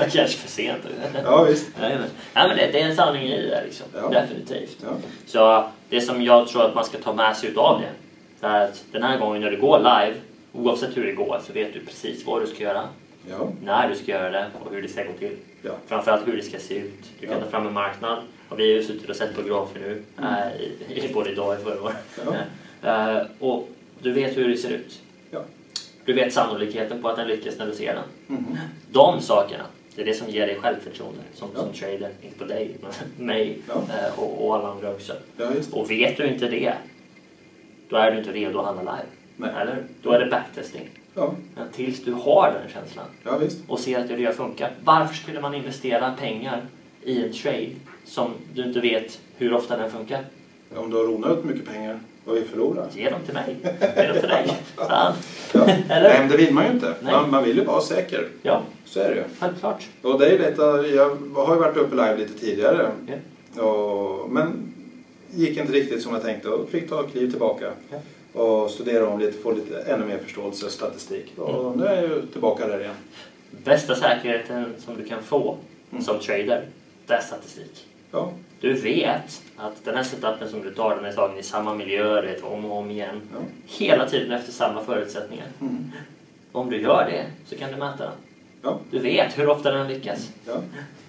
Kanske 0.10 0.38
för 0.38 0.48
sent. 0.48 0.82
Ja, 1.24 1.42
visst. 1.42 1.66
Men, 1.80 1.92
ja, 2.34 2.48
men 2.48 2.56
det, 2.56 2.68
det 2.72 2.80
är 2.80 2.88
en 2.88 2.96
sanning 2.96 3.22
i 3.22 3.46
det 3.48 3.62
liksom. 3.64 3.86
Definitivt. 4.10 4.84
Så 5.26 5.64
det 5.88 6.00
som 6.00 6.22
jag 6.22 6.48
tror 6.48 6.64
att 6.64 6.74
man 6.74 6.84
ska 6.84 6.98
ta 6.98 7.12
med 7.12 7.36
sig 7.36 7.50
utav 7.50 7.80
det. 7.80 7.86
Det 8.40 8.46
är 8.46 8.64
att 8.64 8.84
den 8.92 9.02
här 9.02 9.18
gången 9.18 9.42
när 9.42 9.50
du 9.50 9.60
går 9.60 9.78
live, 9.78 10.14
oavsett 10.52 10.96
hur 10.96 11.06
det 11.06 11.12
går, 11.12 11.40
så 11.46 11.52
vet 11.52 11.74
du 11.74 11.80
precis 11.80 12.26
vad 12.26 12.42
du 12.42 12.46
ska 12.46 12.62
göra, 12.62 12.82
Ja. 13.28 13.48
när 13.62 13.88
du 13.88 13.94
ska 13.94 14.12
göra 14.12 14.30
det 14.30 14.46
och 14.64 14.72
hur 14.72 14.82
det 14.82 14.88
ska 14.88 15.04
gå 15.04 15.12
till. 15.12 15.36
Ja. 15.62 15.72
Framförallt 15.86 16.28
hur 16.28 16.36
det 16.36 16.42
ska 16.42 16.58
se 16.58 16.74
ut. 16.78 17.10
Du 17.20 17.26
kan 17.26 17.36
Ja. 17.38 17.44
ta 17.44 17.50
fram 17.50 17.66
en 17.66 17.72
marknad. 17.72 18.18
Och 18.48 18.58
vi 18.58 18.62
har 18.72 18.80
ju 18.80 18.84
suttit 18.84 19.10
och 19.10 19.16
sett 19.16 19.36
på 19.36 19.42
grafer 19.42 19.80
nu, 19.80 20.02
äh, 20.18 20.60
i, 20.62 21.04
i, 21.10 21.12
både 21.14 21.30
idag 21.30 21.48
och 21.48 21.60
i 21.60 21.64
förrgår. 21.64 21.92
Ja. 22.24 22.32
Eh, 22.82 23.22
och 23.38 23.68
du 24.02 24.12
vet 24.12 24.36
hur 24.36 24.48
det 24.48 24.56
ser 24.56 24.70
ut. 24.70 25.00
Du 26.04 26.12
vet 26.12 26.32
sannolikheten 26.32 27.02
på 27.02 27.08
att 27.08 27.16
den 27.16 27.28
lyckas 27.28 27.58
när 27.58 27.66
du 27.66 27.72
ser 27.74 27.94
den. 27.94 28.04
Mhm. 28.38 28.58
De 28.92 29.20
sakerna, 29.20 29.64
det 29.94 30.02
är 30.02 30.06
det 30.06 30.14
som 30.14 30.28
ger 30.28 30.46
dig 30.46 30.56
självförtroende 30.56 31.20
som, 31.34 31.48
som 31.54 31.72
trader. 31.72 32.10
Inte 32.22 32.38
på 32.38 32.44
dig, 32.44 32.76
men 32.82 32.92
mig 33.26 33.58
eh, 33.68 34.18
och, 34.18 34.46
och 34.46 34.56
alla 34.56 34.68
andra 34.68 34.90
också. 34.90 35.12
Och 35.72 35.90
vet 35.90 36.16
du 36.16 36.26
inte 36.26 36.48
det, 36.48 36.74
då 37.88 37.96
är 37.96 38.10
du 38.12 38.18
inte 38.18 38.32
redo 38.32 38.58
att 38.58 38.66
handla 38.66 38.82
live. 38.82 39.06
Nej. 39.36 39.62
Eller? 39.62 39.84
Då 40.02 40.12
är 40.12 40.18
det 40.20 40.26
backtesting. 40.30 40.88
Ja. 41.14 41.34
Men 41.54 41.68
tills 41.72 42.04
du 42.04 42.12
har 42.12 42.52
den 42.62 42.72
känslan 42.72 43.04
ja, 43.22 43.36
visst. 43.38 43.58
och 43.68 43.78
ser 43.80 43.98
att 44.00 44.08
det 44.08 44.16
redan 44.16 44.34
funkar. 44.34 44.70
Varför 44.84 45.14
skulle 45.14 45.40
man 45.40 45.54
investera 45.54 46.12
pengar 46.20 46.62
i 47.02 47.24
en 47.24 47.32
trade 47.32 47.68
som 48.04 48.30
du 48.54 48.62
inte 48.64 48.80
vet 48.80 49.20
hur 49.36 49.52
ofta 49.54 49.76
den 49.76 49.90
funkar? 49.90 50.24
Om 50.76 50.90
du 50.90 50.96
har 50.96 51.08
onödigt 51.08 51.44
mycket 51.44 51.66
pengar 51.68 52.00
och 52.24 52.36
vi 52.36 52.42
förlorar. 52.42 52.88
Ge 52.94 53.10
dem 53.10 53.20
till 53.24 53.34
mig. 53.34 53.56
Ge 53.96 54.06
dem 54.06 54.20
till 54.20 54.28
dig. 54.28 54.46
Ja. 54.76 55.12
Eller? 55.88 56.08
Nej, 56.08 56.18
men 56.20 56.28
det 56.28 56.36
vill 56.36 56.54
man 56.54 56.64
ju 56.64 56.70
inte. 56.70 56.94
Man, 57.02 57.30
man 57.30 57.44
vill 57.44 57.56
ju 57.56 57.64
vara 57.64 57.80
säker. 57.80 58.28
Ja, 58.42 58.62
Så 58.84 59.00
är 59.00 59.08
det 59.08 59.14
ju. 59.14 59.22
självklart. 59.38 59.88
Och 60.02 60.18
det 60.18 60.26
är 60.28 60.52
att, 60.52 60.58
jag 60.94 61.16
har 61.34 61.54
ju 61.54 61.60
varit 61.60 61.76
uppe 61.76 61.94
live 61.96 62.16
lite 62.16 62.38
tidigare. 62.38 62.90
Ja. 63.56 63.62
Och, 63.62 64.30
men 64.30 64.72
gick 65.34 65.58
inte 65.58 65.72
riktigt 65.72 66.02
som 66.02 66.12
jag 66.14 66.22
tänkte 66.22 66.48
och 66.48 66.68
fick 66.68 66.88
ta 66.88 67.04
ett 67.04 67.12
kliv 67.12 67.30
tillbaka. 67.30 67.72
Och 68.32 68.70
studera 68.70 69.08
om 69.08 69.18
lite, 69.20 69.38
få 69.38 69.52
lite 69.52 69.80
ännu 69.82 70.04
mer 70.06 70.18
förståelse 70.18 70.66
och 70.66 70.72
statistik. 70.72 71.32
Och 71.38 71.66
Mm. 71.66 71.78
nu 71.80 71.86
är 71.86 71.94
jag 71.96 72.04
ju 72.04 72.26
tillbaka 72.26 72.66
där 72.66 72.80
igen. 72.80 72.94
Bästa 73.50 73.94
säkerheten 73.94 74.74
som 74.84 74.96
du 74.96 75.04
kan 75.04 75.22
få 75.22 75.56
Mm. 75.92 76.04
som 76.04 76.18
trader, 76.18 76.64
det 77.06 77.14
är 77.14 77.20
statistik. 77.20 77.86
Ja, 78.10 78.32
Du 78.60 78.72
vet 78.72 79.42
att 79.56 79.84
den 79.84 79.94
här 79.96 80.02
setupen 80.02 80.48
som 80.50 80.62
du 80.62 80.74
tar, 80.74 80.96
den 80.96 81.04
är 81.04 81.12
tagen 81.12 81.38
i 81.38 81.42
samma 81.42 81.74
miljö, 81.74 82.22
det 82.22 82.42
om 82.42 82.64
och 82.64 82.76
om 82.78 82.90
igen. 82.90 83.20
ja. 83.32 83.38
Hela 83.66 84.08
tiden 84.08 84.32
efter 84.32 84.52
samma 84.52 84.84
förutsättningar. 84.84 85.46
Mm. 85.60 85.90
Om 86.52 86.70
du 86.70 86.80
gör 86.82 87.04
det 87.10 87.26
så 87.48 87.56
kan 87.56 87.70
du 87.70 87.76
mäta 87.76 88.04
den. 88.04 88.12
Ja, 88.62 88.80
Du 88.90 88.98
vet 88.98 89.38
hur 89.38 89.48
ofta 89.48 89.70
den 89.72 89.88
lyckas. 89.88 90.30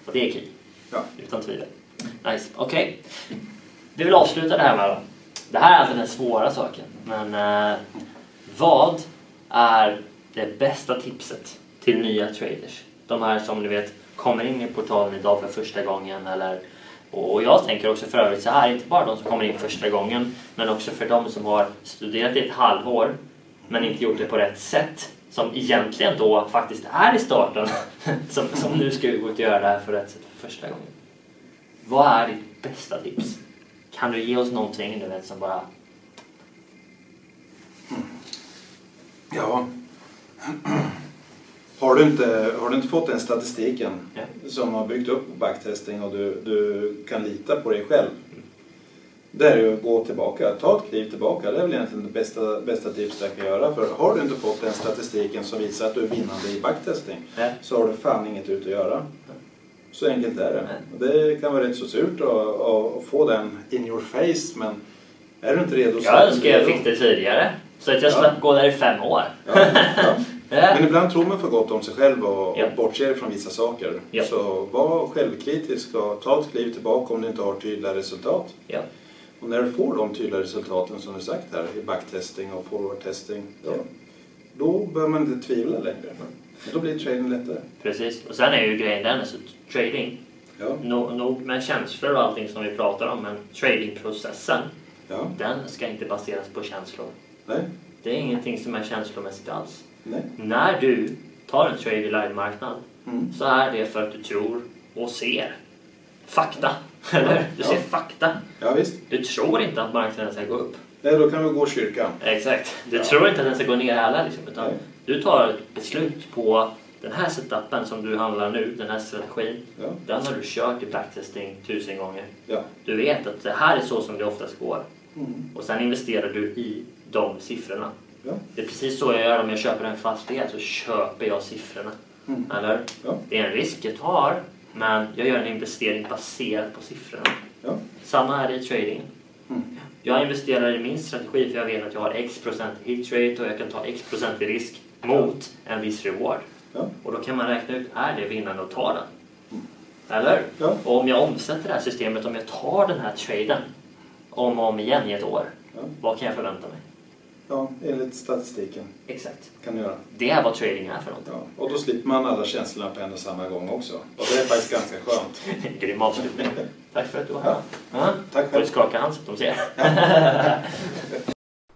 Och 0.06 0.12
det 0.12 0.28
är 0.28 0.32
key. 0.32 0.42
Utan 1.18 1.42
tvivel. 1.42 1.66
Nice. 2.24 2.48
Okej. 2.56 2.98
Vi 3.94 4.04
vill 4.04 4.14
avsluta 4.14 4.56
det 4.56 4.62
här 4.62 4.76
med. 4.76 4.96
Det 5.52 5.58
här 5.58 5.74
är 5.74 5.78
alltså 5.78 5.96
den 5.96 6.08
svåra 6.08 6.50
saken. 6.50 6.84
Men 7.04 7.34
eh, 7.34 7.78
vad 8.58 9.02
är 9.48 10.00
det 10.34 10.58
bästa 10.58 11.00
tipset 11.00 11.58
till 11.84 11.98
nya 11.98 12.34
traders? 12.34 12.82
De 13.06 13.22
här 13.22 13.38
som 13.38 13.62
ni 13.62 13.68
vet 13.68 13.92
kommer 14.16 14.44
in 14.44 14.62
i 14.62 14.66
portalen 14.66 15.14
idag 15.14 15.40
för 15.40 15.48
första 15.48 15.84
gången 15.84 16.26
eller 16.26 16.60
och 17.10 17.42
jag 17.42 17.66
tänker 17.66 17.90
också 17.90 18.06
för 18.06 18.18
övrigt 18.18 18.42
så 18.42 18.50
här, 18.50 18.72
inte 18.72 18.88
bara 18.88 19.06
de 19.06 19.16
som 19.16 19.26
kommer 19.26 19.44
in 19.44 19.58
första 19.58 19.90
gången 19.90 20.34
men 20.54 20.68
också 20.68 20.90
för 20.90 21.08
de 21.08 21.30
som 21.30 21.44
har 21.44 21.66
studerat 21.82 22.36
i 22.36 22.48
ett 22.48 22.54
halvår 22.54 23.16
men 23.68 23.84
inte 23.84 24.04
gjort 24.04 24.18
det 24.18 24.24
på 24.24 24.36
rätt 24.36 24.60
sätt 24.60 25.10
som 25.30 25.50
egentligen 25.54 26.18
då 26.18 26.48
faktiskt 26.48 26.84
är 26.92 27.14
i 27.14 27.18
starten 27.18 27.68
som, 28.30 28.48
som 28.54 28.72
nu 28.72 28.90
ska 28.90 29.08
gå 29.08 29.14
ut 29.14 29.24
och 29.24 29.40
göra 29.40 29.60
det 29.60 29.66
här 29.66 29.80
för 29.80 29.92
rätt 29.92 30.10
sätt 30.10 30.22
för 30.36 30.48
första 30.48 30.68
gången. 30.68 30.86
Vad 31.84 32.06
är 32.06 32.26
ditt 32.28 32.62
bästa 32.62 32.98
tips? 32.98 33.38
Kan 33.94 34.12
du 34.12 34.22
ge 34.22 34.36
oss 34.36 34.52
någonting 34.52 34.98
du 35.00 35.08
vet 35.08 35.26
som 35.26 35.38
bara 35.38 35.60
Ja. 39.34 39.66
Har 41.78 41.94
du 41.94 42.02
inte, 42.02 42.54
har 42.60 42.70
du 42.70 42.76
inte 42.76 42.88
fått 42.88 43.06
den 43.06 43.20
statistiken 43.20 43.92
Ja. 44.14 44.22
som 44.48 44.74
har 44.74 44.86
byggt 44.86 45.08
upp 45.08 45.36
backtesting 45.38 46.02
och 46.02 46.12
du, 46.12 46.40
du 46.44 46.94
kan 47.08 47.22
lita 47.24 47.60
på 47.60 47.70
dig 47.70 47.84
själv. 47.88 48.08
Det 49.30 49.48
är 49.50 49.56
ju 49.58 49.74
att 49.74 49.82
gå 49.82 50.04
tillbaka, 50.04 50.54
ta 50.60 50.78
ett 50.84 50.90
kliv 50.90 51.10
tillbaka. 51.10 51.50
Det 51.50 51.58
är 51.58 51.62
väl 51.62 51.72
egentligen 51.74 52.04
det 52.06 52.12
bästa, 52.12 52.60
bästa 52.60 52.92
tipset 52.92 53.20
jag 53.20 53.36
kan 53.36 53.46
göra. 53.46 53.74
För 53.74 53.88
har 53.96 54.14
du 54.14 54.20
inte 54.22 54.34
fått 54.34 54.60
den 54.60 54.72
statistiken 54.72 55.44
som 55.44 55.58
visar 55.58 55.86
att 55.86 55.94
du 55.94 56.00
är 56.02 56.06
vinnande 56.08 56.48
i 56.56 56.60
backtesting 56.60 57.16
Ja. 57.36 57.50
så 57.62 57.78
har 57.80 57.88
du 57.88 57.94
fan 57.96 58.26
inget 58.26 58.48
ut 58.48 58.62
att 58.62 58.70
göra. 58.70 59.06
Så 59.92 60.08
enkelt 60.10 60.38
är 60.38 60.52
det. 60.52 60.68
Och 60.94 61.06
Det 61.06 61.40
kan 61.40 61.52
vara 61.52 61.64
rätt 61.68 61.76
så 61.76 61.86
surt 61.86 62.20
att, 62.20 63.04
få 63.04 63.28
den 63.28 63.58
in 63.70 63.86
your 63.86 64.00
face 64.00 64.58
men 64.58 64.74
är 65.40 65.56
du 65.56 65.62
inte 65.62 65.76
redo 65.76 65.98
så 66.00 66.04
Jag 66.04 66.28
önskar 66.28 66.48
jag 66.50 66.66
fick 66.66 66.84
det 66.84 66.96
tidigare. 66.96 67.50
Så 67.78 67.90
att 67.90 68.02
jag 68.02 68.12
Ja. 68.12 68.16
slapp 68.18 68.40
gå 68.40 68.52
där 68.52 68.64
i 68.68 68.72
fem 68.72 69.02
år. 69.02 69.22
Ja, 69.46 69.52
ja. 69.96 70.14
Men 70.74 70.84
ibland 70.84 71.12
tror 71.12 71.24
man 71.24 71.40
för 71.40 71.48
gott 71.48 71.70
om 71.70 71.82
sig 71.82 71.94
själv 71.94 72.24
och, 72.24 72.58
Ja. 72.58 72.66
och 72.66 72.72
bortser 72.76 73.14
från 73.14 73.30
vissa 73.30 73.50
saker. 73.50 73.92
Ja. 74.10 74.24
Så 74.24 74.68
var 74.72 75.06
självkritisk 75.06 75.94
och 75.94 76.22
ta 76.22 76.40
ett 76.40 76.50
kliv 76.50 76.72
tillbaka 76.72 77.14
om 77.14 77.20
du 77.22 77.28
inte 77.28 77.42
har 77.42 77.54
tydliga 77.54 77.94
resultat. 77.94 78.54
Ja. 78.66 78.80
Och 79.40 79.48
när 79.48 79.62
du 79.62 79.72
får 79.72 79.96
de 79.96 80.14
tydliga 80.14 80.40
resultaten 80.40 80.98
som 81.00 81.14
du 81.14 81.20
sagt 81.20 81.44
här 81.54 81.64
i 81.78 81.82
backtesting 81.82 82.52
och 82.52 82.66
forward 82.70 83.02
testing. 83.04 83.42
Ja, 83.64 83.70
Ja. 83.76 83.82
Då 84.58 84.78
behöver 84.94 85.10
man 85.10 85.22
inte 85.22 85.46
tvivla 85.46 85.78
längre. 85.78 86.12
Då 86.72 86.78
blir 86.80 86.98
trading 86.98 87.30
lättare. 87.30 87.56
Precis. 87.82 88.24
Och 88.26 88.34
sen 88.34 88.52
är 88.52 88.62
ju 88.62 88.76
grejen 88.76 89.02
den, 89.02 89.20
alltså 89.20 89.36
trading. 89.72 90.20
Ja, 90.60 90.76
No, 90.82 91.14
nog 91.16 91.42
med 91.42 91.64
känslor 91.64 92.12
och 92.12 92.22
allting 92.22 92.48
som 92.48 92.62
vi 92.64 92.70
pratar 92.76 93.06
om, 93.06 93.22
men 93.22 93.36
tradingprocessen, 93.54 94.60
ja, 95.08 95.30
den 95.38 95.58
ska 95.68 95.88
inte 95.88 96.04
baseras 96.04 96.48
på 96.54 96.62
känslor. 96.62 97.06
nej, 97.46 97.58
Det 98.02 98.10
är 98.10 98.14
ingenting 98.14 98.58
som 98.64 98.74
är 98.74 98.84
känslomässigt 98.84 99.48
alls. 99.48 99.84
nej. 100.02 100.22
När 100.36 100.80
du 100.80 101.08
tar 101.50 101.68
en 101.68 101.78
trade 101.78 101.96
i 101.96 102.04
live-marknad 102.04 102.76
Mm. 103.06 103.32
så 103.32 103.44
är 103.44 103.72
det 103.72 103.86
för 103.86 104.02
att 104.02 104.12
du 104.12 104.22
tror 104.22 104.62
och 104.94 105.10
ser 105.10 105.56
fakta. 106.26 106.70
Eller? 107.12 107.44
Du 107.56 107.62
ser 107.62 107.74
Ja. 107.74 107.80
fakta. 107.80 108.30
Ja, 108.60 108.74
visst. 108.74 108.94
Du 109.10 109.22
tror 109.24 109.62
inte 109.62 109.82
att 109.82 109.94
marknaden 109.94 110.32
ska 110.34 110.44
gå 110.44 110.54
upp. 110.54 110.76
Nej, 111.02 111.18
då 111.18 111.30
kan 111.30 111.44
vi 111.48 111.50
gå 111.54 111.66
kyrkan. 111.66 112.10
Exakt. 112.24 112.74
Du 112.90 112.96
Ja. 112.96 113.04
tror 113.04 113.28
inte 113.28 113.40
att 113.40 113.46
den 113.46 113.54
ska 113.54 113.64
gå 113.64 113.76
ner 113.76 113.94
heller. 113.94 114.24
Liksom, 114.24 114.48
utan 114.48 114.64
Nej. 114.64 114.74
Du 115.06 115.22
tar 115.22 115.48
ett 115.48 115.74
beslut 115.74 116.30
på 116.34 116.70
den 117.00 117.12
här 117.12 117.28
setupen 117.28 117.86
som 117.86 118.06
du 118.06 118.16
handlar 118.16 118.50
nu, 118.50 118.74
den 118.78 118.90
här 118.90 118.98
strategin. 118.98 119.56
Ja, 119.82 119.88
Den 120.06 120.26
har 120.26 120.32
du 120.32 120.40
kört 120.42 120.82
i 120.82 120.86
backtesting 120.86 121.56
tusen 121.66 121.96
gånger. 121.96 122.24
ja. 122.46 122.62
Du 122.84 122.96
vet 122.96 123.26
att 123.26 123.42
det 123.42 123.52
här 123.52 123.76
är 123.76 123.80
så 123.82 124.02
som 124.02 124.18
det 124.18 124.24
oftast 124.24 124.58
går. 124.58 124.84
Mm. 125.16 125.34
Och 125.54 125.64
sen 125.64 125.82
investerar 125.82 126.32
du 126.32 126.44
i 126.46 126.82
de 127.10 127.40
siffrorna. 127.40 127.90
Ja. 128.22 128.32
Det 128.54 128.62
är 128.62 128.66
precis 128.66 128.98
så 128.98 129.12
jag 129.12 129.20
gör 129.20 129.42
om 129.42 129.50
jag 129.50 129.58
köper 129.58 129.84
en 129.84 129.96
fastighet. 129.96 130.50
Så 130.50 130.58
köper 130.58 131.26
jag 131.26 131.42
siffrorna. 131.42 131.90
Mm. 132.28 132.50
Eller? 132.58 132.80
Ja. 133.04 133.18
Det 133.28 133.38
är 133.38 133.44
en 133.44 133.52
risk 133.52 133.84
jag 133.84 133.98
tar. 133.98 134.42
Men 134.74 135.06
jag 135.16 135.26
gör 135.28 135.36
en 135.38 135.46
investering 135.52 136.06
baserat 136.10 136.74
på 136.74 136.82
siffrorna. 136.82 137.24
Ja. 137.62 137.78
Samma 138.04 138.44
är 138.44 138.48
det 138.48 138.54
i 138.54 138.64
trading. 138.64 139.00
Mm. 139.50 139.62
Jag 140.02 140.22
investerar 140.22 140.74
i 140.74 140.78
min 140.78 140.98
strategi 140.98 141.50
för 141.52 141.58
jag 141.58 141.66
vet 141.66 141.86
att 141.86 141.94
jag 141.94 142.00
har 142.00 142.10
x 142.10 142.38
procent 142.38 142.78
hit 142.84 143.12
rate 143.12 143.36
och 143.42 143.46
jag 143.48 143.58
kan 143.58 143.68
ta 143.68 143.84
x 143.84 144.02
procent 144.10 144.42
i 144.42 144.46
risk 144.46 144.80
mot 145.02 145.50
en 145.64 145.80
viss 145.80 146.02
reward. 146.04 146.40
Ja. 146.72 146.86
Och 147.02 147.12
då 147.12 147.18
kan 147.18 147.36
man 147.36 147.46
räkna 147.46 147.76
ut, 147.76 147.90
är 147.94 148.16
det 148.20 148.28
vinnande 148.28 148.62
att 148.62 148.70
ta 148.70 148.92
den? 148.92 149.02
Mm. 149.50 149.66
Eller? 150.08 150.42
Ja. 150.58 150.76
Och 150.84 151.00
om 151.00 151.08
jag 151.08 151.22
omsätter 151.22 151.68
det 151.68 151.74
här 151.74 151.80
systemet, 151.80 152.24
om 152.24 152.34
jag 152.34 152.46
tar 152.46 152.88
den 152.88 153.00
här 153.00 153.12
traden 153.16 153.62
om 154.30 154.58
och 154.58 154.68
om 154.68 154.80
igen 154.80 155.10
i 155.10 155.12
ett 155.12 155.24
år, 155.24 155.44
Ja. 155.74 155.80
vad 156.00 156.18
kan 156.18 156.26
jag 156.26 156.34
förvänta 156.36 156.68
mig? 156.68 156.76
ja, 157.48 157.70
enligt 157.86 158.14
statistiken 158.14 158.84
Exakt. 159.06 159.50
kan 159.64 159.76
du 159.76 159.82
göra. 159.82 159.94
Det 160.18 160.30
är 160.30 160.42
vad 160.42 160.54
trading 160.54 160.86
är 160.86 160.98
för 161.00 161.10
något. 161.10 161.22
Ja. 161.26 161.62
Och 161.62 161.70
då 161.70 161.78
slipper 161.78 162.08
man 162.08 162.26
alla 162.26 162.44
känslorna 162.44 162.90
på 162.90 163.00
en 163.00 163.12
och 163.12 163.18
samma 163.18 163.48
gång 163.48 163.68
också. 163.68 163.94
Och 163.94 164.26
det 164.32 164.38
är 164.40 164.44
faktiskt 164.46 164.70
ganska 164.72 164.96
skönt. 165.06 165.42
Grym 165.80 166.02
avslutning. 166.02 166.46
Tack 166.92 167.06
för 167.06 167.20
att 167.20 167.26
du 167.28 167.32
var 167.34 167.40
här. 167.42 167.56
Ja. 167.92 168.08
Tack 168.32 168.44
Får 168.44 168.50
du 168.52 168.64
själv. 168.64 168.66
skaka 168.72 168.98
hand 168.98 169.14
så 169.14 169.20
att 169.20 169.26
de 169.26 169.36
ser. 169.36 169.56